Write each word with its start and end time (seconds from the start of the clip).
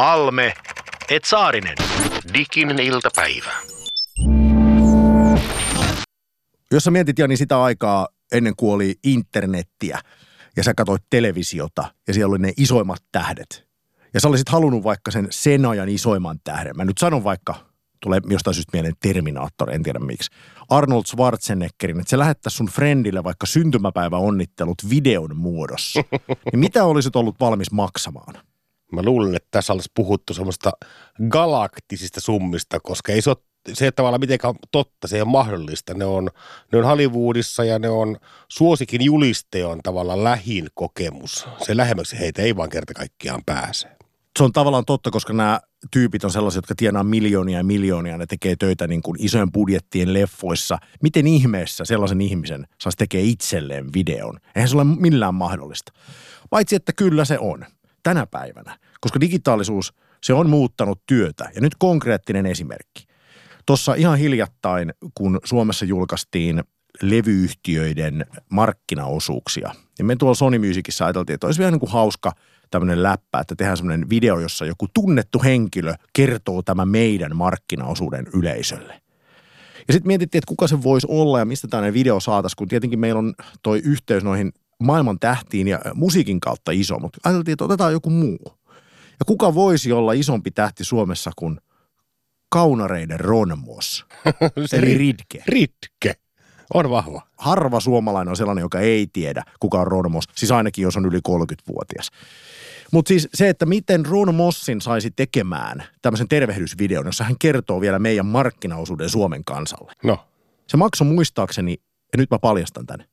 Halme, 0.00 0.52
et 1.10 1.24
Saarinen. 1.24 1.74
Diginen 2.34 2.78
iltapäivä. 2.78 3.52
Jos 6.70 6.84
sä 6.84 6.90
mietit 6.90 7.18
Jani 7.18 7.36
sitä 7.36 7.62
aikaa 7.62 8.08
ennen 8.32 8.56
kuin 8.56 8.72
oli 8.72 8.94
internettiä 9.04 10.00
ja 10.56 10.64
sä 10.64 10.74
katsoit 10.74 11.02
televisiota 11.10 11.94
ja 12.08 12.14
siellä 12.14 12.32
oli 12.32 12.38
ne 12.38 12.52
isoimmat 12.56 13.02
tähdet. 13.12 13.68
Ja 14.14 14.20
sä 14.20 14.28
olisit 14.28 14.48
halunnut 14.48 14.84
vaikka 14.84 15.10
sen 15.10 15.26
sen 15.30 15.66
ajan 15.66 15.88
isoimman 15.88 16.38
tähden. 16.44 16.76
Mä 16.76 16.84
nyt 16.84 16.98
sanon 16.98 17.24
vaikka, 17.24 17.54
tulee 18.02 18.20
jostain 18.28 18.54
syystä 18.54 18.70
mieleen 18.72 18.94
Terminaattor, 19.00 19.70
en 19.70 19.82
tiedä 19.82 19.98
miksi. 19.98 20.30
Arnold 20.70 21.04
Schwarzeneggerin, 21.06 22.00
että 22.00 22.10
se 22.10 22.18
lähettäisi 22.18 22.56
sun 22.56 22.68
friendille 22.68 23.24
vaikka 23.24 23.46
syntymäpäivä 23.46 24.16
onnittelut 24.16 24.90
videon 24.90 25.36
muodossa. 25.36 26.04
niin 26.52 26.60
mitä 26.60 26.84
olisit 26.84 27.16
ollut 27.16 27.40
valmis 27.40 27.72
maksamaan? 27.72 28.49
Mä 28.92 29.02
luulen, 29.02 29.34
että 29.34 29.48
tässä 29.50 29.72
olisi 29.72 29.90
puhuttu 29.94 30.34
semmoista 30.34 30.72
galaktisista 31.28 32.20
summista, 32.20 32.80
koska 32.80 33.12
ei 33.12 33.22
se 33.22 33.30
ole 33.30 33.36
se 33.72 33.84
ei 33.84 33.92
tavallaan 33.92 34.20
mitenkään 34.20 34.54
totta, 34.70 35.08
se 35.08 35.16
ei 35.16 35.22
ole 35.22 35.30
mahdollista. 35.30 35.94
Ne 35.94 36.04
on, 36.04 36.28
ne 36.72 36.78
on 36.78 36.84
Hollywoodissa 36.84 37.64
ja 37.64 37.78
ne 37.78 37.88
on 37.88 38.16
suosikin 38.48 39.04
juliste 39.04 39.64
on 39.64 39.80
tavallaan 39.82 40.24
lähin 40.24 40.68
kokemus. 40.74 41.48
Se 41.66 41.76
lähemmäksi 41.76 42.18
heitä 42.18 42.42
ei 42.42 42.56
vaan 42.56 42.68
kerta 42.68 42.94
kaikkiaan 42.94 43.42
pääse. 43.46 43.88
Se 44.38 44.44
on 44.44 44.52
tavallaan 44.52 44.84
totta, 44.84 45.10
koska 45.10 45.32
nämä 45.32 45.60
tyypit 45.90 46.24
on 46.24 46.30
sellaisia, 46.30 46.58
jotka 46.58 46.74
tienaa 46.74 47.04
miljoonia 47.04 47.58
ja 47.58 47.64
miljoonia, 47.64 48.18
ne 48.18 48.26
tekee 48.26 48.56
töitä 48.56 48.86
niin 48.86 49.02
kuin 49.02 49.16
isojen 49.24 49.52
budjettien 49.52 50.12
leffoissa. 50.12 50.78
Miten 51.02 51.26
ihmeessä 51.26 51.84
sellaisen 51.84 52.20
ihmisen 52.20 52.66
saisi 52.80 52.98
tekee 52.98 53.22
itselleen 53.22 53.86
videon? 53.94 54.38
Eihän 54.54 54.68
se 54.68 54.76
ole 54.76 54.84
millään 54.84 55.34
mahdollista. 55.34 55.92
Paitsi, 56.50 56.76
että 56.76 56.92
kyllä 56.92 57.24
se 57.24 57.38
on 57.38 57.64
tänä 58.02 58.26
päivänä, 58.26 58.78
koska 59.00 59.20
digitaalisuus, 59.20 59.94
se 60.22 60.32
on 60.32 60.50
muuttanut 60.50 61.02
työtä. 61.06 61.50
Ja 61.54 61.60
nyt 61.60 61.74
konkreettinen 61.78 62.46
esimerkki. 62.46 63.06
Tuossa 63.66 63.94
ihan 63.94 64.18
hiljattain, 64.18 64.94
kun 65.14 65.40
Suomessa 65.44 65.84
julkaistiin 65.84 66.64
levyyhtiöiden 67.02 68.26
markkinaosuuksia, 68.48 69.74
niin 69.98 70.06
me 70.06 70.16
tuolla 70.16 70.34
Sony 70.34 70.58
Musicissa 70.58 71.04
ajateltiin, 71.04 71.34
että 71.34 71.46
olisi 71.46 71.58
vielä 71.58 71.70
niin 71.70 71.80
kuin 71.80 71.92
hauska 71.92 72.32
tämmöinen 72.70 73.02
läppä, 73.02 73.40
että 73.40 73.54
tehdään 73.56 73.76
semmoinen 73.76 74.10
video, 74.10 74.40
jossa 74.40 74.66
joku 74.66 74.86
tunnettu 74.94 75.42
henkilö 75.42 75.94
kertoo 76.12 76.62
tämä 76.62 76.86
meidän 76.86 77.36
markkinaosuuden 77.36 78.26
yleisölle. 78.34 79.00
Ja 79.88 79.92
sitten 79.92 80.06
mietittiin, 80.06 80.38
että 80.38 80.48
kuka 80.48 80.66
se 80.66 80.82
voisi 80.82 81.06
olla 81.10 81.38
ja 81.38 81.44
mistä 81.44 81.68
tämmöinen 81.68 81.94
video 81.94 82.20
saataisiin, 82.20 82.56
kun 82.56 82.68
tietenkin 82.68 82.98
meillä 82.98 83.18
on 83.18 83.34
toi 83.62 83.78
yhteys 83.78 84.24
noihin 84.24 84.52
maailman 84.80 85.18
tähtiin 85.18 85.68
ja 85.68 85.80
musiikin 85.94 86.40
kautta 86.40 86.70
iso, 86.70 86.98
mutta 86.98 87.18
ajateltiin, 87.24 87.52
että 87.52 87.64
otetaan 87.64 87.92
joku 87.92 88.10
muu. 88.10 88.60
Ja 89.20 89.24
kuka 89.26 89.54
voisi 89.54 89.92
olla 89.92 90.12
isompi 90.12 90.50
tähti 90.50 90.84
Suomessa 90.84 91.30
kuin 91.36 91.60
kaunareiden 92.48 93.20
Ron 93.20 93.58
Moss, 93.58 94.04
eli 94.78 94.98
Ridke. 94.98 95.42
Ridke. 95.46 96.14
On 96.74 96.90
vahva. 96.90 97.22
Harva 97.38 97.80
suomalainen 97.80 98.30
on 98.30 98.36
sellainen, 98.36 98.62
joka 98.62 98.80
ei 98.80 99.06
tiedä, 99.12 99.42
kuka 99.60 99.80
on 99.80 99.86
Ron 99.86 100.12
Moss, 100.12 100.28
siis 100.36 100.50
ainakin 100.50 100.82
jos 100.82 100.96
on 100.96 101.06
yli 101.06 101.18
30-vuotias. 101.18 102.10
Mutta 102.92 103.08
siis 103.08 103.28
se, 103.34 103.48
että 103.48 103.66
miten 103.66 104.06
Ron 104.06 104.34
Mossin 104.34 104.80
saisi 104.80 105.10
tekemään 105.10 105.84
tämmöisen 106.02 106.28
tervehdysvideon, 106.28 107.06
jossa 107.06 107.24
hän 107.24 107.38
kertoo 107.38 107.80
vielä 107.80 107.98
meidän 107.98 108.26
markkinaosuuden 108.26 109.08
Suomen 109.08 109.44
kansalle. 109.44 109.92
No. 110.04 110.26
Se 110.66 110.76
maksoi 110.76 111.06
muistaakseni, 111.06 111.72
ja 112.12 112.16
nyt 112.16 112.30
mä 112.30 112.38
paljastan 112.38 112.86
tänne, 112.86 113.04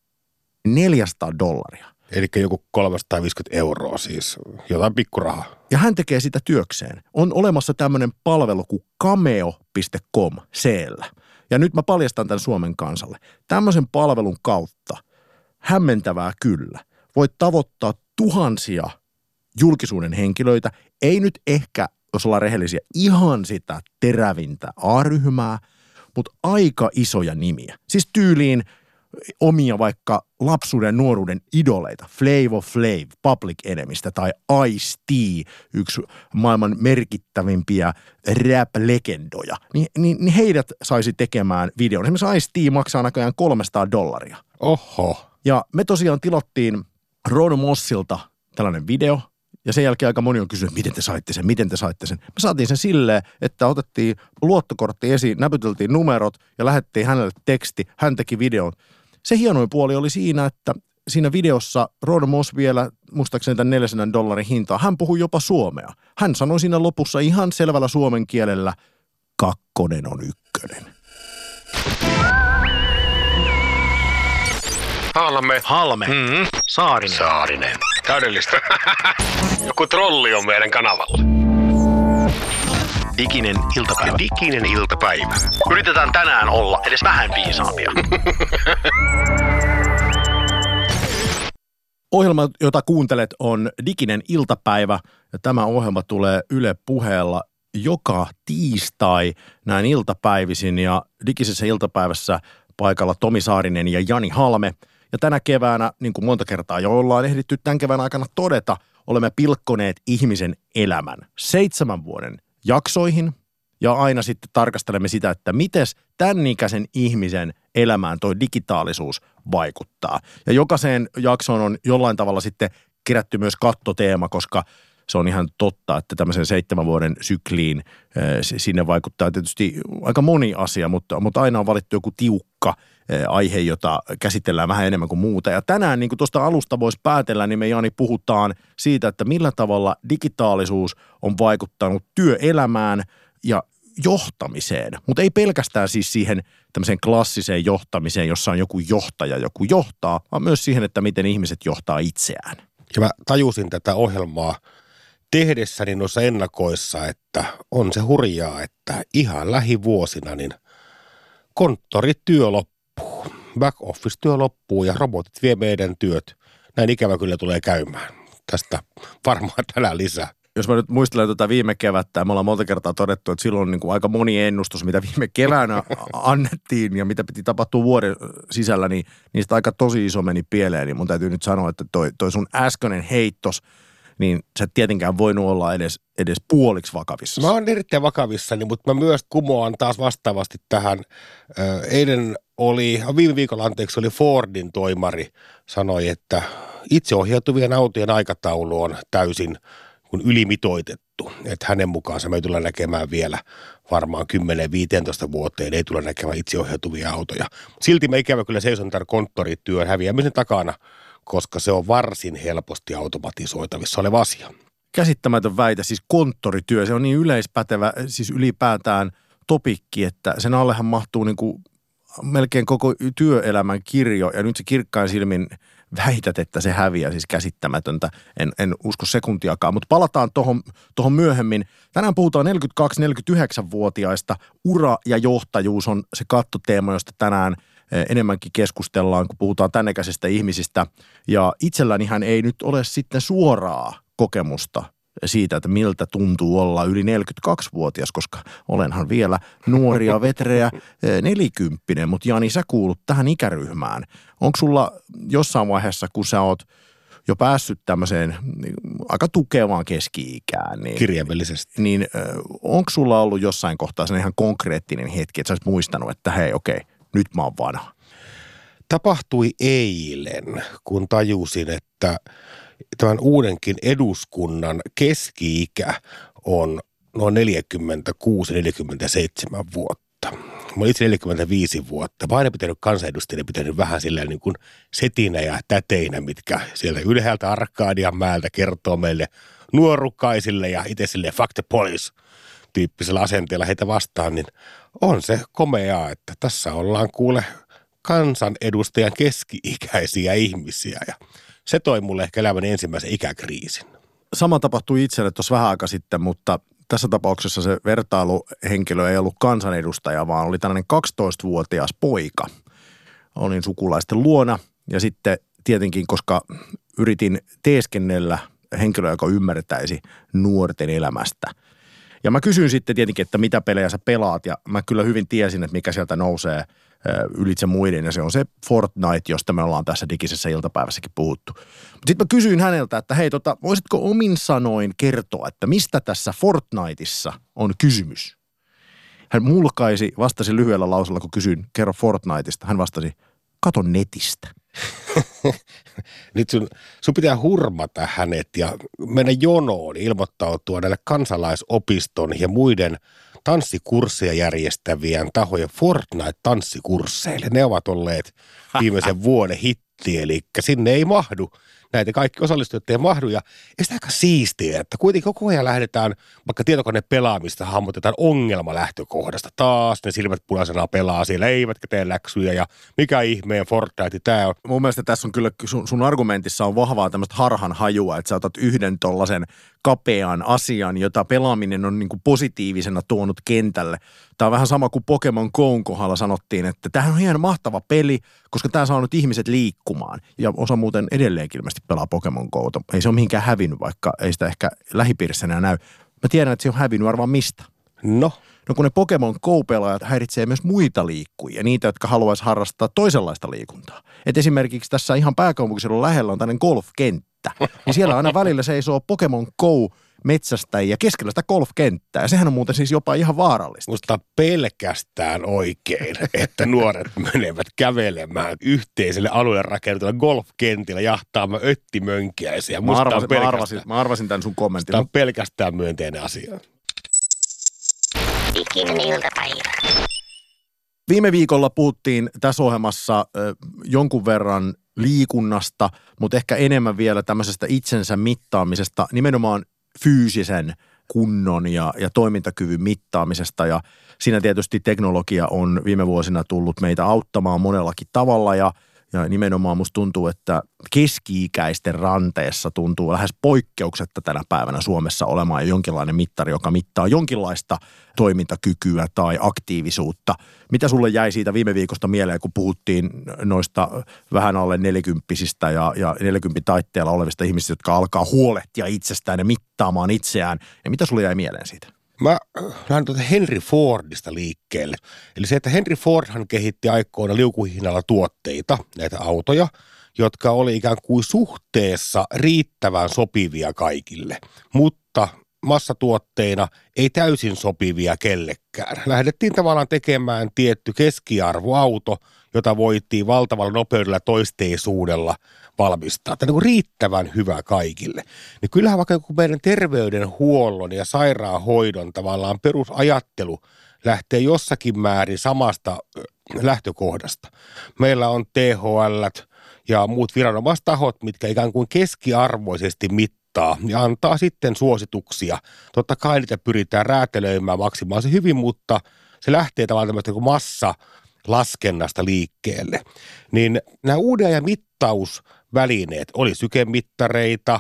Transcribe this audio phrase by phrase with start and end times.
[0.75, 1.85] 400 dollaria.
[2.11, 4.37] Eli joku 350 euroa siis,
[4.69, 5.45] jotain pikkurahaa.
[5.71, 7.03] Ja hän tekee sitä työkseen.
[7.13, 11.05] On olemassa tämmöinen palvelu kuin cameo.com siellä.
[11.51, 13.17] Ja nyt mä paljastan tämän Suomen kansalle.
[13.47, 14.97] Tämmöisen palvelun kautta,
[15.59, 16.79] hämmentävää kyllä,
[17.15, 18.83] voit tavoittaa tuhansia
[19.59, 20.71] julkisuuden henkilöitä.
[21.01, 25.59] Ei nyt ehkä, jos ollaan rehellisiä, ihan sitä terävintä A-ryhmää,
[26.15, 27.77] mutta aika isoja nimiä.
[27.87, 28.63] Siis tyyliin–
[29.39, 34.31] omia vaikka lapsuuden nuoruuden idoleita, Flavor Flav, Public Enemistä tai
[34.67, 35.11] Ice-T,
[35.73, 36.01] yksi
[36.33, 37.93] maailman merkittävimpiä
[38.27, 42.05] rap-legendoja, niin, niin, niin heidät saisi tekemään videon.
[42.05, 44.37] Esimerkiksi Ice-T maksaa näköjään 300 dollaria.
[44.59, 45.29] Oho.
[45.45, 46.83] Ja me tosiaan tilattiin
[47.29, 48.19] Ron Mossilta
[48.55, 49.21] tällainen video,
[49.67, 52.17] ja sen jälkeen aika moni on kysynyt, miten te saitte sen, miten te saitte sen.
[52.21, 57.85] Me saatiin sen silleen, että otettiin luottokortti esiin, näpyteltiin numerot ja lähettiin hänelle teksti.
[57.97, 58.71] Hän teki videon
[59.27, 60.73] se hienoin puoli oli siinä, että
[61.07, 65.87] siinä videossa Ron Moss vielä, muistaakseni tämän 400 dollarin hintaa, hän puhui jopa suomea.
[66.17, 68.73] Hän sanoi siinä lopussa ihan selvällä suomen kielellä,
[69.37, 70.93] kakkonen on ykkönen.
[75.15, 75.61] Halme.
[75.63, 76.47] Halme, Mm-hmm.
[76.69, 77.17] Saarinen.
[77.17, 77.75] Saarinen.
[78.07, 78.61] Täydellistä.
[79.67, 81.36] Joku trolli on meidän kanavalla.
[83.17, 84.17] Diginen iltapäivä.
[84.17, 85.35] Diginen iltapäivä.
[85.71, 87.91] Yritetään tänään olla edes vähän viisaampia.
[92.11, 94.99] Ohjelma, jota kuuntelet, on Diginen iltapäivä
[95.33, 97.41] ja tämä ohjelma tulee Yle puheella
[97.75, 99.33] joka tiistai
[99.65, 102.39] näin iltapäivisin ja Digisessä iltapäivässä
[102.77, 104.73] paikalla Tomi Saarinen ja Jani Halme.
[105.11, 109.31] Ja tänä keväänä, niin kuin monta kertaa jo ollaan ehditty tämän kevään aikana todeta, olemme
[109.35, 113.33] pilkkoneet ihmisen elämän seitsemän vuoden jaksoihin
[113.81, 115.85] ja aina sitten tarkastelemme sitä, että miten
[116.17, 120.19] tämän ikäisen ihmisen elämään tuo digitaalisuus vaikuttaa.
[120.45, 122.69] Ja jokaiseen jaksoon on jollain tavalla sitten
[123.03, 124.63] kerätty myös kattoteema, koska
[125.09, 127.83] se on ihan totta, että tämmöisen seitsemän vuoden sykliin
[128.41, 132.73] sinne vaikuttaa tietysti aika moni asia, mutta, mutta aina on valittu joku tiukka
[133.27, 135.49] aihe, jota käsitellään vähän enemmän kuin muuta.
[135.49, 139.51] Ja tänään, niin kuin tuosta alusta voisi päätellä, niin me Jani puhutaan siitä, että millä
[139.55, 143.03] tavalla digitaalisuus on vaikuttanut työelämään
[143.43, 143.63] ja
[144.03, 146.43] johtamiseen, mutta ei pelkästään siis siihen
[146.73, 151.59] tämmöiseen klassiseen johtamiseen, jossa on joku johtaja, joku johtaa, vaan myös siihen, että miten ihmiset
[151.65, 152.57] johtaa itseään.
[152.95, 154.55] Ja mä tajusin tätä ohjelmaa
[155.31, 160.51] tehdessäni noissa ennakoissa, että on se hurjaa, että ihan lähivuosina niin
[161.53, 163.25] konttorityö loppuu,
[163.59, 166.35] back office työ loppuu ja robotit vie meidän työt.
[166.77, 168.13] Näin ikävä kyllä tulee käymään.
[168.51, 168.79] Tästä
[169.25, 173.31] varmaan tänään lisää jos mä nyt muistelen tätä viime kevättä, me ollaan monta kertaa todettu,
[173.31, 175.83] että silloin on niin kuin aika moni ennustus, mitä viime keväänä
[176.13, 178.15] annettiin ja mitä piti tapahtua vuoden
[178.51, 180.87] sisällä, niin niistä aika tosi iso meni pieleen.
[180.87, 183.61] Niin mun täytyy nyt sanoa, että toi, toi sun äskeinen heittos
[184.17, 187.41] niin sä et tietenkään voinut olla edes, edes puoliksi vakavissa.
[187.41, 191.01] Mä oon erittäin vakavissani, mutta mä myös kumoan taas vastaavasti tähän.
[191.89, 195.29] Eilen oli, viime viikolla anteeksi, oli Fordin toimari,
[195.65, 196.41] sanoi, että
[196.91, 199.57] itseohjautuvien autojen aikataulu on täysin
[200.09, 201.31] kun ylimitoitettu.
[201.45, 203.39] Että hänen mukaansa me ei tule näkemään vielä
[203.91, 204.25] varmaan
[205.27, 207.45] 10-15 vuoteen, ei tule näkemään itseohjautuvia autoja.
[207.81, 210.73] Silti me ikävä kyllä seison tämän konttorityön häviämisen takana,
[211.27, 214.53] koska se on varsin helposti automatisoitavissa oleva asia.
[214.95, 219.11] Käsittämätön väite, siis konttorityö, se on niin yleispätevä, siis ylipäätään
[219.47, 221.63] topikki, että sen allehan mahtuu niin kuin
[222.21, 225.47] melkein koko työelämän kirjo, ja nyt se kirkkain silmin
[226.05, 228.09] väität, että se häviää, siis käsittämätöntä.
[228.39, 230.61] En, en usko sekuntiakaan, mutta palataan tuohon
[230.95, 231.65] tohon myöhemmin.
[231.93, 234.35] Tänään puhutaan 42-49-vuotiaista.
[234.65, 237.55] Ura ja johtajuus on se kattoteema, josta tänään
[238.09, 240.87] enemmänkin keskustellaan, kun puhutaan tännekäisistä ihmisistä.
[241.27, 244.83] Ja itsellänihän ei nyt ole sitten suoraa kokemusta
[245.25, 250.71] siitä, että miltä tuntuu olla yli 42-vuotias, koska olenhan vielä nuoria vetreä
[251.03, 254.03] eh, nelikymppinen, mutta Jani, sä kuulut tähän ikäryhmään.
[254.41, 254.91] Onko sulla
[255.29, 256.63] jossain vaiheessa, kun sä oot
[257.27, 258.73] jo päässyt tämmöiseen niin,
[259.09, 260.79] aika tukevaan keski-ikään.
[260.79, 261.81] Niin, Kirjaimellisesti.
[261.81, 262.09] Niin eh,
[262.61, 266.53] onko sulla ollut jossain kohtaa sen ihan konkreettinen hetki, että sä olisit muistanut, että hei
[266.53, 266.81] okei,
[267.15, 267.93] nyt mä oon vanha?
[268.89, 272.17] Tapahtui eilen, kun tajusin, että
[272.97, 275.93] tämän uudenkin eduskunnan keski-ikä
[276.45, 276.79] on
[277.15, 277.39] noin 46-47
[279.73, 280.31] vuotta.
[280.31, 282.27] Mä olin itse 45 vuotta.
[282.27, 284.55] Mä aina pitänyt kansanedustajille pitänyt vähän sillä niin kuin
[284.93, 289.25] setinä ja täteinä, mitkä sieltä ylhäältä Arkadian määltä kertoo meille
[289.73, 292.09] nuorukaisille ja itse sille fuck the police
[292.77, 294.45] tyyppisellä asenteella heitä vastaan, niin
[295.01, 297.45] on se komeaa, että tässä ollaan kuule
[298.01, 301.13] kansanedustajan keski-ikäisiä ihmisiä ja
[301.65, 303.85] se toi mulle ehkä elämän ensimmäisen ikäkriisin.
[304.33, 310.27] Sama tapahtui itselle tuossa vähän aika sitten, mutta tässä tapauksessa se vertailuhenkilö ei ollut kansanedustaja,
[310.27, 312.47] vaan oli tällainen 12-vuotias poika.
[313.35, 314.59] Olin sukulaisten luona
[314.91, 316.41] ja sitten tietenkin, koska
[316.97, 318.39] yritin teeskennellä
[318.79, 319.99] henkilöä, joka ymmärtäisi
[320.33, 321.51] nuorten elämästä.
[322.23, 325.63] Ja mä kysyin sitten tietenkin, että mitä pelejä sä pelaat ja mä kyllä hyvin tiesin,
[325.63, 326.63] että mikä sieltä nousee–
[327.37, 331.53] ylitse muiden ja se on se Fortnite, josta me ollaan tässä digisessä iltapäivässäkin puhuttu.
[331.55, 336.33] Mutta sitten mä kysyin häneltä, että hei tota, voisitko omin sanoin kertoa, että mistä tässä
[336.37, 338.37] Fortniteissa on kysymys?
[339.31, 342.67] Hän mulkaisi, vastasi lyhyellä lausella, kun kysyin, kerro Fortniteista.
[342.67, 343.11] Hän vastasi,
[343.59, 344.47] kato netistä.
[346.33, 346.67] Nyt sun,
[347.03, 352.97] sun pitää hurmata hänet ja mennä jonoon ilmoittautua näille kansalaisopiston ja muiden–
[353.47, 357.49] tanssikursseja järjestävien tahojen Fortnite-tanssikursseille.
[357.51, 358.35] Ne ovat olleet
[358.79, 361.51] viimeisen vuoden hitti, eli sinne ei mahdu
[361.93, 363.29] näitä kaikki osallistujat ei mahdu.
[363.29, 363.41] Ja
[363.81, 366.13] sitä aika siistiä, että kuitenkin koko ajan lähdetään,
[366.47, 369.49] vaikka tietokone pelaamista hahmotetaan ongelma lähtökohdasta.
[369.55, 372.65] Taas ne silmät punaisena pelaa siellä, eivätkä tee läksyjä ja
[372.97, 374.55] mikä ihmeen Fortnite tämä on.
[374.67, 378.35] Mun mielestä tässä on kyllä, sun, sun argumentissa on vahvaa tämmöistä harhan hajua, että sä
[378.35, 379.45] otat yhden tollasen
[379.81, 383.97] kapean asian, jota pelaaminen on niin kuin positiivisena tuonut kentälle.
[384.37, 388.19] Tämä on vähän sama kuin Pokemon Goon kohdalla sanottiin, että tämähän on hieno mahtava peli,
[388.49, 390.19] koska tämä saa nyt ihmiset liikkumaan.
[390.37, 392.81] Ja osa muuten edelleenkin ilmeisesti pelaa Pokemon Goota.
[392.93, 395.77] Ei se ole mihinkään hävinnyt, vaikka ei sitä ehkä lähipiirissä enää näy.
[396.23, 397.63] Mä tiedän, että se on hävinnyt arvaan mistä.
[398.03, 398.31] No?
[398.69, 404.01] No kun ne Pokemon Go-pelaajat häiritsee myös muita liikkujia, niitä, jotka haluaisi harrastaa toisenlaista liikuntaa.
[404.25, 407.27] Et esimerkiksi tässä ihan pääkaupunkiseudun lähellä on tämmöinen golfkenttä.
[407.85, 409.89] Niin siellä aina välillä seisoo Pokemon Go
[410.23, 412.21] metsästäjiä keskellä sitä golfkenttää.
[412.21, 413.91] Ja sehän on muuten siis jopa ihan vaarallista.
[413.91, 422.81] Musta pelkästään oikein, että nuoret menevät kävelemään yhteiselle alueelle rakennetulla golfkentillä jahtaamaan öttimönkiäisiä.
[422.81, 424.91] Mä arvasin, mä, arvasin, mä arvasin tämän sun kommentin.
[424.91, 426.59] Tämä on pelkästään myönteinen asia.
[431.09, 435.89] Viime viikolla puhuttiin tässä ohjelmassa ö, jonkun verran liikunnasta,
[436.19, 439.65] mutta ehkä enemmän vielä tämmöisestä itsensä mittaamisesta, nimenomaan
[440.03, 440.73] fyysisen
[441.07, 443.65] kunnon ja, ja toimintakyvyn mittaamisesta.
[443.65, 443.81] Ja
[444.19, 448.71] siinä tietysti teknologia on viime vuosina tullut meitä auttamaan monellakin tavalla ja–
[449.13, 450.61] ja nimenomaan musta tuntuu, että
[450.93, 457.77] keski-ikäisten ranteessa tuntuu lähes poikkeuksetta tänä päivänä Suomessa olemaan jonkinlainen mittari, joka mittaa jonkinlaista
[458.15, 460.33] toimintakykyä tai aktiivisuutta.
[460.71, 463.09] Mitä sulle jäi siitä viime viikosta mieleen, kun puhuttiin
[463.43, 469.45] noista vähän alle nelikymppisistä ja, ja 40 taitteella olevista ihmisistä, jotka alkaa huolehtia itsestään ja
[469.45, 470.59] mittaamaan itseään.
[470.85, 471.96] Ja mitä sulle jäi mieleen siitä?
[472.21, 472.37] Mä
[472.89, 474.95] lähden tuota Henry Fordista liikkeelle.
[475.37, 479.67] Eli se, että Henry Fordhan kehitti aikoina liukuhihnalla tuotteita, näitä autoja,
[480.17, 484.37] jotka oli ikään kuin suhteessa riittävän sopivia kaikille,
[484.73, 485.27] mutta
[485.65, 489.03] massatuotteina ei täysin sopivia kellekään.
[489.05, 492.17] Lähdettiin tavallaan tekemään tietty keskiarvoauto,
[492.53, 495.35] jota voitiin valtavalla nopeudella toisteisuudella
[495.79, 496.37] valmistaa.
[496.37, 498.23] Tämä on niin riittävän hyvä kaikille.
[498.61, 503.59] Niin kyllähän vaikka kun meidän terveydenhuollon ja sairaanhoidon tavallaan perusajattelu
[504.05, 505.97] lähtee jossakin määrin samasta
[506.61, 507.47] lähtökohdasta.
[507.99, 509.25] Meillä on THL
[509.89, 515.57] ja muut viranomaistahot, mitkä ikään kuin keskiarvoisesti mittaa ja antaa sitten suosituksia.
[515.93, 518.99] Totta kai niitä pyritään räätälöimään maksimaalisen hyvin, mutta
[519.39, 520.93] se lähtee tavallaan tämmöistä kuin massa
[521.47, 523.01] laskennasta liikkeelle.
[523.51, 527.79] Niin nämä uuden ja mittausvälineet, oli sykemittareita,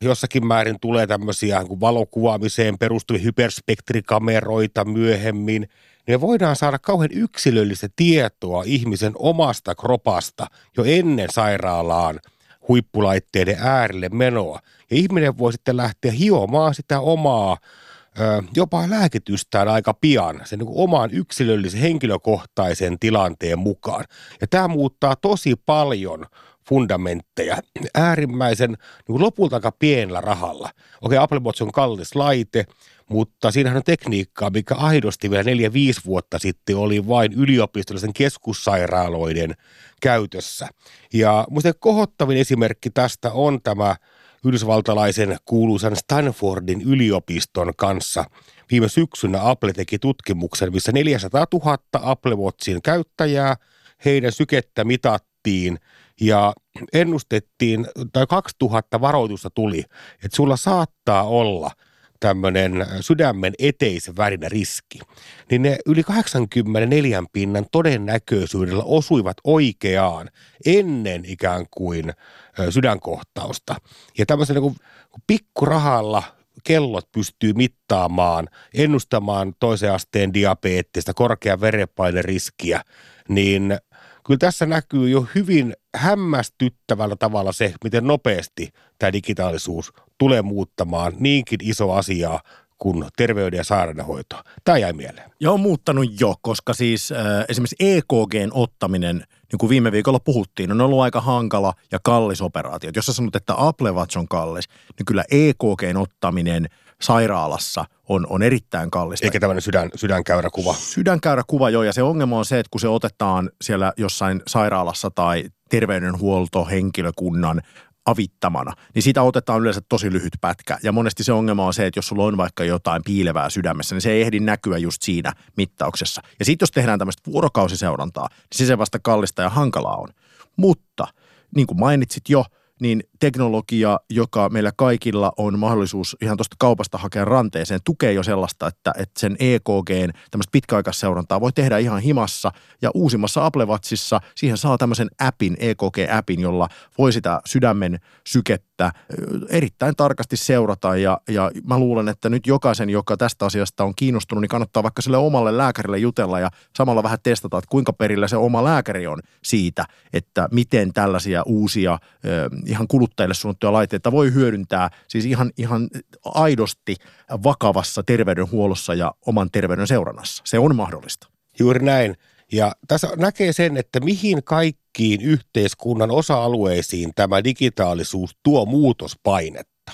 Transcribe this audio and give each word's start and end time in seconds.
jossakin 0.00 0.46
määrin 0.46 0.80
tulee 0.80 1.06
tämmöisiä 1.06 1.64
kuin 1.64 1.80
valokuvaamiseen 1.80 2.78
perustuvia 2.78 3.22
hyperspektrikameroita 3.22 4.84
myöhemmin, 4.84 5.68
niin 6.06 6.20
voidaan 6.20 6.56
saada 6.56 6.78
kauhean 6.78 7.10
yksilöllistä 7.12 7.88
tietoa 7.96 8.62
ihmisen 8.66 9.12
omasta 9.14 9.74
kropasta 9.74 10.46
jo 10.76 10.84
ennen 10.84 11.28
sairaalaan 11.30 12.20
huippulaitteiden 12.68 13.56
äärelle 13.60 14.08
menoa. 14.08 14.60
Ja 14.90 14.96
ihminen 14.96 15.38
voi 15.38 15.52
sitten 15.52 15.76
lähteä 15.76 16.12
hiomaan 16.12 16.74
sitä 16.74 17.00
omaa 17.00 17.56
jopa 18.56 18.90
lääkitystään 18.90 19.68
aika 19.68 19.94
pian 19.94 20.40
sen 20.44 20.58
niin 20.58 20.68
oman 20.74 21.10
yksilöllisen 21.12 21.80
henkilökohtaisen 21.80 22.98
tilanteen 22.98 23.58
mukaan. 23.58 24.04
Ja 24.40 24.46
tämä 24.46 24.68
muuttaa 24.68 25.16
tosi 25.16 25.54
paljon 25.66 26.26
fundamentteja 26.68 27.58
äärimmäisen 27.94 28.76
niin 29.08 29.20
lopulta 29.20 29.56
aika 29.56 29.72
pienellä 29.72 30.20
rahalla. 30.20 30.70
Okei, 31.00 31.18
Apple 31.18 31.40
Watch 31.40 31.62
on 31.62 31.72
kallis 31.72 32.14
laite, 32.14 32.64
mutta 33.08 33.50
siinähän 33.50 33.76
on 33.76 33.82
tekniikkaa, 33.82 34.50
mikä 34.50 34.74
aidosti 34.74 35.30
vielä 35.30 35.42
neljä, 35.42 35.72
viisi 35.72 36.00
vuotta 36.06 36.38
sitten 36.38 36.76
oli 36.76 37.08
vain 37.08 37.32
yliopistollisen 37.32 38.12
keskussairaaloiden 38.12 39.54
käytössä. 40.02 40.68
Ja 41.12 41.46
musta 41.50 41.72
kohottavin 41.78 42.38
esimerkki 42.38 42.90
tästä 42.90 43.32
on 43.32 43.62
tämä 43.62 43.96
yhdysvaltalaisen 44.44 45.36
kuuluisan 45.44 45.96
Stanfordin 45.96 46.82
yliopiston 46.82 47.72
kanssa. 47.76 48.24
Viime 48.70 48.88
syksynä 48.88 49.38
Apple 49.42 49.72
teki 49.72 49.98
tutkimuksen, 49.98 50.72
missä 50.72 50.92
400 50.92 51.46
000 51.52 51.78
Apple 51.92 52.34
Watchin 52.34 52.82
käyttäjää, 52.82 53.56
heidän 54.04 54.32
sykettä 54.32 54.84
mitattiin 54.84 55.78
ja 56.20 56.52
ennustettiin, 56.92 57.86
tai 58.12 58.26
2000 58.26 59.00
varoitusta 59.00 59.50
tuli, 59.50 59.84
että 60.24 60.36
sulla 60.36 60.56
saattaa 60.56 61.22
olla– 61.22 61.70
tämmöinen 62.22 62.86
sydämen 63.00 63.52
eteisvärinä 63.58 64.48
riski, 64.48 64.98
niin 65.50 65.62
ne 65.62 65.78
yli 65.86 66.02
84 66.02 67.22
pinnan 67.32 67.66
todennäköisyydellä 67.72 68.82
osuivat 68.84 69.36
oikeaan 69.44 70.30
ennen 70.66 71.22
ikään 71.24 71.66
kuin 71.70 72.12
sydänkohtausta. 72.70 73.76
Ja 74.18 74.26
tämmöisen 74.26 74.56
niin 74.56 74.76
pikkurahalla 75.26 76.22
kellot 76.64 77.12
pystyy 77.12 77.52
mittaamaan, 77.52 78.48
ennustamaan 78.74 79.54
toisen 79.60 79.92
asteen 79.92 80.34
diabeettista, 80.34 81.14
korkean 81.14 81.60
verenpaineriskiä, 81.60 82.82
niin 83.28 83.78
kyllä 84.26 84.38
tässä 84.38 84.66
näkyy 84.66 85.08
jo 85.08 85.26
hyvin 85.34 85.74
hämmästyttävällä 85.96 87.16
tavalla 87.16 87.52
se, 87.52 87.74
miten 87.84 88.06
nopeasti 88.06 88.72
tämä 88.98 89.12
digitaalisuus 89.12 89.92
tulee 90.22 90.42
muuttamaan 90.42 91.12
niinkin 91.18 91.58
iso 91.62 91.92
asiaa 91.92 92.40
kuin 92.78 93.04
terveyden 93.16 93.56
ja 93.56 93.64
sairaanhoito. 93.64 94.36
Tämä 94.64 94.78
jäi 94.78 94.92
mieleen. 94.92 95.30
Ja 95.40 95.50
on 95.50 95.60
muuttanut 95.60 96.20
jo, 96.20 96.34
koska 96.42 96.74
siis 96.74 97.12
äh, 97.12 97.44
esimerkiksi 97.48 97.76
EKGn 97.80 98.50
ottaminen, 98.52 99.16
niin 99.16 99.58
kuin 99.58 99.70
viime 99.70 99.92
viikolla 99.92 100.20
puhuttiin, 100.20 100.72
on 100.72 100.80
ollut 100.80 101.00
aika 101.00 101.20
hankala 101.20 101.74
ja 101.92 101.98
kallis 102.02 102.42
operaatio. 102.42 102.90
Jos 102.96 103.06
sä 103.06 103.12
sanot, 103.12 103.36
että 103.36 103.54
Apple 103.56 103.92
Watch 103.92 104.18
on 104.18 104.28
kallis, 104.28 104.68
niin 104.98 105.06
kyllä 105.06 105.24
EKGn 105.30 105.96
ottaminen 105.96 106.68
sairaalassa 107.02 107.84
on, 108.08 108.26
on 108.30 108.42
erittäin 108.42 108.90
kallista. 108.90 109.26
Eikä 109.26 109.40
tämmöinen 109.40 109.62
sydän, 109.62 109.90
sydänkäyräkuva. 109.94 110.74
Sydänkäyräkuva, 110.74 111.70
joo. 111.70 111.82
Ja 111.82 111.92
se 111.92 112.02
ongelma 112.02 112.38
on 112.38 112.44
se, 112.44 112.58
että 112.58 112.70
kun 112.70 112.80
se 112.80 112.88
otetaan 112.88 113.50
siellä 113.60 113.92
jossain 113.96 114.42
sairaalassa 114.46 115.10
tai 115.10 115.44
terveydenhuoltohenkilökunnan 115.70 117.62
avittamana, 118.06 118.72
niin 118.94 119.02
sitä 119.02 119.22
otetaan 119.22 119.60
yleensä 119.60 119.80
tosi 119.88 120.12
lyhyt 120.12 120.32
pätkä. 120.40 120.78
Ja 120.82 120.92
monesti 120.92 121.24
se 121.24 121.32
ongelma 121.32 121.66
on 121.66 121.74
se, 121.74 121.86
että 121.86 121.98
jos 121.98 122.06
sulla 122.06 122.24
on 122.24 122.36
vaikka 122.36 122.64
jotain 122.64 123.02
piilevää 123.04 123.50
sydämessä, 123.50 123.94
niin 123.94 124.02
se 124.02 124.10
ei 124.10 124.22
ehdi 124.22 124.40
näkyä 124.40 124.78
just 124.78 125.02
siinä 125.02 125.32
mittauksessa. 125.56 126.22
Ja 126.38 126.44
sitten 126.44 126.62
jos 126.64 126.70
tehdään 126.70 126.98
tämmöistä 126.98 127.32
vuorokausiseurantaa, 127.32 128.28
niin 128.58 128.66
se 128.66 128.78
vasta 128.78 128.98
kallista 128.98 129.42
ja 129.42 129.50
hankalaa 129.50 129.96
on. 129.96 130.08
Mutta 130.56 131.06
niin 131.56 131.66
kuin 131.66 131.80
mainitsit 131.80 132.28
jo, 132.28 132.44
niin 132.82 133.02
teknologia, 133.20 133.98
joka 134.10 134.48
meillä 134.48 134.72
kaikilla 134.76 135.32
on 135.36 135.58
mahdollisuus 135.58 136.16
ihan 136.22 136.36
tuosta 136.36 136.56
kaupasta 136.58 136.98
hakea 136.98 137.24
ranteeseen, 137.24 137.80
tukee 137.84 138.12
jo 138.12 138.22
sellaista, 138.22 138.66
että, 138.66 138.92
että 138.98 139.20
sen 139.20 139.36
EKGn 139.38 140.10
tämmöistä 140.30 140.52
pitkäaikaisseurantaa 140.52 141.40
voi 141.40 141.52
tehdä 141.52 141.78
ihan 141.78 142.00
himassa. 142.00 142.52
Ja 142.82 142.90
uusimmassa 142.94 143.46
Apple 143.46 143.64
Watchissa 143.64 144.20
siihen 144.34 144.58
saa 144.58 144.78
tämmöisen 144.78 145.08
appin, 145.20 145.56
EKG-appin, 145.60 146.40
jolla 146.40 146.68
voi 146.98 147.12
sitä 147.12 147.40
sydämen 147.46 148.00
sykettä 148.26 148.71
erittäin 149.48 149.96
tarkasti 149.96 150.36
seurata. 150.36 150.96
Ja, 150.96 151.20
ja 151.28 151.50
mä 151.66 151.78
luulen, 151.78 152.08
että 152.08 152.28
nyt 152.28 152.46
jokaisen, 152.46 152.90
joka 152.90 153.16
tästä 153.16 153.46
asiasta 153.46 153.84
on 153.84 153.92
kiinnostunut, 153.96 154.42
niin 154.42 154.48
kannattaa 154.48 154.82
vaikka 154.82 155.02
sille 155.02 155.16
omalle 155.16 155.56
lääkärille 155.56 155.98
jutella 155.98 156.40
ja 156.40 156.50
samalla 156.76 157.02
vähän 157.02 157.18
testata, 157.22 157.58
että 157.58 157.70
kuinka 157.70 157.92
perillä 157.92 158.28
se 158.28 158.36
oma 158.36 158.64
lääkäri 158.64 159.06
on 159.06 159.18
siitä, 159.44 159.84
että 160.12 160.48
miten 160.50 160.92
tällaisia 160.92 161.42
uusia 161.46 161.98
ihan 162.66 162.88
kuluttajille 162.88 163.34
suunnattuja 163.34 163.72
laitteita 163.72 164.12
voi 164.12 164.34
hyödyntää 164.34 164.90
siis 165.08 165.24
ihan, 165.24 165.50
ihan 165.56 165.88
aidosti 166.24 166.96
vakavassa 167.44 168.02
terveydenhuollossa 168.02 168.94
ja 168.94 169.12
oman 169.26 169.50
terveyden 169.50 169.86
seurannassa. 169.86 170.42
Se 170.46 170.58
on 170.58 170.76
mahdollista. 170.76 171.28
Juuri 171.58 171.84
näin. 171.84 172.16
Ja 172.52 172.72
tässä 172.88 173.08
näkee 173.16 173.52
sen, 173.52 173.76
että 173.76 174.00
mihin 174.00 174.44
kaikkiin 174.44 175.20
yhteiskunnan 175.20 176.10
osa-alueisiin 176.10 177.12
tämä 177.14 177.44
digitaalisuus 177.44 178.36
tuo 178.42 178.66
muutospainetta. 178.66 179.92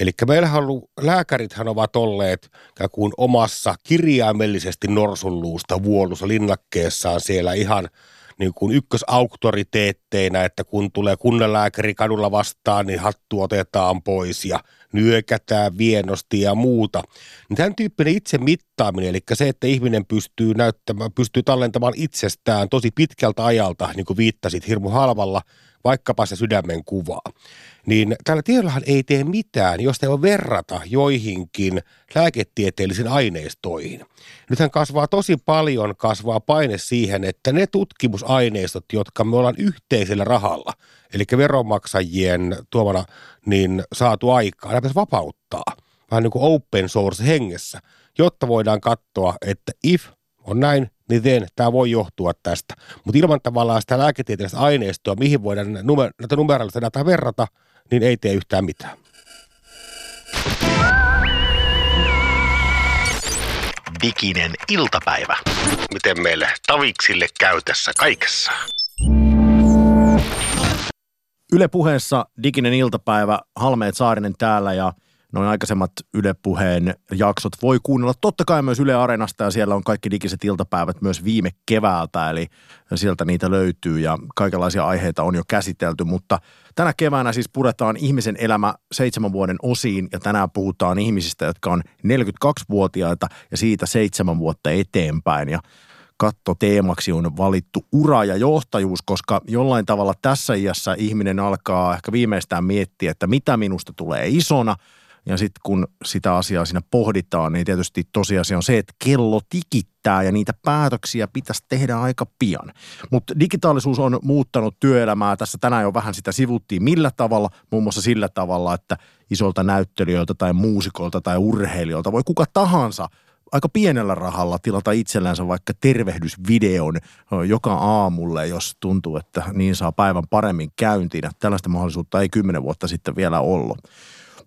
Eli 0.00 0.10
meillähän 0.26 0.64
on 0.64 0.82
lääkärithän 1.00 1.68
ovat 1.68 1.96
olleet 1.96 2.50
kuin 2.92 3.12
omassa 3.16 3.74
kirjaimellisesti 3.84 4.88
norsunluusta 4.88 5.82
vuolussa 5.82 6.28
linnakkeessaan 6.28 7.20
siellä 7.20 7.52
ihan– 7.52 7.88
niin 8.38 8.54
kuin 8.54 8.74
ykkösauktoriteetteina, 8.76 10.44
että 10.44 10.64
kun 10.64 10.92
tulee 10.92 11.16
kunnanlääkäri 11.16 11.94
kadulla 11.94 12.30
vastaan, 12.30 12.86
niin 12.86 13.00
hattu 13.00 13.42
otetaan 13.42 14.02
pois 14.02 14.44
ja 14.44 14.60
nyökätään 14.94 15.78
vienosti 15.78 16.40
ja 16.40 16.54
muuta. 16.54 17.02
Niin 17.48 17.56
tämän 17.56 17.74
tyyppinen 17.74 18.16
itse 18.16 18.38
mittaaminen, 18.38 19.10
eli 19.10 19.20
se, 19.32 19.48
että 19.48 19.66
ihminen 19.66 20.06
pystyy 20.06 20.54
näyttämään, 20.54 21.12
pystyy 21.12 21.42
tallentamaan 21.42 21.92
itsestään 21.96 22.68
tosi 22.68 22.90
pitkältä 22.94 23.44
ajalta, 23.44 23.88
niin 23.96 24.06
kuin 24.06 24.16
viittasit 24.16 24.68
hirmu 24.68 24.88
halvalla, 24.88 25.42
vaikkapa 25.84 26.26
se 26.26 26.36
sydämen 26.36 26.84
kuvaa 26.84 27.32
niin 27.86 28.16
tällä 28.24 28.42
tiedollahan 28.42 28.82
ei 28.86 29.02
tee 29.02 29.24
mitään, 29.24 29.80
jos 29.80 29.98
te 29.98 30.08
voi 30.08 30.22
verrata 30.22 30.80
joihinkin 30.86 31.82
lääketieteellisiin 32.14 33.08
aineistoihin. 33.08 34.06
Nythän 34.50 34.70
kasvaa 34.70 35.08
tosi 35.08 35.36
paljon, 35.36 35.96
kasvaa 35.96 36.40
paine 36.40 36.78
siihen, 36.78 37.24
että 37.24 37.52
ne 37.52 37.66
tutkimusaineistot, 37.66 38.84
jotka 38.92 39.24
me 39.24 39.36
ollaan 39.36 39.54
yhteisellä 39.58 40.24
rahalla, 40.24 40.72
eli 41.14 41.24
veronmaksajien 41.36 42.56
tuomana 42.70 43.04
niin 43.46 43.82
saatu 43.92 44.30
aikaa, 44.30 44.72
nämä 44.72 44.90
vapauttaa 44.94 45.76
vähän 46.10 46.22
niin 46.22 46.30
kuin 46.30 46.54
open 46.54 46.88
source 46.88 47.26
hengessä, 47.26 47.80
jotta 48.18 48.48
voidaan 48.48 48.80
katsoa, 48.80 49.34
että 49.46 49.72
if 49.84 50.06
on 50.44 50.60
näin, 50.60 50.90
niin 51.10 51.22
then 51.22 51.46
tämä 51.56 51.72
voi 51.72 51.90
johtua 51.90 52.32
tästä. 52.42 52.74
Mutta 53.04 53.18
ilman 53.18 53.40
tavallaan 53.42 53.80
sitä 53.80 53.98
lääketieteellistä 53.98 54.58
aineistoa, 54.58 55.14
mihin 55.14 55.42
voidaan 55.42 55.66
numer- 55.66 56.14
näitä 56.20 56.36
numeraalista 56.36 56.80
dataa 56.80 57.06
verrata– 57.06 57.46
niin 57.90 58.02
ei 58.02 58.16
tee 58.16 58.32
yhtään 58.32 58.64
mitään. 58.64 58.96
Diginen 64.02 64.52
iltapäivä. 64.68 65.36
Miten 65.94 66.22
meille 66.22 66.48
taviksille 66.66 67.26
käy 67.40 67.60
tässä 67.64 67.92
kaikessa? 67.98 68.52
Yle 71.52 71.68
puheessa 71.68 72.26
diginen 72.42 72.74
iltapäivä, 72.74 73.38
Halmeet 73.56 73.96
Saarinen 73.96 74.34
täällä 74.38 74.72
ja 74.72 74.92
noin 75.34 75.48
aikaisemmat 75.48 75.92
Yle 76.14 76.34
puheen 76.42 76.94
jaksot 77.12 77.52
voi 77.62 77.78
kuunnella 77.82 78.14
totta 78.20 78.44
kai 78.44 78.62
myös 78.62 78.80
Yle 78.80 78.94
Areenasta 78.94 79.44
ja 79.44 79.50
siellä 79.50 79.74
on 79.74 79.84
kaikki 79.84 80.10
digiset 80.10 80.44
iltapäivät 80.44 81.02
myös 81.02 81.24
viime 81.24 81.50
keväältä, 81.66 82.30
eli 82.30 82.46
sieltä 82.94 83.24
niitä 83.24 83.50
löytyy 83.50 84.00
ja 84.00 84.18
kaikenlaisia 84.34 84.86
aiheita 84.86 85.22
on 85.22 85.34
jo 85.34 85.42
käsitelty, 85.48 86.04
mutta 86.04 86.38
tänä 86.74 86.92
keväänä 86.96 87.32
siis 87.32 87.48
puretaan 87.48 87.96
ihmisen 87.96 88.36
elämä 88.38 88.74
seitsemän 88.92 89.32
vuoden 89.32 89.56
osiin 89.62 90.08
ja 90.12 90.20
tänään 90.20 90.50
puhutaan 90.50 90.98
ihmisistä, 90.98 91.44
jotka 91.44 91.70
on 91.70 91.82
42-vuotiaita 92.06 93.26
ja 93.50 93.56
siitä 93.56 93.86
seitsemän 93.86 94.38
vuotta 94.38 94.70
eteenpäin 94.70 95.48
ja 95.48 95.60
katto 96.16 96.54
teemaksi 96.54 97.12
on 97.12 97.36
valittu 97.36 97.86
ura 97.92 98.24
ja 98.24 98.36
johtajuus, 98.36 99.02
koska 99.02 99.40
jollain 99.48 99.86
tavalla 99.86 100.14
tässä 100.22 100.54
iässä 100.54 100.94
ihminen 100.98 101.40
alkaa 101.40 101.94
ehkä 101.94 102.12
viimeistään 102.12 102.64
miettiä, 102.64 103.10
että 103.10 103.26
mitä 103.26 103.56
minusta 103.56 103.92
tulee 103.96 104.28
isona. 104.28 104.76
Ja 105.26 105.36
sitten 105.36 105.60
kun 105.64 105.86
sitä 106.04 106.36
asiaa 106.36 106.64
siinä 106.64 106.80
pohditaan, 106.90 107.52
niin 107.52 107.64
tietysti 107.64 108.02
tosiasia 108.12 108.56
on 108.56 108.62
se, 108.62 108.78
että 108.78 108.94
kello 109.04 109.40
tikittää 109.48 110.22
ja 110.22 110.32
niitä 110.32 110.52
päätöksiä 110.64 111.28
pitäisi 111.28 111.64
tehdä 111.68 111.96
aika 111.96 112.26
pian. 112.38 112.72
Mutta 113.10 113.40
digitaalisuus 113.40 113.98
on 113.98 114.18
muuttanut 114.22 114.80
työelämää. 114.80 115.36
Tässä 115.36 115.58
tänään 115.60 115.82
jo 115.82 115.94
vähän 115.94 116.14
sitä 116.14 116.32
sivuttiin. 116.32 116.84
Millä 116.84 117.10
tavalla? 117.16 117.50
Muun 117.70 117.82
muassa 117.82 118.02
sillä 118.02 118.28
tavalla, 118.28 118.74
että 118.74 118.96
isolta 119.30 119.62
näyttelijöiltä 119.62 120.34
tai 120.34 120.52
muusikolta 120.52 121.20
tai 121.20 121.36
urheilijoilta 121.36 122.12
voi 122.12 122.22
kuka 122.24 122.44
tahansa– 122.52 123.08
aika 123.54 123.68
pienellä 123.68 124.14
rahalla 124.14 124.58
tilata 124.58 124.92
itsellänsä 124.92 125.48
vaikka 125.48 125.72
tervehdysvideon 125.80 126.94
joka 127.46 127.74
aamulle, 127.74 128.46
jos 128.46 128.76
tuntuu, 128.80 129.16
että 129.16 129.42
niin 129.52 129.76
saa 129.76 129.92
päivän 129.92 130.28
paremmin 130.30 130.70
käyntiin. 130.76 131.24
Tällaista 131.38 131.68
mahdollisuutta 131.68 132.20
ei 132.20 132.28
kymmenen 132.28 132.62
vuotta 132.62 132.88
sitten 132.88 133.16
vielä 133.16 133.40
ollut. 133.40 133.78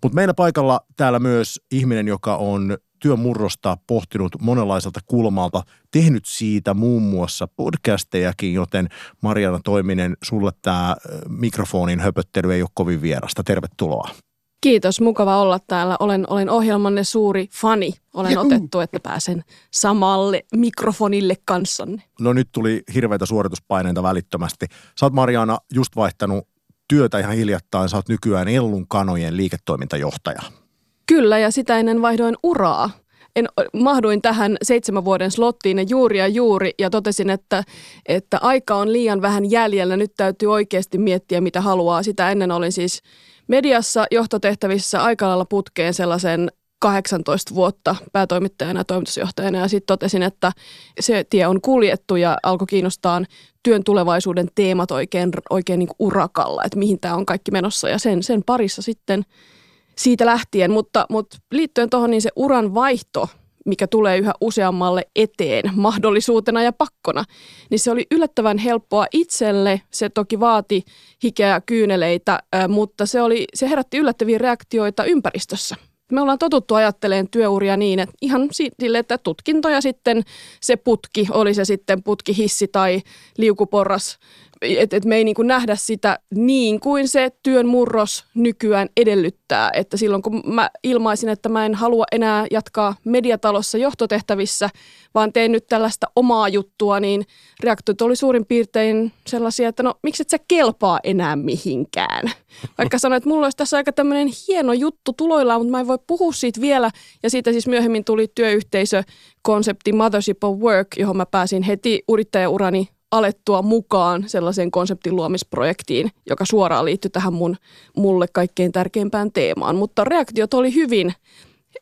Mutta 0.02 0.14
meillä 0.16 0.34
paikalla 0.34 0.80
täällä 0.96 1.18
myös 1.18 1.60
ihminen, 1.70 2.08
joka 2.08 2.36
on 2.36 2.78
työmurrosta 2.98 3.76
pohtinut 3.86 4.32
monenlaiselta 4.40 5.00
kulmalta, 5.06 5.62
tehnyt 5.90 6.24
siitä 6.26 6.74
muun 6.74 7.02
muassa 7.02 7.48
podcastejakin, 7.56 8.54
joten 8.54 8.88
Mariana 9.22 9.60
Toiminen, 9.64 10.16
sulle 10.22 10.50
tämä 10.62 10.96
mikrofonin 11.28 12.00
höpöttely 12.00 12.52
ei 12.54 12.62
ole 12.62 12.70
kovin 12.74 13.02
vierasta. 13.02 13.42
Tervetuloa. 13.44 14.08
Kiitos, 14.60 15.00
mukava 15.00 15.36
olla 15.36 15.58
täällä. 15.66 15.96
Olen, 16.00 16.24
olen 16.30 16.50
ohjelmanne 16.50 17.04
suuri 17.04 17.48
fani. 17.52 17.92
Olen 18.14 18.32
Juhu. 18.32 18.46
otettu, 18.46 18.80
että 18.80 19.00
pääsen 19.00 19.44
samalle 19.70 20.44
mikrofonille 20.56 21.34
kanssanne. 21.44 22.02
No 22.20 22.32
nyt 22.32 22.48
tuli 22.52 22.82
hirveitä 22.94 23.26
suorituspaineita 23.26 24.02
välittömästi. 24.02 24.66
Sä 25.00 25.06
oot 25.06 25.12
Mariana 25.12 25.58
just 25.74 25.96
vaihtanut 25.96 26.48
työtä 26.88 27.18
ihan 27.18 27.34
hiljattain. 27.34 27.88
Sä 27.88 27.96
oot 27.96 28.08
nykyään 28.08 28.48
Ellun 28.48 28.88
kanojen 28.88 29.36
liiketoimintajohtaja. 29.36 30.42
Kyllä, 31.06 31.38
ja 31.38 31.50
sitä 31.50 31.78
ennen 31.78 32.02
vaihdoin 32.02 32.36
uraa. 32.42 32.90
En, 33.36 33.46
mahduin 33.72 34.22
tähän 34.22 34.56
seitsemän 34.62 35.04
vuoden 35.04 35.30
slottiin 35.30 35.88
juuri 35.88 36.18
ja 36.18 36.26
juuri 36.28 36.70
ja 36.78 36.90
totesin, 36.90 37.30
että, 37.30 37.64
että 38.06 38.38
aika 38.42 38.74
on 38.74 38.92
liian 38.92 39.22
vähän 39.22 39.50
jäljellä. 39.50 39.96
Nyt 39.96 40.12
täytyy 40.16 40.52
oikeasti 40.52 40.98
miettiä, 40.98 41.40
mitä 41.40 41.60
haluaa. 41.60 42.02
Sitä 42.02 42.30
ennen 42.30 42.50
olin 42.50 42.72
siis 42.72 43.02
mediassa 43.48 44.06
johtotehtävissä 44.10 45.02
aika 45.02 45.28
lailla 45.28 45.44
putkeen 45.44 45.94
sellaisen 45.94 46.50
18 46.78 47.54
vuotta 47.54 47.96
päätoimittajana 48.12 48.80
ja 48.80 48.84
toimitusjohtajana 48.84 49.58
ja 49.58 49.68
sitten 49.68 49.86
totesin, 49.86 50.22
että 50.22 50.52
se 51.00 51.24
tie 51.30 51.46
on 51.46 51.60
kuljettu 51.60 52.16
ja 52.16 52.38
alkoi 52.42 52.66
kiinnostaa 52.66 53.22
työn 53.62 53.84
tulevaisuuden 53.84 54.48
teemat 54.54 54.90
oikein, 54.90 55.30
oikein 55.50 55.78
niin 55.78 55.88
urakalla, 55.98 56.62
että 56.64 56.78
mihin 56.78 57.00
tämä 57.00 57.14
on 57.14 57.26
kaikki 57.26 57.50
menossa 57.50 57.88
ja 57.88 57.98
sen, 57.98 58.22
sen 58.22 58.42
parissa 58.46 58.82
sitten 58.82 59.22
siitä 59.96 60.26
lähtien, 60.26 60.70
mutta, 60.70 61.06
mutta 61.10 61.36
liittyen 61.52 61.90
tuohon 61.90 62.10
niin 62.10 62.22
se 62.22 62.30
uran 62.36 62.74
vaihto 62.74 63.28
mikä 63.68 63.86
tulee 63.86 64.18
yhä 64.18 64.32
useammalle 64.40 65.02
eteen 65.16 65.70
mahdollisuutena 65.74 66.62
ja 66.62 66.72
pakkona, 66.72 67.24
niin 67.70 67.78
se 67.78 67.90
oli 67.90 68.06
yllättävän 68.10 68.58
helppoa 68.58 69.06
itselle. 69.12 69.80
Se 69.90 70.08
toki 70.08 70.40
vaati 70.40 70.82
hikeä 71.24 71.60
kyyneleitä, 71.66 72.38
mutta 72.68 73.06
se, 73.06 73.22
oli, 73.22 73.44
se 73.54 73.70
herätti 73.70 73.98
yllättäviä 73.98 74.38
reaktioita 74.38 75.04
ympäristössä. 75.04 75.76
Me 76.12 76.20
ollaan 76.20 76.38
totuttu 76.38 76.74
ajatteleen 76.74 77.28
työuria 77.30 77.76
niin, 77.76 77.98
että 77.98 78.14
ihan 78.22 78.48
sille, 78.52 78.98
että 78.98 79.18
tutkinto 79.18 79.68
ja 79.68 79.80
sitten 79.80 80.22
se 80.60 80.76
putki, 80.76 81.26
oli 81.30 81.54
se 81.54 81.64
sitten 81.64 82.02
putkihissi 82.02 82.68
tai 82.68 83.02
liukuporras, 83.38 84.18
että 84.62 84.96
et 84.96 85.04
me 85.04 85.16
ei 85.16 85.24
niin 85.24 85.34
kuin 85.34 85.48
nähdä 85.48 85.76
sitä 85.76 86.18
niin 86.34 86.80
kuin 86.80 87.08
se 87.08 87.30
työn 87.42 87.66
murros 87.66 88.24
nykyään 88.34 88.88
edellyttää. 88.96 89.70
Että 89.74 89.96
silloin 89.96 90.22
kun 90.22 90.42
mä 90.46 90.70
ilmaisin, 90.82 91.28
että 91.28 91.48
mä 91.48 91.66
en 91.66 91.74
halua 91.74 92.04
enää 92.12 92.46
jatkaa 92.50 92.94
mediatalossa 93.04 93.78
johtotehtävissä, 93.78 94.70
vaan 95.14 95.32
teen 95.32 95.52
nyt 95.52 95.66
tällaista 95.66 96.06
omaa 96.16 96.48
juttua, 96.48 97.00
niin 97.00 97.24
reaktiot 97.60 98.02
oli 98.02 98.16
suurin 98.16 98.46
piirtein 98.46 99.12
sellaisia, 99.26 99.68
että 99.68 99.82
no 99.82 99.94
miksi 100.02 100.22
et 100.22 100.30
sä 100.30 100.38
kelpaa 100.48 101.00
enää 101.04 101.36
mihinkään. 101.36 102.30
Vaikka 102.78 102.98
sanoin, 102.98 103.16
että 103.16 103.28
mulla 103.28 103.46
olisi 103.46 103.56
tässä 103.56 103.76
aika 103.76 103.92
tämmöinen 103.92 104.28
hieno 104.48 104.72
juttu 104.72 105.12
tuloillaan, 105.12 105.60
mutta 105.60 105.70
mä 105.70 105.80
en 105.80 105.86
voi 105.86 105.98
puhua 106.06 106.32
siitä 106.32 106.60
vielä. 106.60 106.90
Ja 107.22 107.30
siitä 107.30 107.52
siis 107.52 107.66
myöhemmin 107.66 108.04
tuli 108.04 108.28
työyhteisö 108.34 109.02
konsepti 109.42 109.92
Mothership 109.92 110.44
of 110.44 110.58
Work, 110.58 110.88
johon 110.96 111.16
mä 111.16 111.26
pääsin 111.26 111.62
heti 111.62 112.02
yrittäjäurani 112.08 112.88
alettua 113.10 113.62
mukaan 113.62 114.28
sellaiseen 114.28 114.70
konseptin 114.70 115.16
luomisprojektiin, 115.16 116.10
joka 116.26 116.44
suoraan 116.44 116.84
liittyy 116.84 117.10
tähän 117.10 117.32
mun, 117.32 117.56
mulle 117.96 118.26
kaikkein 118.32 118.72
tärkeimpään 118.72 119.32
teemaan. 119.32 119.76
Mutta 119.76 120.04
reaktiot 120.04 120.54
oli 120.54 120.74
hyvin 120.74 121.14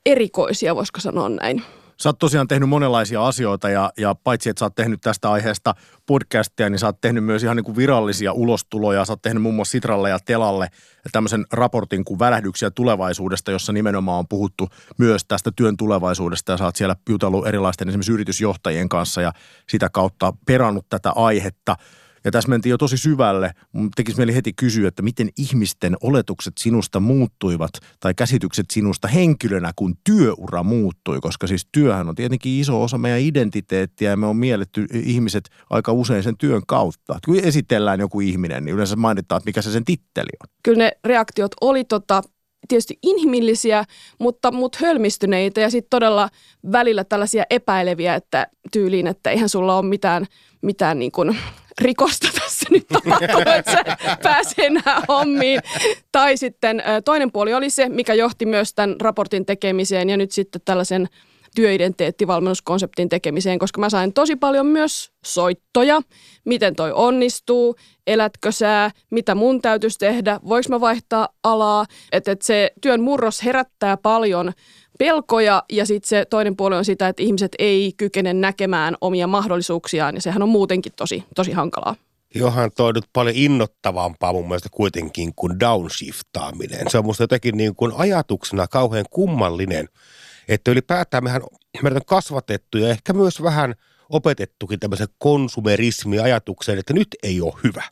erikoisia, 0.07 0.77
voisiko 0.77 1.01
sanoa 1.01 1.29
näin. 1.29 1.63
Sä 2.01 2.09
oot 2.09 2.19
tosiaan 2.19 2.49
tehnyt 2.49 2.69
monenlaisia 2.69 3.27
asioita 3.27 3.69
ja, 3.69 3.93
ja 3.99 4.15
paitsi, 4.15 4.51
että 4.51 4.59
sä 4.59 4.65
oot 4.65 4.75
tehnyt 4.75 5.01
tästä 5.01 5.31
aiheesta 5.31 5.75
podcastia, 6.07 6.71
niin 6.71 6.79
sä 6.79 6.87
oot 6.87 7.01
tehnyt 7.01 7.25
myös 7.25 7.43
ihan 7.43 7.57
niin 7.57 7.65
kuin 7.65 7.77
virallisia 7.77 8.33
ulostuloja. 8.33 9.05
Sä 9.05 9.13
oot 9.13 9.23
tehnyt 9.23 9.43
muun 9.43 9.55
muassa 9.55 9.73
Sitralle 9.73 10.11
ja 10.11 10.19
Telalle 10.25 10.69
tämmöisen 11.13 11.47
raportin 11.53 12.05
kuin 12.05 12.19
Välähdyksiä 12.19 12.71
tulevaisuudesta, 12.71 13.51
jossa 13.51 13.73
nimenomaan 13.73 14.19
on 14.19 14.29
puhuttu 14.29 14.69
myös 14.99 15.25
tästä 15.29 15.51
työn 15.57 15.77
tulevaisuudesta 15.77 16.53
ja 16.53 16.59
sä 16.59 16.65
oot 16.65 16.77
siellä 16.77 16.97
jutellut 17.09 17.47
erilaisten 17.47 17.89
esimerkiksi 17.89 18.13
yritysjohtajien 18.13 18.89
kanssa 18.89 19.21
ja 19.21 19.33
sitä 19.69 19.89
kautta 19.93 20.33
perannut 20.47 20.87
tätä 20.89 21.11
aihetta– 21.11 21.77
ja 22.27 22.33
tässä 22.33 22.49
mentiin 22.49 22.71
jo 22.71 22.79
tosi 22.79 22.97
syvälle. 22.97 23.53
Tekisi 23.97 24.19
mieli 24.19 24.35
heti 24.35 24.53
kysyä, 24.53 24.89
että 24.89 25.03
miten 25.03 25.29
ihmisten 25.39 25.97
oletukset 26.03 26.59
sinusta 26.59 27.01
muuttuivat 27.01 27.71
tai 28.01 28.15
käsitykset 28.15 28.67
sinusta 28.73 29.09
henkilönä, 29.09 29.73
kun 29.77 29.95
työura 30.05 30.63
muuttui, 30.63 31.21
koska 31.21 31.47
siis 31.47 31.67
työhän 31.73 32.09
on 32.09 32.15
tietenkin 32.15 32.61
iso 32.61 32.83
osa 32.83 32.99
meidän 32.99 33.21
identiteettiä 33.21 34.11
ja 34.11 34.17
me 34.17 34.27
on 34.27 34.37
mielletty 34.37 34.87
ihmiset 34.93 35.49
aika 35.71 35.93
usein 35.93 36.23
sen 36.23 36.37
työn 36.39 36.63
kautta. 36.67 37.19
Kun 37.25 37.41
esitellään 37.43 38.01
joku 38.01 38.21
ihminen, 38.21 38.65
niin 38.65 38.75
yleensä 38.75 38.97
mainitaan, 38.97 39.39
että 39.39 39.49
mikä 39.49 39.63
se 39.63 39.73
sen 39.73 39.85
titteli 39.85 40.31
on. 40.45 40.55
Kyllä 40.63 40.79
ne 40.79 40.93
reaktiot 41.05 41.53
oli 41.61 41.85
tota, 41.85 42.23
tietysti 42.69 42.99
inhimillisiä, 43.03 43.85
mutta, 44.21 44.53
mutta 44.53 44.79
hölmistyneitä 44.83 45.61
ja 45.61 45.71
sitten 45.71 45.91
todella 45.91 46.29
välillä 46.73 47.05
tällaisia 47.05 47.45
epäileviä, 47.51 48.15
että 48.15 48.47
tyyliin, 48.73 49.07
että 49.07 49.31
eihän 49.31 49.49
sulla 49.49 49.79
ole 49.79 49.87
mitään, 49.87 50.27
mitään 50.63 50.99
niin 50.99 51.13
kuin 51.13 51.37
rikosta 51.81 52.29
tässä 52.41 52.67
nyt 52.71 52.87
tapahtuu, 52.89 53.53
että 53.57 53.73
se 53.73 53.79
pääsee 54.23 54.67
enää 54.67 55.03
hommiin. 55.09 55.61
Tai 56.13 56.37
sitten 56.37 56.83
toinen 57.05 57.33
puoli 57.33 57.55
oli 57.55 57.71
se, 57.71 57.89
mikä 57.89 58.15
johti 58.15 58.47
myös 58.47 58.75
tämän 58.75 58.97
raportin 59.01 59.47
tekemiseen 59.47 60.11
ja 60.11 60.17
nyt 60.17 60.33
sitten 60.33 60.61
tällaisen 60.65 61.09
työidentiteettivalmennuskonseptin 61.57 63.09
tekemiseen, 63.09 63.59
koska 63.59 63.81
mä 63.81 63.91
sain 63.91 64.13
tosi 64.13 64.37
paljon 64.37 64.67
myös 64.67 65.11
soittoja, 65.25 66.01
miten 66.45 66.77
toi 66.77 66.93
onnistuu, 66.93 67.77
elätkö 68.07 68.53
sä, 68.53 68.91
mitä 69.11 69.35
mun 69.35 69.63
täytyisi 69.63 69.99
tehdä, 69.99 70.41
voiko 70.49 70.69
mä 70.69 70.81
vaihtaa 70.81 71.29
alaa, 71.43 71.87
että 72.13 72.33
et 72.33 72.43
se 72.43 72.73
työn 72.81 73.01
murros 73.01 73.45
herättää 73.45 73.97
paljon 73.97 74.53
pelkoja 74.99 75.63
ja 75.73 75.87
sitten 75.87 76.09
se 76.09 76.25
toinen 76.25 76.57
puoli 76.57 76.77
on 76.77 76.85
sitä, 76.85 77.09
että 77.09 77.23
ihmiset 77.23 77.53
ei 77.59 77.93
kykene 77.97 78.33
näkemään 78.33 78.97
omia 79.01 79.27
mahdollisuuksiaan 79.27 80.15
ja 80.15 80.21
sehän 80.21 80.43
on 80.43 80.49
muutenkin 80.49 80.93
tosi, 80.97 81.25
tosi 81.35 81.53
hankalaa. 81.53 81.95
Johan 82.35 82.71
toi 82.77 82.93
nyt 82.93 83.05
paljon 83.13 83.37
innottavampaa 83.37 84.33
mun 84.33 84.49
mielestä 84.49 84.69
kuitenkin 84.73 85.33
kuin 85.37 85.61
downshiftaaminen. 85.61 86.91
Se 86.91 86.99
on 86.99 87.05
musta 87.05 87.23
jotenkin 87.23 87.57
niin 87.57 87.75
kuin 87.77 87.93
ajatuksena 87.97 88.69
kauhean 88.69 89.05
kummallinen, 89.11 89.89
että 90.49 90.71
ylipäätään 90.71 91.25
mehän 91.25 91.43
meidät 91.83 91.97
on 91.97 92.07
kasvatettu 92.07 92.79
ja 92.79 92.89
ehkä 92.89 93.13
myös 93.13 93.43
vähän 93.43 93.75
opetettukin 94.09 94.81
tämmöisen 94.81 95.09
konsumerismi-ajatukseen, 95.19 96.79
että 96.79 96.93
nyt 96.93 97.09
ei 97.23 97.41
ole 97.41 97.55
hyvä 97.65 97.83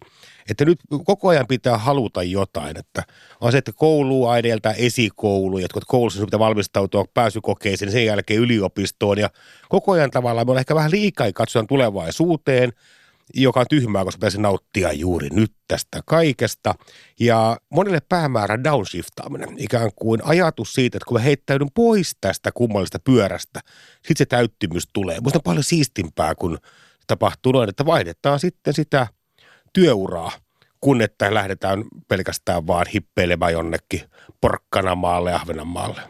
että 0.51 0.65
nyt 0.65 0.79
koko 1.05 1.29
ajan 1.29 1.47
pitää 1.47 1.79
haluta 1.79 2.23
jotain, 2.23 2.79
että 2.79 3.03
on 3.41 3.53
se, 3.53 3.59
että 3.59 3.73
koulua 3.73 4.39
edeltä 4.39 4.71
esikoulu, 4.71 5.59
jotka 5.59 5.81
koulussa 5.87 6.25
pitää 6.25 6.39
valmistautua 6.39 7.05
pääsykokeisiin, 7.15 7.91
sen 7.91 8.07
jälkeen 8.07 8.41
yliopistoon 8.41 9.19
ja 9.19 9.31
koko 9.69 9.93
ajan 9.93 10.11
tavallaan 10.11 10.47
me 10.47 10.51
ollaan 10.51 10.61
ehkä 10.61 10.75
vähän 10.75 10.91
liikaa 10.91 11.33
katsotaan 11.33 11.67
tulevaisuuteen 11.67 12.73
joka 13.35 13.61
on 13.61 13.67
tyhmää, 13.71 14.05
koska 14.05 14.19
pitäisi 14.19 14.41
nauttia 14.41 14.93
juuri 14.93 15.29
nyt 15.33 15.53
tästä 15.69 16.01
kaikesta. 16.07 16.75
Ja 17.21 17.57
monelle 17.71 18.01
päämäärä 18.09 18.65
downshiftaaminen, 18.65 19.49
ikään 19.59 19.91
kuin 19.97 20.21
ajatus 20.25 20.73
siitä, 20.73 20.97
että 20.97 21.07
kun 21.07 21.17
mä 21.17 21.23
heittäydyn 21.23 21.69
pois 21.75 22.17
tästä 22.21 22.51
kummallisesta 22.55 22.99
pyörästä, 22.99 23.61
sitten 23.93 24.17
se 24.17 24.27
täyttymys 24.27 24.89
tulee. 24.93 25.21
Musta 25.21 25.39
on 25.39 25.43
paljon 25.43 25.65
siistimpää, 25.65 26.35
kun 26.35 26.59
tapahtuu 27.07 27.53
noin, 27.53 27.69
että 27.69 27.87
vaihdetaan 27.87 28.41
sitten 28.41 28.75
sitä 28.75 29.07
työuraa, 29.75 30.33
kun 30.81 31.03
että 31.03 31.35
lähdetään 31.35 31.85
pelkästään 32.09 32.67
vaan 32.67 32.87
hippeilemään 32.95 33.53
jonnekin 33.53 34.01
Porkkanamaalle 34.41 35.33
Ahvenanmaalle. 35.33 36.01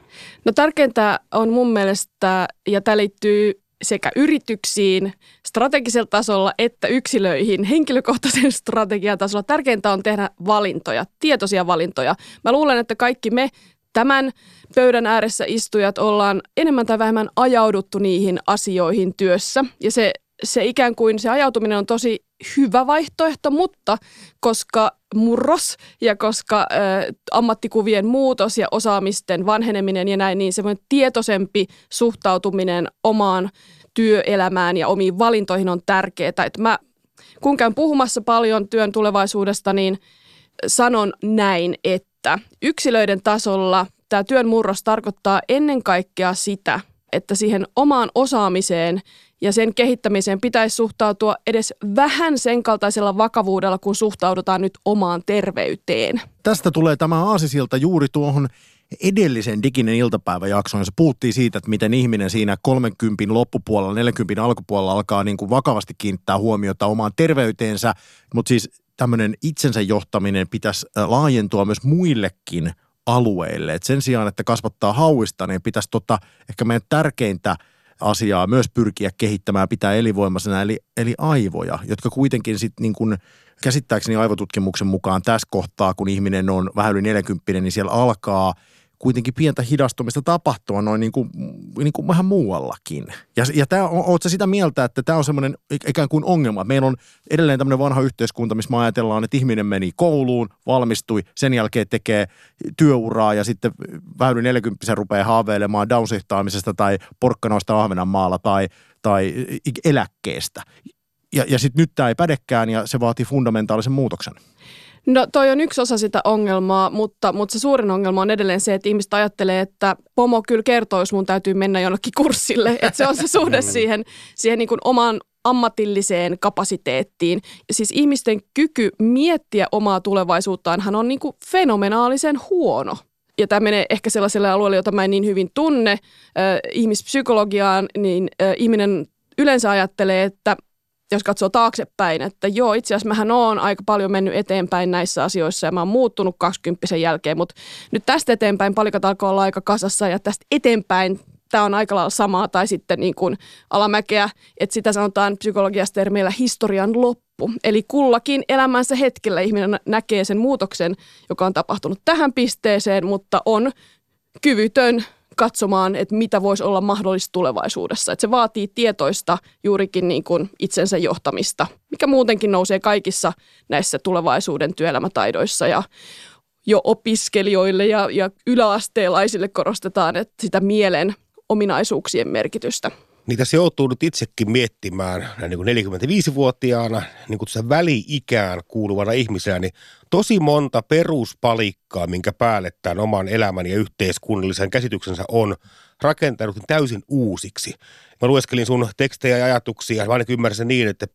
No 0.44 0.52
tärkeintä 0.52 1.20
on 1.32 1.50
mun 1.50 1.72
mielestä, 1.72 2.48
ja 2.68 2.80
tämä 2.80 2.96
liittyy 2.96 3.64
sekä 3.82 4.10
yrityksiin 4.16 5.12
strategisella 5.46 6.06
tasolla 6.06 6.52
että 6.58 6.88
yksilöihin 6.88 7.64
henkilökohtaisen 7.64 8.52
strategian 8.62 9.18
tasolla. 9.18 9.42
Tärkeintä 9.42 9.92
on 9.92 10.02
tehdä 10.02 10.30
valintoja, 10.46 11.04
tietoisia 11.20 11.66
valintoja. 11.66 12.14
Mä 12.44 12.52
luulen, 12.52 12.78
että 12.78 12.96
kaikki 12.96 13.30
me 13.30 13.48
tämän 13.92 14.30
pöydän 14.74 15.06
ääressä 15.06 15.44
istujat 15.48 15.98
ollaan 15.98 16.42
enemmän 16.56 16.86
tai 16.86 16.98
vähemmän 16.98 17.28
ajauduttu 17.36 17.98
niihin 17.98 18.38
asioihin 18.46 19.14
työssä. 19.16 19.64
Ja 19.80 19.90
se, 19.90 20.12
se 20.44 20.64
ikään 20.64 20.94
kuin 20.94 21.18
se 21.18 21.28
ajautuminen 21.28 21.78
on 21.78 21.86
tosi 21.86 22.24
hyvä 22.56 22.86
vaihtoehto, 22.86 23.50
mutta 23.50 23.96
koska 24.40 24.90
murros 25.14 25.76
ja 26.00 26.16
koska 26.16 26.60
ä, 26.60 26.66
ammattikuvien 27.32 28.06
muutos 28.06 28.58
ja 28.58 28.68
osaamisten 28.70 29.46
vanheneminen 29.46 30.08
ja 30.08 30.16
näin, 30.16 30.38
niin 30.38 30.52
semmoinen 30.52 30.84
tietoisempi 30.88 31.66
suhtautuminen 31.92 32.88
omaan 33.04 33.50
työelämään 33.94 34.76
ja 34.76 34.88
omiin 34.88 35.18
valintoihin 35.18 35.68
on 35.68 35.80
tärkeää. 35.86 36.28
Että 36.28 36.62
mä, 36.62 36.78
kun 37.40 37.56
käyn 37.56 37.74
puhumassa 37.74 38.20
paljon 38.20 38.68
työn 38.68 38.92
tulevaisuudesta, 38.92 39.72
niin 39.72 39.98
sanon 40.66 41.12
näin, 41.22 41.74
että 41.84 42.38
yksilöiden 42.62 43.22
tasolla 43.22 43.86
tämä 44.08 44.24
työn 44.24 44.48
murros 44.48 44.82
tarkoittaa 44.82 45.40
ennen 45.48 45.82
kaikkea 45.82 46.34
sitä, 46.34 46.80
että 47.12 47.34
siihen 47.34 47.66
omaan 47.76 48.10
osaamiseen 48.14 49.00
ja 49.40 49.52
sen 49.52 49.74
kehittämiseen 49.74 50.40
pitäisi 50.40 50.76
suhtautua 50.76 51.34
edes 51.46 51.74
vähän 51.96 52.38
sen 52.38 52.62
kaltaisella 52.62 53.16
vakavuudella, 53.16 53.78
kun 53.78 53.94
suhtaudutaan 53.94 54.60
nyt 54.60 54.78
omaan 54.84 55.22
terveyteen. 55.26 56.20
Tästä 56.42 56.70
tulee 56.70 56.96
tämä 56.96 57.24
aasisilta 57.24 57.76
juuri 57.76 58.06
tuohon 58.12 58.48
edellisen 59.02 59.62
diginen 59.62 59.94
iltapäiväjakson, 59.94 60.80
jossa 60.80 60.92
puhuttiin 60.96 61.32
siitä, 61.32 61.58
että 61.58 61.70
miten 61.70 61.94
ihminen 61.94 62.30
siinä 62.30 62.56
30 62.62 63.24
loppupuolella, 63.28 63.94
40 63.94 64.44
alkupuolella 64.44 64.92
alkaa 64.92 65.24
niin 65.24 65.36
kuin 65.36 65.50
vakavasti 65.50 65.94
kiinnittää 65.98 66.38
huomiota 66.38 66.86
omaan 66.86 67.12
terveyteensä, 67.16 67.94
mutta 68.34 68.48
siis 68.48 68.70
tämmöinen 68.96 69.34
itsensä 69.42 69.80
johtaminen 69.80 70.48
pitäisi 70.48 70.86
laajentua 70.96 71.64
myös 71.64 71.82
muillekin 71.82 72.72
alueille. 73.06 73.74
Et 73.74 73.82
sen 73.82 74.02
sijaan, 74.02 74.28
että 74.28 74.44
kasvattaa 74.44 74.92
hauista, 74.92 75.46
niin 75.46 75.62
pitäisi 75.62 75.88
tota, 75.90 76.18
ehkä 76.48 76.64
meidän 76.64 76.86
tärkeintä 76.88 77.56
asiaa 78.04 78.46
myös 78.46 78.66
pyrkiä 78.74 79.10
kehittämään, 79.18 79.68
pitää 79.68 79.94
elinvoimaisena, 79.94 80.62
eli, 80.62 80.78
eli 80.96 81.14
aivoja, 81.18 81.78
jotka 81.88 82.10
kuitenkin 82.10 82.58
sitten 82.58 82.82
niin 82.82 82.92
kuin 82.92 83.16
käsittääkseni 83.62 84.16
aivotutkimuksen 84.16 84.86
mukaan 84.86 85.22
tässä 85.22 85.48
kohtaa, 85.50 85.94
kun 85.94 86.08
ihminen 86.08 86.50
on 86.50 86.70
vähän 86.76 86.92
yli 86.92 87.02
40, 87.02 87.52
niin 87.52 87.72
siellä 87.72 87.92
alkaa– 87.92 88.54
kuitenkin 89.04 89.34
pientä 89.34 89.62
hidastumista 89.62 90.22
tapahtua 90.22 90.82
noin 90.82 91.00
niin 91.00 91.12
kuin, 91.12 91.30
niin 91.78 91.92
kuin 91.92 92.08
vähän 92.08 92.24
muuallakin. 92.24 93.06
Ja, 93.36 93.44
ja 93.54 93.66
tämä, 93.66 93.88
ootko 93.88 94.28
sitä 94.28 94.46
mieltä, 94.46 94.84
että 94.84 95.02
tämä 95.02 95.18
on 95.18 95.24
semmoinen 95.24 95.58
ikään 95.88 96.08
kuin 96.08 96.24
ongelma? 96.24 96.64
Meillä 96.64 96.86
on 96.86 96.96
edelleen 97.30 97.58
tämmöinen 97.58 97.78
vanha 97.78 98.00
yhteiskunta, 98.00 98.54
missä 98.54 98.70
me 98.70 98.76
ajatellaan, 98.76 99.24
että 99.24 99.36
ihminen 99.36 99.66
meni 99.66 99.90
kouluun, 99.96 100.48
valmistui, 100.66 101.22
sen 101.34 101.54
jälkeen 101.54 101.88
tekee 101.88 102.26
työuraa 102.76 103.34
ja 103.34 103.44
sitten 103.44 103.72
vähän 104.18 104.34
yli 104.34 104.42
40 104.42 104.94
rupeaa 104.94 105.24
haaveilemaan 105.24 105.88
downsihtaamisesta 105.88 106.74
tai 106.74 106.98
porkkanoista 107.20 107.82
Ahvenanmaalla 107.82 108.38
tai, 108.38 108.68
tai 109.02 109.34
eläkkeestä. 109.84 110.62
Ja, 111.32 111.44
ja 111.48 111.58
sitten 111.58 111.82
nyt 111.82 111.90
tämä 111.94 112.08
ei 112.08 112.14
pädekään 112.14 112.70
ja 112.70 112.86
se 112.86 113.00
vaatii 113.00 113.26
fundamentaalisen 113.26 113.92
muutoksen. 113.92 114.34
No 115.06 115.26
toi 115.32 115.50
on 115.50 115.60
yksi 115.60 115.80
osa 115.80 115.98
sitä 115.98 116.20
ongelmaa, 116.24 116.90
mutta, 116.90 117.32
mutta 117.32 117.52
se 117.52 117.58
suurin 117.58 117.90
ongelma 117.90 118.22
on 118.22 118.30
edelleen 118.30 118.60
se, 118.60 118.74
että 118.74 118.88
ihmiset 118.88 119.14
ajattelee, 119.14 119.60
että 119.60 119.96
pomo 120.14 120.42
kyllä 120.48 120.62
kertoo, 120.62 120.98
jos 120.98 121.12
mun 121.12 121.26
täytyy 121.26 121.54
mennä 121.54 121.80
jonnekin 121.80 122.12
kurssille. 122.16 122.70
Että 122.82 122.96
se 122.96 123.06
on 123.06 123.16
se 123.16 123.26
suhde 123.26 123.62
siihen, 123.62 124.04
siihen 124.34 124.58
niin 124.58 124.68
kuin 124.68 124.78
omaan 124.84 125.20
ammatilliseen 125.44 126.38
kapasiteettiin. 126.38 127.40
Siis 127.72 127.90
ihmisten 127.90 128.40
kyky 128.54 128.90
miettiä 128.98 129.66
omaa 129.72 130.00
tulevaisuuttaanhan 130.00 130.94
on 130.94 131.08
niin 131.08 131.20
kuin 131.20 131.36
fenomenaalisen 131.46 132.36
huono. 132.50 132.96
Ja 133.38 133.48
tämä 133.48 133.60
menee 133.60 133.86
ehkä 133.90 134.10
sellaiselle 134.10 134.50
alueelle, 134.50 134.76
jota 134.76 134.92
mä 134.92 135.04
en 135.04 135.10
niin 135.10 135.26
hyvin 135.26 135.50
tunne, 135.54 135.90
äh, 135.90 135.98
ihmispsykologiaan, 136.72 137.88
niin 137.98 138.28
äh, 138.42 138.54
ihminen 138.58 139.06
yleensä 139.38 139.70
ajattelee, 139.70 140.24
että 140.24 140.56
jos 141.14 141.24
katsoo 141.24 141.48
taaksepäin, 141.48 142.22
että 142.22 142.48
joo, 142.48 142.74
itse 142.74 142.94
asiassa 142.94 143.08
mähän 143.08 143.30
oon 143.30 143.58
aika 143.58 143.82
paljon 143.86 144.12
mennyt 144.12 144.34
eteenpäin 144.34 144.90
näissä 144.90 145.24
asioissa 145.24 145.66
ja 145.66 145.72
mä 145.72 145.80
oon 145.80 145.88
muuttunut 145.88 146.36
20 146.38 146.96
jälkeen, 146.96 147.36
mutta 147.36 147.54
nyt 147.90 148.02
tästä 148.06 148.32
eteenpäin 148.32 148.74
palikat 148.74 149.04
alkoi 149.04 149.30
olla 149.30 149.42
aika 149.42 149.60
kasassa 149.60 150.08
ja 150.08 150.18
tästä 150.18 150.46
eteenpäin 150.50 151.20
tämä 151.50 151.64
on 151.64 151.74
aika 151.74 151.94
lailla 151.94 152.10
samaa 152.10 152.48
tai 152.48 152.66
sitten 152.66 153.00
niin 153.00 153.14
kuin 153.14 153.38
alamäkeä, 153.70 154.28
että 154.60 154.74
sitä 154.74 154.92
sanotaan 154.92 155.36
psykologiasta 155.36 155.94
termillä 155.94 156.32
historian 156.38 157.00
loppu. 157.00 157.50
Eli 157.64 157.82
kullakin 157.88 158.42
elämänsä 158.48 158.94
hetkellä 158.94 159.40
ihminen 159.40 159.80
näkee 159.86 160.24
sen 160.24 160.38
muutoksen, 160.38 160.94
joka 161.28 161.46
on 161.46 161.52
tapahtunut 161.52 162.00
tähän 162.04 162.32
pisteeseen, 162.32 163.06
mutta 163.06 163.42
on 163.46 163.72
kyvytön 164.42 165.04
katsomaan, 165.36 165.96
että 165.96 166.14
mitä 166.14 166.42
voisi 166.42 166.62
olla 166.62 166.80
mahdollista 166.80 167.32
tulevaisuudessa. 167.32 168.12
Että 168.12 168.20
se 168.20 168.30
vaatii 168.30 168.68
tietoista 168.68 169.38
juurikin 169.64 170.08
niin 170.08 170.24
kuin 170.24 170.50
itsensä 170.58 170.98
johtamista, 170.98 171.66
mikä 171.90 172.06
muutenkin 172.06 172.52
nousee 172.52 172.80
kaikissa 172.80 173.32
näissä 173.68 173.98
tulevaisuuden 173.98 174.74
työelämätaidoissa 174.74 175.66
ja 175.66 175.82
jo 176.66 176.80
opiskelijoille 176.84 177.86
ja, 177.86 178.08
ja 178.10 178.30
yläasteelaisille 178.46 179.48
korostetaan 179.48 180.16
että 180.16 180.34
sitä 180.42 180.60
mielen 180.60 181.14
ominaisuuksien 181.48 182.28
merkitystä. 182.28 182.90
Niin 183.26 183.38
tässä 183.38 183.56
joutuu 183.56 183.88
nyt 183.88 184.02
itsekin 184.02 184.50
miettimään 184.50 185.28
niin 185.48 185.56
kuin 185.56 185.68
45-vuotiaana, 185.68 187.02
niin 187.28 187.38
kuin 187.38 187.68
väli-ikään 187.68 188.60
kuuluvana 188.68 189.12
ihmisenä, 189.12 189.58
niin 189.58 189.72
tosi 190.10 190.40
monta 190.40 190.82
peruspalikkaa, 190.82 192.06
minkä 192.06 192.32
päälle 192.32 192.70
tämän 192.82 192.98
oman 192.98 193.28
elämän 193.28 193.66
ja 193.66 193.76
yhteiskunnallisen 193.76 194.70
käsityksensä 194.70 195.24
on 195.28 195.56
rakentanut 196.02 196.56
täysin 196.66 197.02
uusiksi. 197.08 197.74
Mä 198.22 198.28
lueskelin 198.28 198.66
sun 198.66 198.88
tekstejä 198.96 199.38
ja 199.38 199.44
ajatuksia, 199.44 200.02
ja 200.02 200.06
mä 200.06 200.12
ainakin 200.12 200.34
ymmärsin 200.34 200.68
niin, 200.68 200.88
että 200.88 201.06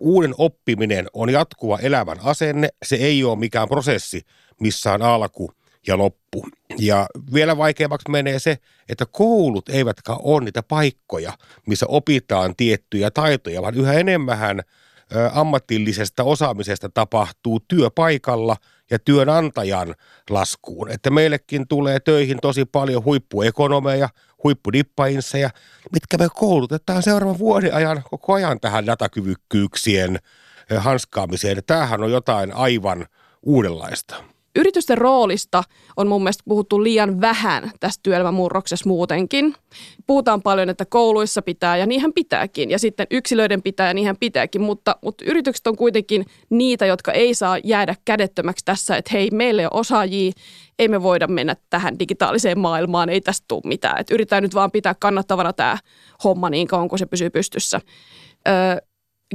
uuden 0.00 0.34
oppiminen 0.38 1.06
on 1.12 1.30
jatkuva 1.30 1.78
elämän 1.78 2.18
asenne. 2.22 2.68
Se 2.84 2.96
ei 2.96 3.24
ole 3.24 3.38
mikään 3.38 3.68
prosessi, 3.68 4.22
missä 4.60 4.92
on 4.92 5.02
alku 5.02 5.50
ja 5.86 5.98
loppu. 5.98 6.48
Ja 6.78 7.06
vielä 7.34 7.56
vaikeammaksi 7.56 8.10
menee 8.10 8.38
se, 8.38 8.58
että 8.88 9.06
koulut 9.06 9.68
eivätkä 9.68 10.12
ole 10.12 10.44
niitä 10.44 10.62
paikkoja, 10.62 11.32
missä 11.66 11.86
opitaan 11.88 12.56
tiettyjä 12.56 13.10
taitoja, 13.10 13.62
vaan 13.62 13.74
yhä 13.74 13.92
enemmän 13.92 14.62
ammatillisesta 15.32 16.24
osaamisesta 16.24 16.88
tapahtuu 16.88 17.60
työpaikalla 17.68 18.56
ja 18.90 18.98
työnantajan 18.98 19.94
laskuun. 20.30 20.90
Että 20.90 21.10
meillekin 21.10 21.68
tulee 21.68 22.00
töihin 22.00 22.38
tosi 22.42 22.64
paljon 22.64 23.04
huippuekonomeja, 23.04 24.08
huippudippainseja, 24.44 25.50
mitkä 25.92 26.18
me 26.18 26.28
koulutetaan 26.34 27.02
seuraavan 27.02 27.38
vuoden 27.38 27.74
ajan 27.74 28.02
koko 28.10 28.32
ajan 28.32 28.60
tähän 28.60 28.86
datakyvykkyyksien 28.86 30.18
hanskaamiseen. 30.78 31.62
Tämähän 31.66 32.02
on 32.02 32.12
jotain 32.12 32.52
aivan 32.52 33.06
uudenlaista. 33.42 34.35
Yritysten 34.56 34.98
roolista 34.98 35.62
on 35.96 36.08
mun 36.08 36.22
mielestä 36.22 36.42
puhuttu 36.48 36.82
liian 36.82 37.20
vähän 37.20 37.70
tässä 37.80 38.00
työelämämurroksessa 38.02 38.88
muutenkin. 38.88 39.54
Puhutaan 40.06 40.42
paljon, 40.42 40.70
että 40.70 40.84
kouluissa 40.84 41.42
pitää 41.42 41.76
ja 41.76 41.86
niinhän 41.86 42.12
pitääkin 42.12 42.70
ja 42.70 42.78
sitten 42.78 43.06
yksilöiden 43.10 43.62
pitää 43.62 43.86
ja 43.86 43.94
niinhän 43.94 44.16
pitääkin, 44.16 44.62
mutta, 44.62 44.96
mutta 45.02 45.24
yritykset 45.24 45.66
on 45.66 45.76
kuitenkin 45.76 46.26
niitä, 46.50 46.86
jotka 46.86 47.12
ei 47.12 47.34
saa 47.34 47.58
jäädä 47.64 47.94
kädettömäksi 48.04 48.64
tässä, 48.64 48.96
että 48.96 49.10
hei, 49.12 49.30
meille 49.32 49.66
on 49.66 49.80
osaajia, 49.80 50.32
ei 50.78 50.88
me 50.88 51.02
voida 51.02 51.26
mennä 51.26 51.56
tähän 51.70 51.98
digitaaliseen 51.98 52.58
maailmaan, 52.58 53.08
ei 53.08 53.20
tästä 53.20 53.44
tule 53.48 53.62
mitään. 53.64 54.00
Että 54.00 54.14
yritetään 54.14 54.42
nyt 54.42 54.54
vaan 54.54 54.70
pitää 54.70 54.94
kannattavana 55.00 55.52
tämä 55.52 55.78
homma 56.24 56.50
niin 56.50 56.66
kauan, 56.66 56.88
kun 56.88 56.98
se 56.98 57.06
pysyy 57.06 57.30
pystyssä. 57.30 57.80
Ö, 58.48 58.50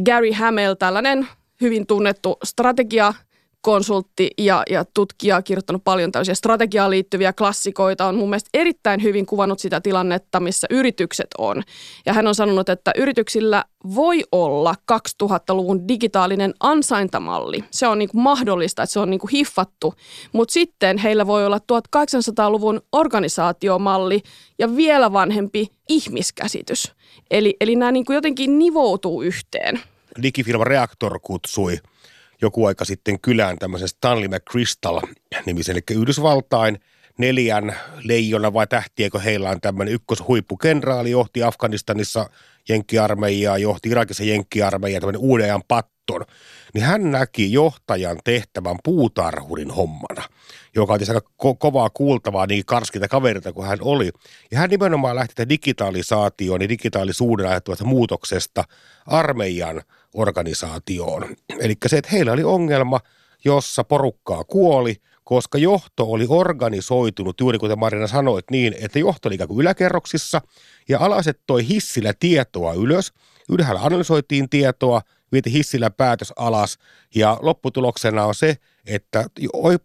Gary 0.06 0.32
Hamel, 0.32 0.74
tällainen 0.74 1.28
hyvin 1.62 1.88
tunnettu 1.88 2.38
strategia 2.44 3.14
konsultti 3.62 4.30
ja, 4.38 4.64
ja 4.70 4.86
tutkija, 4.94 5.42
kirjoittanut 5.42 5.84
paljon 5.84 6.12
tällaisia 6.12 6.36
strategiaan 6.36 6.92
liittyviä 6.92 7.34
klassikoita, 7.34 8.06
on 8.06 8.16
mun 8.16 8.30
mielestä 8.30 8.50
erittäin 8.54 9.04
hyvin 9.04 9.26
kuvannut 9.26 9.60
sitä 9.60 9.82
tilannetta, 9.82 10.40
missä 10.40 10.68
yritykset 10.70 11.28
on. 11.38 11.64
Ja 12.06 12.14
hän 12.14 12.28
on 12.28 12.36
sanonut, 12.36 12.70
että 12.70 12.92
yrityksillä 12.98 13.66
voi 13.96 14.24
olla 14.32 14.76
2000-luvun 14.92 15.88
digitaalinen 15.88 16.54
ansaintamalli. 16.60 17.64
Se 17.72 17.88
on 17.88 18.00
niin 18.00 18.10
kuin 18.10 18.22
mahdollista, 18.22 18.84
että 18.84 18.94
se 18.94 19.00
on 19.00 19.10
niin 19.10 19.20
kuin 19.20 19.32
hiffattu, 19.32 19.94
mutta 20.34 20.54
sitten 20.54 20.98
heillä 20.98 21.28
voi 21.28 21.46
olla 21.46 21.58
1800-luvun 21.58 22.82
organisaatiomalli 22.92 24.22
ja 24.60 24.76
vielä 24.76 25.14
vanhempi 25.14 25.68
ihmiskäsitys. 25.90 26.92
Eli, 27.32 27.56
eli 27.62 27.76
nämä 27.76 27.92
niin 27.92 28.06
kuin 28.06 28.16
jotenkin 28.16 28.60
nivoutuu 28.60 29.22
yhteen. 29.22 29.82
Digifirma 30.24 30.64
Reactor 30.64 31.20
kutsui 31.20 31.78
joku 32.42 32.66
aika 32.66 32.86
sitten 32.86 33.20
kylään 33.20 33.58
tämmöisen 33.58 33.88
Stanley 33.88 34.28
McChrystal-nimisen, 34.28 35.72
eli 35.72 35.82
Yhdysvaltain 35.92 36.80
neljän 37.18 37.76
leijona 38.04 38.54
vai 38.54 38.68
tähtiä, 38.68 39.10
kun 39.10 39.22
heillä 39.22 39.50
on 39.50 39.62
tämmöinen 39.62 39.94
ykköshuippukenraali, 39.94 41.12
johti 41.12 41.44
Afganistanissa 41.44 42.30
jenkkiarmeijaa, 42.70 43.58
johti 43.58 43.90
Irakissa 43.90 44.24
jenkkiarmeijaa, 44.24 45.00
tämmöinen 45.00 45.22
uuden 45.22 45.62
patton, 45.68 46.26
niin 46.74 46.84
hän 46.84 47.12
näki 47.12 47.54
johtajan 47.54 48.18
tehtävän 48.24 48.78
puutarhurin 48.84 49.72
hommana, 49.72 50.24
joka 50.76 50.94
on 50.94 51.00
aika 51.10 51.28
ko- 51.44 51.58
kovaa 51.60 51.90
kuultavaa 51.90 52.46
niin 52.46 52.66
karskita 52.66 53.08
kaverilta 53.08 53.54
kuin 53.54 53.68
hän 53.68 53.80
oli. 53.82 54.12
Ja 54.52 54.60
hän 54.60 54.70
nimenomaan 54.70 55.16
lähti 55.16 55.50
digitalisaatioon 55.50 56.62
ja 56.62 56.70
digitaalisuuden 56.70 57.48
ajattuvasta 57.48 57.86
muutoksesta 57.86 58.64
armeijan 59.06 59.82
organisaatioon. 60.14 61.36
Eli 61.60 61.76
se, 61.88 61.98
että 61.98 62.12
heillä 62.12 62.32
oli 62.32 62.44
ongelma, 62.44 63.00
jossa 63.46 63.84
porukkaa 63.84 64.44
kuoli, 64.44 64.96
koska 65.24 65.58
johto 65.58 66.06
oli 66.06 66.26
organisoitunut, 66.30 67.40
juuri 67.40 67.58
kuten 67.58 67.80
Marina 67.80 68.08
sanoit, 68.08 68.46
niin, 68.52 68.76
että 68.82 69.00
johto 69.00 69.30
oli 69.30 69.36
ikään 69.36 69.48
kuin 69.48 69.62
yläkerroksissa 69.62 70.42
ja 70.90 71.00
alaset 71.00 71.40
toi 71.48 71.68
hissillä 71.68 72.14
tietoa 72.20 72.74
ylös. 72.74 73.14
Ylhäällä 73.50 73.82
analysoitiin 73.82 74.50
tietoa, 74.50 75.02
vieti 75.32 75.54
hissillä 75.54 75.90
päätös 75.90 76.34
alas 76.36 76.78
ja 77.16 77.38
lopputuloksena 77.42 78.26
on 78.26 78.36
se, 78.36 78.56
että 78.86 79.26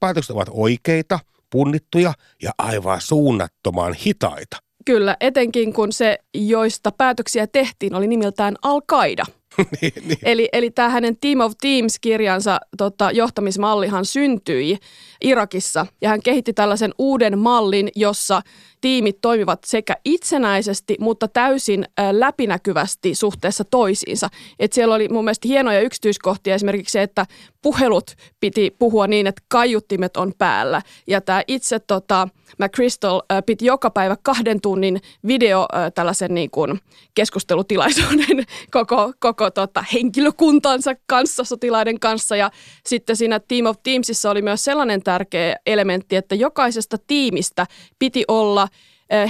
päätökset 0.01 0.31
ovat 0.31 0.49
oikeita, 0.51 1.21
punnittuja 1.51 2.13
ja 2.43 2.51
aivan 2.59 3.01
suunnattoman 3.01 3.95
hitaita. 3.95 4.57
Kyllä, 4.85 5.17
etenkin 5.21 5.73
kun 5.73 5.93
se, 5.93 6.19
joista 6.35 6.93
päätöksiä 6.93 7.47
tehtiin, 7.47 7.95
oli 7.95 8.07
nimeltään 8.07 8.55
Al-Qaida. 8.63 9.25
niin, 9.81 9.93
niin. 10.09 10.19
Eli, 10.23 10.49
eli 10.53 10.71
tämä 10.71 10.89
hänen 10.89 11.17
Team 11.17 11.41
of 11.41 11.53
Teams-kirjansa 11.63 12.59
tota, 12.77 13.11
johtamismallihan 13.11 14.05
syntyi 14.05 14.79
Irakissa 15.21 15.87
ja 16.01 16.09
hän 16.09 16.23
kehitti 16.23 16.53
tällaisen 16.53 16.95
uuden 16.99 17.39
mallin, 17.39 17.89
jossa 17.95 18.43
tiimit 18.87 19.21
toimivat 19.21 19.65
sekä 19.65 19.97
itsenäisesti, 20.05 20.97
mutta 21.01 21.29
täysin 21.29 21.85
läpinäkyvästi 22.13 23.15
suhteessa 23.15 23.65
toisiinsa. 23.65 24.29
Et 24.59 24.73
siellä 24.73 24.95
oli 24.95 25.09
mun 25.09 25.25
mielestä 25.25 25.49
hienoja 25.49 25.81
yksityiskohtia, 25.81 26.55
esimerkiksi 26.55 26.93
se, 26.93 27.03
että 27.03 27.27
puhelut 27.63 28.11
piti 28.41 28.77
puhua 28.79 29.07
niin, 29.07 29.27
että 29.27 29.43
kaiuttimet 29.49 30.17
on 30.17 30.33
päällä. 30.39 30.83
Ja 31.07 31.21
tämä 31.21 31.43
itse 31.47 31.79
tota, 31.79 32.29
McChrystal 32.59 33.23
piti 33.47 33.67
joka 33.67 33.91
päivä 33.91 34.17
kahden 34.23 34.61
tunnin 34.61 35.01
video 35.27 35.67
tällaisen 35.95 36.35
niin 36.35 36.51
kuin 36.51 36.81
keskustelutilaisuuden 37.15 38.47
koko, 38.71 39.13
koko 39.19 39.51
tota, 39.51 39.85
henkilökuntansa 39.93 40.95
kanssa, 41.07 41.45
sotilaiden 41.45 42.01
kanssa. 42.01 42.37
Ja 42.37 42.51
sitten 42.87 43.17
siinä 43.17 43.41
Team 43.41 43.67
of 43.67 43.77
Teamsissa 43.83 44.31
oli 44.31 44.43
myös 44.43 44.65
sellainen 44.65 45.03
tärkeä 45.03 45.57
elementti, 45.67 46.17
että 46.17 46.35
jokaisesta 46.35 46.97
tiimistä 47.07 47.67
piti 47.99 48.25
olla 48.29 48.69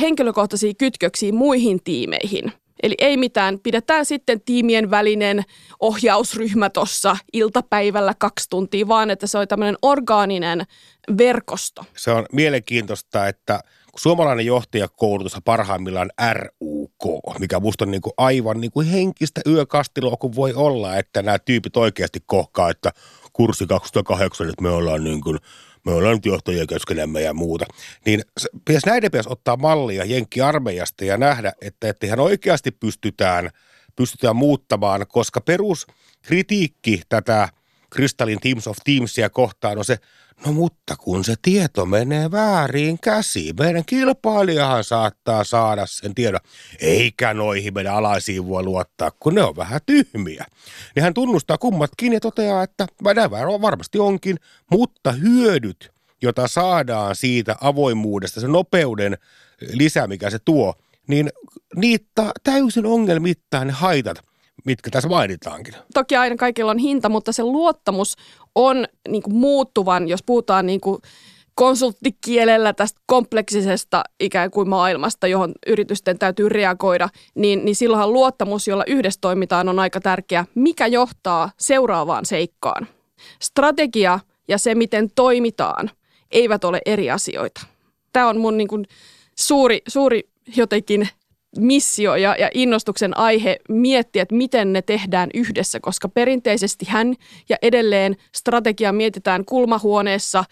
henkilökohtaisia 0.00 0.72
kytköksiä 0.78 1.32
muihin 1.32 1.82
tiimeihin. 1.84 2.52
Eli 2.82 2.94
ei 2.98 3.16
mitään, 3.16 3.58
pidetään 3.58 4.06
sitten 4.06 4.40
tiimien 4.40 4.90
välinen 4.90 5.44
ohjausryhmä 5.80 6.70
tuossa 6.70 7.16
iltapäivällä 7.32 8.14
kaksi 8.18 8.50
tuntia, 8.50 8.88
vaan 8.88 9.10
että 9.10 9.26
se 9.26 9.38
on 9.38 9.48
tämmöinen 9.48 9.76
orgaaninen 9.82 10.66
verkosto. 11.18 11.84
Se 11.96 12.10
on 12.10 12.26
mielenkiintoista, 12.32 13.28
että 13.28 13.60
suomalainen 13.96 14.46
johtajakoulutus 14.46 15.34
on 15.34 15.42
parhaimmillaan 15.42 16.10
RUK, 16.32 17.38
mikä 17.38 17.60
musta 17.60 17.84
on 17.84 17.90
niin 17.90 18.00
kuin 18.00 18.12
aivan 18.16 18.60
niin 18.60 18.70
kuin 18.70 18.86
henkistä 18.86 19.40
yökastilua, 19.46 20.16
kun 20.16 20.36
voi 20.36 20.52
olla, 20.52 20.96
että 20.96 21.22
nämä 21.22 21.38
tyypit 21.38 21.76
oikeasti 21.76 22.18
kohkaa, 22.26 22.70
että 22.70 22.90
kurssi 23.32 23.66
2008, 23.66 24.48
että 24.48 24.62
me 24.62 24.68
ollaan 24.68 25.04
niin 25.04 25.20
kuin 25.20 25.38
me 25.87 25.92
ollaan 25.92 26.14
nyt 26.14 26.27
johtajia 26.27 26.66
keskenämme 26.66 27.20
ja 27.20 27.35
muuta. 27.35 27.66
Niin 28.07 28.22
pitäisi, 28.64 28.87
näiden 28.87 29.11
pitäisi 29.11 29.33
ottaa 29.33 29.57
mallia 29.57 30.05
Jenkki-armeijasta 30.05 31.05
ja 31.05 31.16
nähdä, 31.16 31.53
että, 31.61 31.88
että 31.88 32.07
ihan 32.07 32.20
oikeasti 32.20 32.70
pystytään, 32.70 33.51
pystytään 33.96 34.37
muuttamaan, 34.37 35.07
koska 35.09 35.40
peruskritiikki 35.40 37.03
tätä 37.09 37.49
Kristallin 37.90 38.40
Teams 38.40 38.66
of 38.66 38.77
Teamsia 38.85 39.31
kohtaan 39.31 39.79
on 39.79 39.85
se, 39.85 39.99
No 40.46 40.53
mutta 40.53 40.96
kun 40.96 41.25
se 41.25 41.35
tieto 41.42 41.87
menee 41.87 42.31
väärin 42.31 42.99
käsiin, 43.01 43.55
meidän 43.59 43.85
kilpailijahan 43.85 44.85
saattaa 44.85 45.44
saada 45.44 45.87
sen 45.87 46.14
tiedon, 46.14 46.40
eikä 46.81 47.35
noihin 47.35 47.75
meidän 47.75 47.94
alaisiin 47.94 48.49
voi 48.49 48.62
luottaa, 48.62 49.11
kun 49.20 49.35
ne 49.35 49.42
on 49.42 49.57
vähän 49.57 49.81
tyhmiä. 49.87 50.46
Niin 50.94 51.03
hän 51.03 51.14
tunnustaa 51.14 51.59
kummatkin 51.59 52.12
ja 52.12 52.20
toteaa, 52.20 52.62
että 52.62 52.87
näin 53.14 53.31
varmasti 53.31 53.99
onkin, 53.99 54.37
mutta 54.70 55.12
hyödyt, 55.12 55.92
jota 56.22 56.49
saadaan 56.49 57.16
siitä 57.16 57.57
avoimuudesta, 57.61 58.40
se 58.40 58.49
nopeuden 58.49 59.18
lisä, 59.72 60.07
mikä 60.07 60.31
se 60.31 60.38
tuo, 60.38 60.75
niin 61.07 61.31
niitä 61.77 62.33
täysin 62.44 62.87
ongelmittain 62.87 63.66
ne 63.66 63.72
haitat– 63.72 64.18
mitkä 64.64 64.90
tässä 64.90 65.09
mainitaankin. 65.09 65.75
Toki 65.95 66.16
aina 66.16 66.37
kaikilla 66.37 66.71
on 66.71 66.79
hinta, 66.79 67.09
mutta 67.09 67.33
se 67.33 67.42
luottamus 67.42 68.16
on 68.55 68.87
niin 69.09 69.23
kuin 69.23 69.37
muuttuvan, 69.37 70.09
jos 70.09 70.23
puhutaan 70.27 70.66
niin 70.66 70.81
kuin 70.81 70.99
konsulttikielellä 71.55 72.73
tästä 72.73 73.01
kompleksisesta 73.07 74.05
ikään 74.21 74.51
kuin 74.51 74.69
maailmasta, 74.69 75.27
johon 75.27 75.53
yritysten 75.66 76.19
täytyy 76.19 76.49
reagoida, 76.49 77.09
niin, 77.35 77.64
niin 77.64 77.77
silloinhan 77.77 78.12
luottamus, 78.12 78.69
jolla 78.69 78.85
yhdessä 78.87 79.21
toimitaan, 79.21 79.69
on 79.69 79.79
aika 79.79 80.01
tärkeä. 80.01 80.45
Mikä 80.55 80.87
johtaa 80.87 81.51
seuraavaan 81.59 82.27
seikkaan? 82.27 82.87
Strategia 83.42 84.21
ja 84.49 84.59
se, 84.59 84.75
miten 84.75 85.11
toimitaan, 85.14 85.90
eivät 86.31 86.64
ole 86.64 86.81
eri 86.87 87.11
asioita. 87.11 87.66
Tämä 88.12 88.29
on 88.29 88.40
mun 88.40 88.57
niin 88.57 88.69
kuin 88.69 88.87
suuri, 89.38 89.83
suuri 89.88 90.29
jotenkin 90.57 91.09
missio 91.59 92.16
ja, 92.16 92.37
ja 92.38 92.51
innostuksen 92.55 93.16
aihe 93.16 93.57
miettiä, 93.69 94.23
että 94.23 94.35
miten 94.35 94.73
ne 94.73 94.83
tehdään 94.83 95.31
yhdessä, 95.35 95.81
koska 95.81 96.09
perinteisesti 96.09 96.87
hän 96.88 97.14
ja 97.49 97.57
edelleen 97.62 98.16
strategia 98.35 98.92
mietitään 98.92 99.45
kulmahuoneessa 99.45 100.45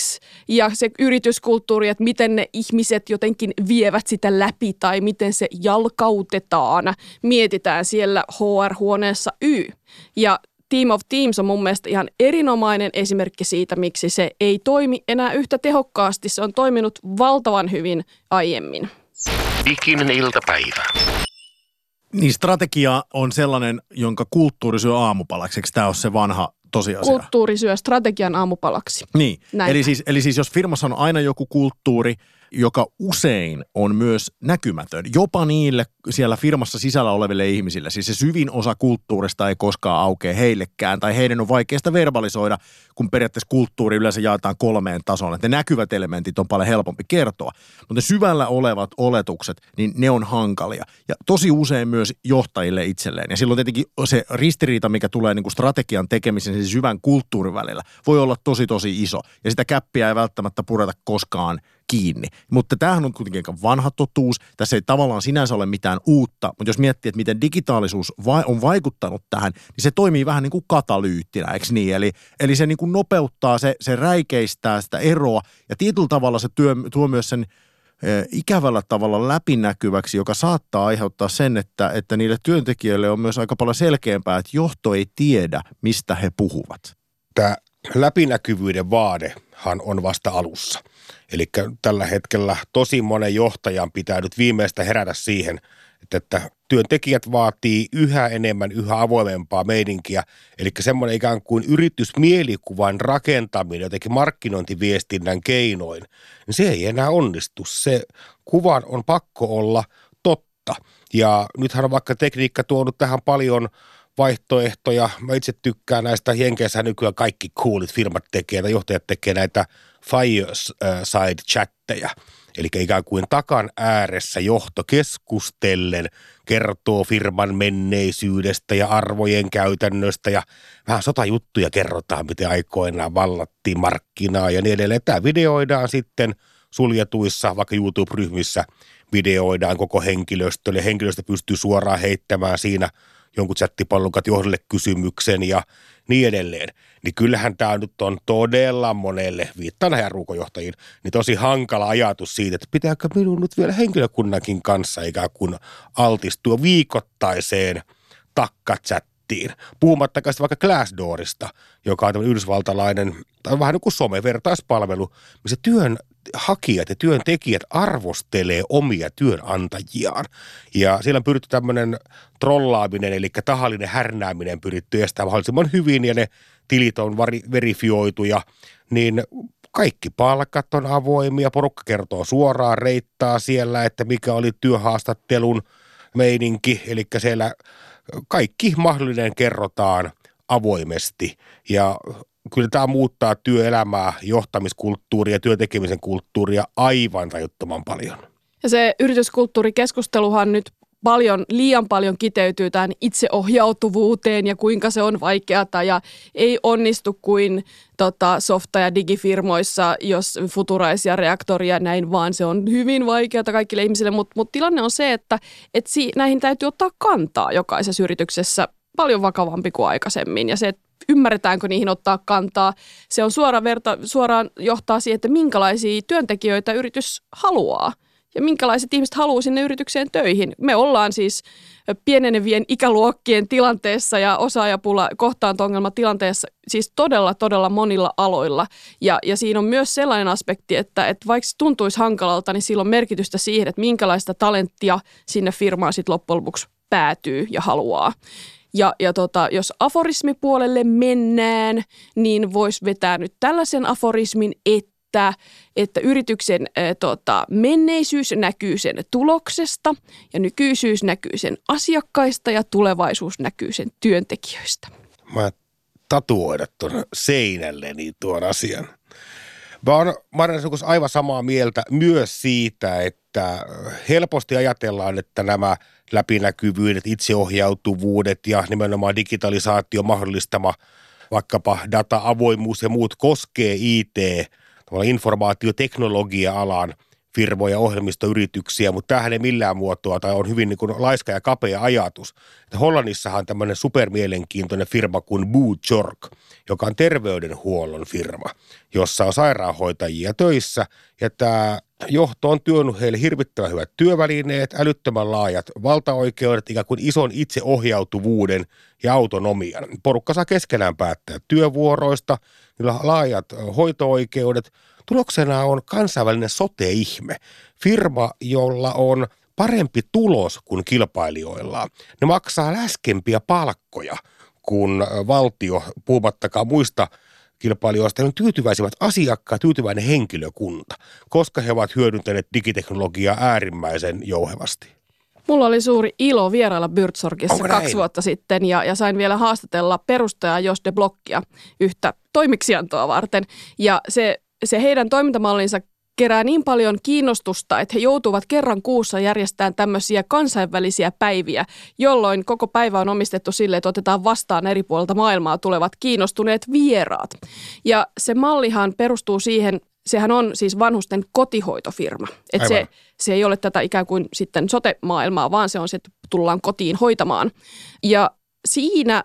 X 0.00 0.18
ja 0.48 0.70
se 0.74 0.90
yrityskulttuuri, 0.98 1.88
että 1.88 2.04
miten 2.04 2.36
ne 2.36 2.46
ihmiset 2.52 3.10
jotenkin 3.10 3.52
vievät 3.68 4.06
sitä 4.06 4.38
läpi 4.38 4.72
tai 4.80 5.00
miten 5.00 5.32
se 5.32 5.46
jalkautetaan, 5.62 6.94
mietitään 7.22 7.84
siellä 7.84 8.24
HR-huoneessa 8.32 9.30
Y. 9.42 9.64
Ja 10.16 10.40
Team 10.68 10.90
of 10.90 11.00
Teams 11.08 11.38
on 11.38 11.44
mun 11.44 11.62
mielestä 11.62 11.88
ihan 11.88 12.08
erinomainen 12.20 12.90
esimerkki 12.92 13.44
siitä, 13.44 13.76
miksi 13.76 14.10
se 14.10 14.30
ei 14.40 14.58
toimi 14.64 15.02
enää 15.08 15.32
yhtä 15.32 15.58
tehokkaasti. 15.58 16.28
Se 16.28 16.42
on 16.42 16.52
toiminut 16.52 16.98
valtavan 17.18 17.70
hyvin 17.70 18.04
aiemmin. 18.30 18.88
Diginen 19.68 20.10
iltapäivä. 20.10 20.84
Niin 22.12 22.32
strategia 22.32 23.02
on 23.14 23.32
sellainen, 23.32 23.82
jonka 23.90 24.26
kulttuuri 24.30 24.78
syö 24.78 24.96
aamupalaksi. 24.96 25.60
Eikö 25.60 25.68
tämä 25.74 25.86
ole 25.86 25.94
se 25.94 26.12
vanha 26.12 26.52
tosiasia? 26.72 27.12
Kulttuuri 27.12 27.56
syö 27.56 27.76
strategian 27.76 28.34
aamupalaksi. 28.34 29.04
Niin, 29.14 29.40
eli 29.68 29.82
siis, 29.82 30.02
eli 30.06 30.22
siis 30.22 30.36
jos 30.36 30.50
firmassa 30.50 30.86
on 30.86 30.92
aina 30.98 31.20
joku 31.20 31.46
kulttuuri– 31.46 32.14
joka 32.52 32.86
usein 32.98 33.64
on 33.74 33.94
myös 33.94 34.32
näkymätön, 34.40 35.04
jopa 35.14 35.46
niille 35.46 35.86
siellä 36.10 36.36
firmassa 36.36 36.78
sisällä 36.78 37.10
oleville 37.10 37.48
ihmisille. 37.48 37.90
Siis 37.90 38.06
se 38.06 38.14
syvin 38.14 38.50
osa 38.50 38.74
kulttuurista 38.74 39.48
ei 39.48 39.56
koskaan 39.56 40.00
aukea 40.00 40.34
heillekään, 40.34 41.00
tai 41.00 41.16
heidän 41.16 41.40
on 41.40 41.48
vaikeasta 41.48 41.92
verbalisoida, 41.92 42.58
kun 42.94 43.10
periaatteessa 43.10 43.46
kulttuuri 43.50 43.96
yleensä 43.96 44.20
jaetaan 44.20 44.54
kolmeen 44.58 45.00
tasoon. 45.04 45.38
Ne 45.42 45.48
näkyvät 45.48 45.92
elementit 45.92 46.38
on 46.38 46.48
paljon 46.48 46.66
helpompi 46.66 47.04
kertoa, 47.08 47.52
mutta 47.80 47.94
ne 47.94 48.00
syvällä 48.00 48.46
olevat 48.46 48.90
oletukset, 48.96 49.60
niin 49.76 49.92
ne 49.96 50.10
on 50.10 50.24
hankalia. 50.24 50.84
Ja 51.08 51.14
tosi 51.26 51.50
usein 51.50 51.88
myös 51.88 52.12
johtajille 52.24 52.84
itselleen. 52.84 53.26
Ja 53.30 53.36
silloin 53.36 53.56
tietenkin 53.56 53.84
se 54.04 54.24
ristiriita, 54.30 54.88
mikä 54.88 55.08
tulee 55.08 55.34
niin 55.34 55.42
kuin 55.42 55.52
strategian 55.52 56.08
tekemisen, 56.08 56.54
siis 56.54 56.72
syvän 56.72 57.00
kulttuurin 57.02 57.54
välillä, 57.54 57.82
voi 58.06 58.18
olla 58.18 58.36
tosi 58.44 58.66
tosi 58.66 59.02
iso. 59.02 59.20
Ja 59.44 59.50
sitä 59.50 59.64
käppiä 59.64 60.08
ei 60.08 60.14
välttämättä 60.14 60.62
pureta 60.62 60.92
koskaan 61.04 61.60
kiinni. 61.90 62.28
Mutta 62.50 62.76
tämähän 62.76 63.04
on 63.04 63.12
kuitenkin 63.12 63.38
aika 63.38 63.62
vanha 63.62 63.90
totuus. 63.90 64.36
Tässä 64.56 64.76
ei 64.76 64.82
tavallaan 64.82 65.22
sinänsä 65.22 65.54
ole 65.54 65.66
mitään 65.66 65.98
uutta, 66.06 66.52
mutta 66.58 66.68
jos 66.68 66.78
miettii, 66.78 67.08
että 67.08 67.16
miten 67.16 67.40
digitaalisuus 67.40 68.12
on 68.46 68.60
vaikuttanut 68.60 69.22
tähän, 69.30 69.52
niin 69.54 69.82
se 69.82 69.90
toimii 69.90 70.26
vähän 70.26 70.42
niin 70.42 70.50
kuin 70.50 70.64
katalyyttinä, 70.66 71.52
eikö 71.52 71.66
niin? 71.70 71.94
Eli, 71.94 72.12
eli 72.40 72.56
se 72.56 72.66
niin 72.66 72.78
kuin 72.78 72.92
nopeuttaa, 72.92 73.58
se, 73.58 73.74
se 73.80 73.96
räikeistää 73.96 74.80
sitä 74.80 74.98
eroa 74.98 75.40
ja 75.68 75.76
tietyllä 75.76 76.08
tavalla 76.08 76.38
se 76.38 76.48
työ, 76.54 76.74
tuo 76.92 77.08
myös 77.08 77.28
sen 77.28 77.46
ikävällä 78.32 78.82
tavalla 78.88 79.28
läpinäkyväksi, 79.28 80.16
joka 80.16 80.34
saattaa 80.34 80.86
aiheuttaa 80.86 81.28
sen, 81.28 81.56
että, 81.56 81.90
että 81.90 82.16
niille 82.16 82.36
työntekijöille 82.42 83.10
on 83.10 83.20
myös 83.20 83.38
aika 83.38 83.56
paljon 83.56 83.74
selkeämpää, 83.74 84.38
että 84.38 84.50
johto 84.52 84.94
ei 84.94 85.06
tiedä, 85.16 85.62
mistä 85.82 86.14
he 86.14 86.30
puhuvat. 86.36 86.96
Tämä 87.34 87.56
läpinäkyvyyden 87.94 88.90
vaadehan 88.90 89.80
on 89.82 90.02
vasta 90.02 90.30
alussa. 90.30 90.80
Eli 91.32 91.44
tällä 91.82 92.06
hetkellä 92.06 92.56
tosi 92.72 93.02
monen 93.02 93.34
johtajan 93.34 93.92
pitää 93.92 94.20
nyt 94.20 94.38
viimeistä 94.38 94.84
herätä 94.84 95.14
siihen, 95.14 95.60
että, 96.14 96.50
työntekijät 96.68 97.32
vaatii 97.32 97.86
yhä 97.92 98.28
enemmän, 98.28 98.72
yhä 98.72 99.00
avoimempaa 99.00 99.64
meininkiä. 99.64 100.22
Eli 100.58 100.70
semmoinen 100.80 101.16
ikään 101.16 101.42
kuin 101.42 101.64
yritysmielikuvan 101.64 103.00
rakentaminen 103.00 103.80
jotenkin 103.80 104.12
markkinointiviestinnän 104.12 105.40
keinoin, 105.40 106.02
niin 106.46 106.54
se 106.54 106.68
ei 106.68 106.86
enää 106.86 107.10
onnistu. 107.10 107.64
Se 107.64 108.02
kuvan 108.44 108.82
on 108.86 109.04
pakko 109.04 109.56
olla 109.56 109.84
totta. 110.22 110.74
Ja 111.14 111.46
nythän 111.58 111.84
on 111.84 111.90
vaikka 111.90 112.14
tekniikka 112.14 112.64
tuonut 112.64 112.98
tähän 112.98 113.22
paljon 113.24 113.68
vaihtoehtoja. 114.18 115.10
Mä 115.20 115.34
itse 115.34 115.52
tykkään 115.62 116.04
näistä 116.04 116.34
Jenkeissä 116.34 116.82
nykyään 116.82 117.14
kaikki 117.14 117.48
coolit 117.48 117.92
firmat 117.92 118.24
tekee, 118.30 118.62
tai 118.62 118.70
johtajat 118.70 119.06
tekee 119.06 119.34
näitä 119.34 119.64
fireside 120.10 121.42
chatteja. 121.50 122.10
Eli 122.58 122.68
ikään 122.74 123.04
kuin 123.04 123.24
takan 123.30 123.70
ääressä 123.76 124.40
johto 124.40 124.84
keskustellen 124.84 126.06
kertoo 126.46 127.04
firman 127.04 127.54
menneisyydestä 127.54 128.74
ja 128.74 128.86
arvojen 128.86 129.50
käytännöstä 129.50 130.30
ja 130.30 130.42
vähän 130.88 131.02
sotajuttuja 131.02 131.70
kerrotaan, 131.70 132.26
miten 132.26 132.48
aikoinaan 132.48 133.14
vallattiin 133.14 133.80
markkinaa 133.80 134.50
ja 134.50 134.62
niin 134.62 134.74
edelleen. 134.74 135.00
Tämä 135.04 135.22
videoidaan 135.22 135.88
sitten 135.88 136.34
suljetuissa, 136.70 137.56
vaikka 137.56 137.76
YouTube-ryhmissä 137.76 138.64
videoidaan 139.12 139.76
koko 139.76 140.00
henkilöstölle. 140.00 140.84
Henkilöstö 140.84 141.22
pystyy 141.22 141.56
suoraan 141.56 142.00
heittämään 142.00 142.58
siinä 142.58 142.88
jonkun 143.36 143.56
chattipallukat 143.56 144.26
johdolle 144.26 144.56
kysymyksen 144.68 145.42
ja 145.42 145.62
niin 146.08 146.28
edelleen. 146.28 146.68
Niin 147.04 147.14
kyllähän 147.14 147.56
tämä 147.56 147.78
nyt 147.78 148.02
on 148.02 148.18
todella 148.26 148.94
monelle, 148.94 149.48
viittaan 149.58 149.92
näihin 149.92 150.10
ruukojohtajiin, 150.10 150.74
niin 151.04 151.12
tosi 151.12 151.34
hankala 151.34 151.88
ajatus 151.88 152.34
siitä, 152.34 152.54
että 152.54 152.66
pitääkö 152.70 153.08
minun 153.14 153.40
nyt 153.40 153.56
vielä 153.58 153.72
henkilökunnankin 153.72 154.62
kanssa 154.62 155.02
ikään 155.02 155.30
kuin 155.34 155.56
altistua 155.96 156.62
viikoittaiseen 156.62 157.82
takkachattiin. 159.28 159.50
Puhumattakaan 159.80 160.34
vaikka 160.40 160.56
Glassdoorista, 160.56 161.48
joka 161.84 162.06
on 162.06 162.24
yhdysvaltalainen, 162.24 163.14
tai 163.42 163.58
vähän 163.58 163.72
niin 163.72 163.80
kuin 163.80 163.92
somevertaispalvelu, 163.92 165.10
missä 165.44 165.56
työn 165.62 165.98
hakijat 166.34 166.88
ja 166.88 166.94
työntekijät 166.96 167.62
arvostelee 167.70 168.62
omia 168.68 169.10
työnantajiaan. 169.16 170.24
Ja 170.74 170.98
siellä 171.02 171.18
on 171.18 171.24
pyritty 171.24 171.48
tämmöinen 171.48 171.96
trollaaminen, 172.40 173.12
eli 173.12 173.28
tahallinen 173.44 173.88
härnääminen 173.88 174.60
pyritty 174.60 175.02
estämään 175.02 175.26
mahdollisimman 175.26 175.70
hyvin, 175.72 176.04
ja 176.04 176.14
ne 176.14 176.26
tilit 176.68 176.98
on 176.98 177.16
verifioituja, 177.52 178.40
niin 178.90 179.22
kaikki 179.72 180.10
palkat 180.10 180.74
on 180.74 180.86
avoimia, 180.86 181.50
porukka 181.50 181.82
kertoo 181.86 182.24
suoraan, 182.24 182.78
reittaa 182.78 183.38
siellä, 183.38 183.84
että 183.84 184.04
mikä 184.04 184.32
oli 184.32 184.50
työhaastattelun 184.60 185.62
meininki, 186.14 186.82
eli 186.86 187.06
siellä 187.18 187.54
kaikki 188.28 188.74
mahdollinen 188.76 189.34
kerrotaan 189.34 190.12
avoimesti 190.48 191.36
ja 191.68 191.96
kyllä 192.54 192.68
tämä 192.70 192.86
muuttaa 192.86 193.34
työelämää, 193.34 194.12
johtamiskulttuuria 194.22 195.34
ja 195.34 195.40
työtekemisen 195.40 196.00
kulttuuria 196.00 196.64
aivan 196.76 197.28
tajuttoman 197.28 197.84
paljon. 197.84 198.18
Ja 198.62 198.68
se 198.68 198.94
yrityskulttuurikeskusteluhan 199.00 200.52
nyt 200.52 200.72
paljon, 201.04 201.44
liian 201.48 201.88
paljon 201.88 202.18
kiteytyy 202.18 202.70
tähän 202.70 202.92
itseohjautuvuuteen 203.00 204.46
ja 204.46 204.56
kuinka 204.56 204.90
se 204.90 205.02
on 205.02 205.20
vaikeata 205.20 205.82
ja 205.82 206.00
ei 206.34 206.58
onnistu 206.62 207.18
kuin 207.22 207.64
tota, 207.96 208.40
softa- 208.40 208.78
ja 208.78 208.94
digifirmoissa, 208.94 209.96
jos 210.00 210.38
futuraisia 210.50 211.16
reaktoria 211.16 211.80
näin, 211.80 212.10
vaan 212.10 212.34
se 212.34 212.44
on 212.44 212.70
hyvin 212.70 213.06
vaikeata 213.06 213.52
kaikille 213.52 213.82
ihmisille, 213.82 214.10
mutta 214.10 214.32
mut 214.36 214.52
tilanne 214.52 214.82
on 214.82 214.90
se, 214.90 215.12
että 215.12 215.38
et 215.74 215.86
si, 215.86 216.10
näihin 216.16 216.40
täytyy 216.40 216.66
ottaa 216.66 216.90
kantaa 216.98 217.52
jokaisessa 217.52 218.02
yrityksessä 218.02 218.68
paljon 218.96 219.22
vakavampi 219.22 219.70
kuin 219.70 219.88
aikaisemmin 219.88 220.48
ja 220.48 220.56
se, 220.56 220.72
ymmärretäänkö 221.08 221.68
niihin 221.68 221.88
ottaa 221.88 222.18
kantaa. 222.24 222.72
Se 223.10 223.24
on 223.24 223.30
suora 223.30 223.64
verta, 223.64 223.98
suoraan 224.02 224.50
johtaa 224.58 225.00
siihen, 225.00 225.14
että 225.14 225.28
minkälaisia 225.28 226.00
työntekijöitä 226.06 226.72
yritys 226.72 227.22
haluaa 227.32 227.92
ja 228.38 228.42
minkälaiset 228.42 228.94
ihmiset 228.94 229.14
haluaa 229.14 229.42
sinne 229.42 229.60
yritykseen 229.60 230.10
töihin. 230.12 230.54
Me 230.58 230.76
ollaan 230.76 231.12
siis 231.12 231.42
pienenevien 232.04 232.64
ikäluokkien 232.68 233.48
tilanteessa 233.48 234.18
ja 234.18 234.36
osaajapula 234.36 235.08
kohtaanto 235.16 235.64
tilanteessa 235.94 236.48
siis 236.68 236.92
todella, 236.96 237.34
todella 237.34 237.68
monilla 237.68 238.10
aloilla. 238.16 238.66
Ja, 239.00 239.18
ja 239.24 239.36
siinä 239.36 239.58
on 239.58 239.64
myös 239.64 239.94
sellainen 239.94 240.28
aspekti, 240.28 240.76
että, 240.76 241.08
että 241.08 241.26
vaikka 241.26 241.48
tuntuisi 241.58 241.98
hankalalta, 241.98 242.52
niin 242.52 242.62
sillä 242.62 242.80
on 242.80 242.88
merkitystä 242.88 243.38
siihen, 243.38 243.68
että 243.68 243.80
minkälaista 243.80 244.34
talenttia 244.34 244.98
sinne 245.26 245.52
firmaan 245.52 245.92
sitten 245.92 246.12
loppujen 246.12 246.36
lopuksi 246.36 246.66
päätyy 246.90 247.46
ja 247.50 247.60
haluaa. 247.60 248.12
Ja, 248.74 248.94
ja 249.00 249.12
tota, 249.12 249.48
jos 249.52 249.72
aforismipuolelle 249.80 250.84
mennään, 250.84 251.82
niin 252.16 252.52
voisi 252.52 252.84
vetää 252.84 253.18
nyt 253.18 253.34
tällaisen 253.40 253.86
aforismin, 253.86 254.52
että, 254.66 254.97
että 255.76 256.00
yrityksen 256.00 256.66
ä, 256.66 256.94
tota, 256.94 257.44
menneisyys 257.50 258.34
näkyy 258.36 258.78
sen 258.78 258.96
tuloksesta 259.10 259.94
ja 260.32 260.40
nykyisyys 260.40 261.02
näkyy 261.02 261.36
sen 261.36 261.56
asiakkaista 261.68 262.50
ja 262.50 262.64
tulevaisuus 262.64 263.38
näkyy 263.38 263.72
sen 263.72 263.88
työntekijöistä. 264.00 264.88
Mä 265.34 265.50
tatuoida 266.08 266.66
tuon 266.78 267.04
seinälleni 267.14 268.12
tuon 268.20 268.44
asian. 268.44 268.88
Mä 269.86 269.94
oon 269.94 270.14
Marjan 270.30 270.60
aivan 270.84 271.08
samaa 271.08 271.42
mieltä 271.42 271.82
myös 271.90 272.40
siitä, 272.40 273.02
että 273.02 273.66
helposti 274.08 274.56
ajatellaan, 274.56 275.18
että 275.18 275.42
nämä 275.42 275.76
läpinäkyvyydet, 276.12 277.06
itseohjautuvuudet 277.06 278.46
ja 278.46 278.64
nimenomaan 278.70 279.16
digitalisaatio 279.16 280.02
mahdollistama 280.02 280.74
vaikkapa 281.30 281.78
data-avoimuus 281.92 282.82
ja 282.82 282.88
muut 282.88 283.14
koskee 283.16 283.76
IT, 283.78 284.16
informaatioteknologia-alan– 284.92 286.94
firmoja, 287.38 287.78
ohjelmistoyrityksiä, 287.78 288.92
mutta 288.92 289.14
tämähän 289.14 289.32
ei 289.32 289.38
millään 289.38 289.76
muotoa 289.76 290.20
tai 290.20 290.34
on 290.34 290.48
hyvin 290.48 290.68
niin 290.68 290.76
kuin 290.76 290.94
laiska 290.98 291.32
ja 291.32 291.40
kapea 291.40 291.82
ajatus. 291.82 292.34
Että 292.64 292.78
Hollannissahan 292.78 293.46
tämmöinen 293.46 293.76
supermielenkiintoinen 293.76 294.86
firma 294.86 295.20
kuin 295.20 295.46
Boojork, 295.46 296.18
joka 296.68 296.86
on 296.86 296.96
terveydenhuollon 296.96 298.06
firma, 298.06 298.50
jossa 298.94 299.24
on 299.24 299.32
sairaanhoitajia 299.32 300.34
töissä 300.34 300.86
ja 301.20 301.30
tämä 301.30 301.78
johto 302.08 302.50
on 302.50 302.60
työnnut 302.60 303.00
heille 303.00 303.20
hirvittävän 303.20 303.70
hyvät 303.70 303.90
työvälineet, 303.96 304.74
älyttömän 304.78 305.30
laajat 305.30 305.70
valtaoikeudet, 305.82 306.70
ikään 306.70 306.86
kuin 306.86 307.00
ison 307.00 307.30
itseohjautuvuuden 307.32 308.66
ja 309.02 309.12
autonomian. 309.12 309.84
Porukka 310.02 310.34
saa 310.34 310.44
keskenään 310.44 310.96
päättää 310.96 311.38
työvuoroista, 311.48 312.38
niillä 312.78 312.94
laajat 313.02 313.46
hoitooikeudet– 313.76 314.72
Tuloksena 315.08 315.64
on 315.64 315.80
kansainvälinen 315.84 316.48
sote-ihme. 316.48 317.36
Firma, 317.82 318.30
jolla 318.40 318.92
on 318.92 319.26
parempi 319.56 320.00
tulos 320.12 320.58
kuin 320.64 320.84
kilpailijoilla. 320.84 321.88
Ne 322.20 322.26
maksaa 322.26 322.72
läskempiä 322.72 323.40
palkkoja 323.40 324.16
kuin 324.62 325.00
valtio, 325.26 325.82
puhumattakaan 326.04 326.66
muista 326.66 327.06
kilpailijoista. 327.58 328.24
On 328.24 328.34
tyytyväisivät 328.34 328.92
asiakkaat, 329.00 329.60
tyytyväinen 329.60 330.04
henkilökunta, 330.04 330.94
koska 331.28 331.60
he 331.60 331.72
ovat 331.72 331.96
hyödyntäneet 331.96 332.46
digiteknologiaa 332.54 333.36
äärimmäisen 333.40 334.20
jouhevasti. 334.24 334.88
Mulla 335.48 335.66
oli 335.66 335.80
suuri 335.80 336.14
ilo 336.18 336.52
vierailla 336.52 336.88
Byrtsorgissa 336.88 337.68
kaksi 337.68 337.96
vuotta 337.96 338.22
sitten 338.22 338.64
ja, 338.64 338.84
ja 338.84 338.94
sain 338.94 339.18
vielä 339.18 339.36
haastatella 339.36 339.98
perustajaa 339.98 340.60
Jos 340.60 340.78
de 340.84 340.92
Blokkia 340.92 341.42
yhtä 341.80 342.14
toimiksiantoa 342.32 343.08
varten. 343.08 343.44
Ja 343.78 344.00
se 344.08 344.40
se 344.64 344.82
heidän 344.82 345.08
toimintamallinsa 345.08 345.80
kerää 346.18 346.44
niin 346.44 346.64
paljon 346.64 346.98
kiinnostusta, 347.02 347.80
että 347.80 347.94
he 347.94 347.98
joutuvat 347.98 348.44
kerran 348.48 348.82
kuussa 348.82 349.20
järjestämään 349.20 349.74
tämmöisiä 349.74 350.24
kansainvälisiä 350.28 351.12
päiviä, 351.18 351.64
jolloin 351.98 352.44
koko 352.44 352.66
päivä 352.66 353.00
on 353.00 353.08
omistettu 353.08 353.52
sille, 353.52 353.76
että 353.76 353.88
otetaan 353.88 354.24
vastaan 354.24 354.66
eri 354.66 354.82
puolilta 354.82 355.14
maailmaa 355.14 355.58
tulevat 355.58 355.92
kiinnostuneet 356.00 356.66
vieraat. 356.72 357.30
Ja 357.84 358.06
se 358.20 358.34
mallihan 358.34 358.94
perustuu 358.96 359.40
siihen 359.40 359.80
sehän 360.06 360.30
on 360.30 360.50
siis 360.54 360.78
vanhusten 360.78 361.24
kotihoitofirma. 361.32 362.26
Et 362.52 362.68
se, 362.68 362.88
se 363.20 363.34
ei 363.34 363.44
ole 363.44 363.56
tätä 363.56 363.80
ikään 363.80 364.06
kuin 364.06 364.28
sitten 364.32 364.68
sote-maailmaa, 364.68 365.50
vaan 365.50 365.68
se 365.68 365.78
on 365.78 365.88
se, 365.88 365.96
että 365.96 366.10
tullaan 366.30 366.60
kotiin 366.60 366.96
hoitamaan. 366.96 367.50
Ja 368.02 368.30
siinä 368.68 369.24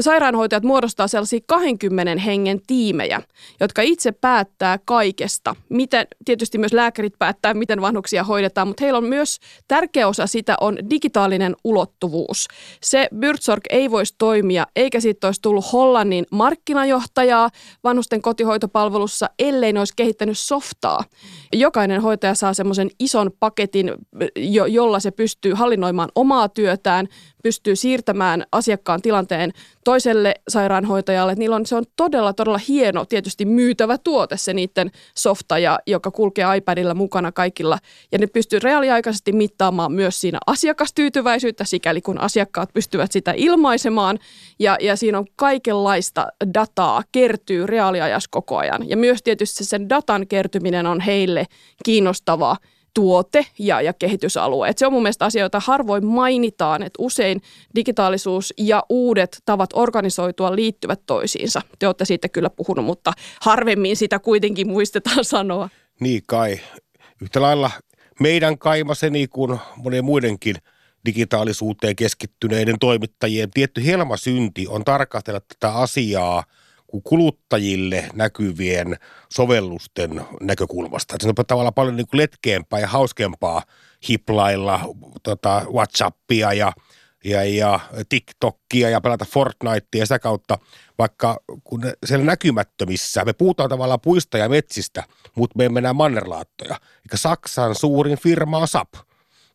sairaanhoitajat 0.00 0.64
muodostaa 0.64 1.08
sellaisia 1.08 1.40
20 1.46 2.22
hengen 2.22 2.60
tiimejä, 2.66 3.22
jotka 3.60 3.82
itse 3.82 4.12
päättää 4.12 4.78
kaikesta. 4.84 5.56
Miten, 5.68 6.06
tietysti 6.24 6.58
myös 6.58 6.72
lääkärit 6.72 7.18
päättää, 7.18 7.54
miten 7.54 7.80
vanhuksia 7.80 8.24
hoidetaan, 8.24 8.68
mutta 8.68 8.84
heillä 8.84 8.96
on 8.96 9.04
myös 9.04 9.38
tärkeä 9.68 10.08
osa 10.08 10.26
sitä 10.26 10.56
on 10.60 10.78
digitaalinen 10.90 11.56
ulottuvuus. 11.64 12.48
Se 12.82 13.08
Byrtsorg 13.18 13.62
ei 13.70 13.90
voisi 13.90 14.14
toimia, 14.18 14.66
eikä 14.76 15.00
siitä 15.00 15.28
olisi 15.28 15.42
tullut 15.42 15.72
Hollannin 15.72 16.26
markkinajohtajaa 16.30 17.50
vanhusten 17.84 18.22
kotihoitopalvelussa, 18.22 19.30
ellei 19.38 19.72
ne 19.72 19.78
olisi 19.78 19.92
kehittänyt 19.96 20.38
softaa. 20.38 21.04
Jokainen 21.52 22.02
hoitaja 22.02 22.34
saa 22.34 22.54
semmoisen 22.54 22.90
ison 23.00 23.30
paketin, 23.40 23.92
jo, 24.36 24.66
jolla 24.66 25.00
se 25.00 25.10
pystyy 25.10 25.54
hallinnoimaan 25.54 26.08
omaa 26.14 26.48
työtään, 26.48 27.08
pystyy 27.42 27.76
siirtämään 27.76 28.44
asiakkaan 28.52 29.02
tilanteen 29.02 29.52
toiselle 29.84 30.34
sairaanhoitajalle. 30.48 31.34
Niillä 31.34 31.56
on, 31.56 31.66
se 31.66 31.76
on 31.76 31.84
todella, 31.96 32.32
todella 32.32 32.60
hieno, 32.68 33.04
tietysti 33.04 33.44
myytävä 33.44 33.98
tuote 33.98 34.36
se 34.36 34.52
niiden 34.52 34.90
softa, 35.14 35.58
ja, 35.58 35.78
joka 35.86 36.10
kulkee 36.10 36.56
iPadilla 36.56 36.94
mukana 36.94 37.32
kaikilla. 37.32 37.78
Ja 38.12 38.18
ne 38.18 38.26
pystyy 38.26 38.58
reaaliaikaisesti 38.58 39.32
mittaamaan 39.32 39.92
myös 39.92 40.20
siinä 40.20 40.38
asiakastyytyväisyyttä, 40.46 41.64
sikäli 41.64 42.00
kun 42.00 42.18
asiakkaat 42.18 42.72
pystyvät 42.74 43.12
sitä 43.12 43.34
ilmaisemaan. 43.36 44.18
Ja, 44.58 44.76
ja 44.80 44.96
siinä 44.96 45.18
on 45.18 45.26
kaikenlaista 45.36 46.26
dataa, 46.54 47.02
kertyy 47.12 47.66
reaaliajassa 47.66 48.28
koko 48.30 48.56
ajan. 48.56 48.88
Ja 48.88 48.96
myös 48.96 49.22
tietysti 49.22 49.64
sen 49.64 49.88
datan 49.88 50.26
kertyminen 50.26 50.86
on 50.86 51.00
heille 51.00 51.46
kiinnostavaa 51.84 52.56
tuote 52.94 53.46
ja, 53.58 53.80
ja 53.80 53.92
kehitysalue. 53.92 54.68
Et 54.68 54.78
se 54.78 54.86
on 54.86 54.92
mun 54.92 55.02
mielestä 55.02 55.24
asia, 55.24 55.42
jota 55.42 55.60
harvoin 55.60 56.06
mainitaan, 56.06 56.82
että 56.82 57.02
usein 57.02 57.42
digitaalisuus 57.74 58.54
ja 58.58 58.82
uudet 58.88 59.42
tavat 59.44 59.70
organisoitua 59.72 60.56
liittyvät 60.56 61.00
toisiinsa. 61.06 61.62
Te 61.78 61.86
olette 61.86 62.04
siitä 62.04 62.28
kyllä 62.28 62.50
puhunut, 62.50 62.84
mutta 62.84 63.12
harvemmin 63.40 63.96
sitä 63.96 64.18
kuitenkin 64.18 64.68
muistetaan 64.68 65.24
sanoa. 65.34 65.68
Niin 66.00 66.22
kai. 66.26 66.60
Yhtä 67.22 67.42
lailla 67.42 67.70
meidän 68.20 68.58
kaimaseni 68.58 69.26
kuin 69.28 69.58
monien 69.76 70.04
muidenkin 70.04 70.56
digitaalisuuteen 71.04 71.96
keskittyneiden 71.96 72.78
toimittajien 72.78 73.50
tietty 73.50 73.86
helmasynti 73.86 74.66
on 74.68 74.84
tarkastella 74.84 75.40
tätä 75.40 75.74
asiaa– 75.74 76.44
kuluttajille 77.04 78.08
näkyvien 78.14 78.96
sovellusten 79.32 80.24
näkökulmasta. 80.40 81.16
Se 81.20 81.28
on 81.28 81.34
tavallaan 81.46 81.74
paljon 81.74 81.96
niin 81.96 82.06
kuin 82.06 82.18
letkeämpää 82.18 82.80
ja 82.80 82.86
hauskempaa 82.86 83.62
hiplailla 84.08 84.80
tota 85.22 85.62
Whatsappia 85.72 86.52
ja, 86.52 86.72
ja, 87.24 87.44
ja 87.44 87.80
TikTokia 88.08 88.90
ja 88.90 89.00
pelata 89.00 89.24
Fortnitea 89.24 90.00
ja 90.00 90.06
sitä 90.06 90.18
kautta, 90.18 90.58
vaikka 90.98 91.40
kun 91.64 91.82
siellä 92.06 92.24
näkymättömissä, 92.24 93.24
me 93.24 93.32
puhutaan 93.32 93.70
tavallaan 93.70 94.00
puista 94.00 94.38
ja 94.38 94.48
metsistä, 94.48 95.04
mutta 95.34 95.58
me 95.58 95.64
emme 95.64 95.80
näe 95.80 95.92
mannerlaattoja. 95.92 96.80
Eikä 96.96 97.16
Saksan 97.16 97.74
suurin 97.74 98.18
firma 98.18 98.58
on 98.58 98.68
SAP. 98.68 99.07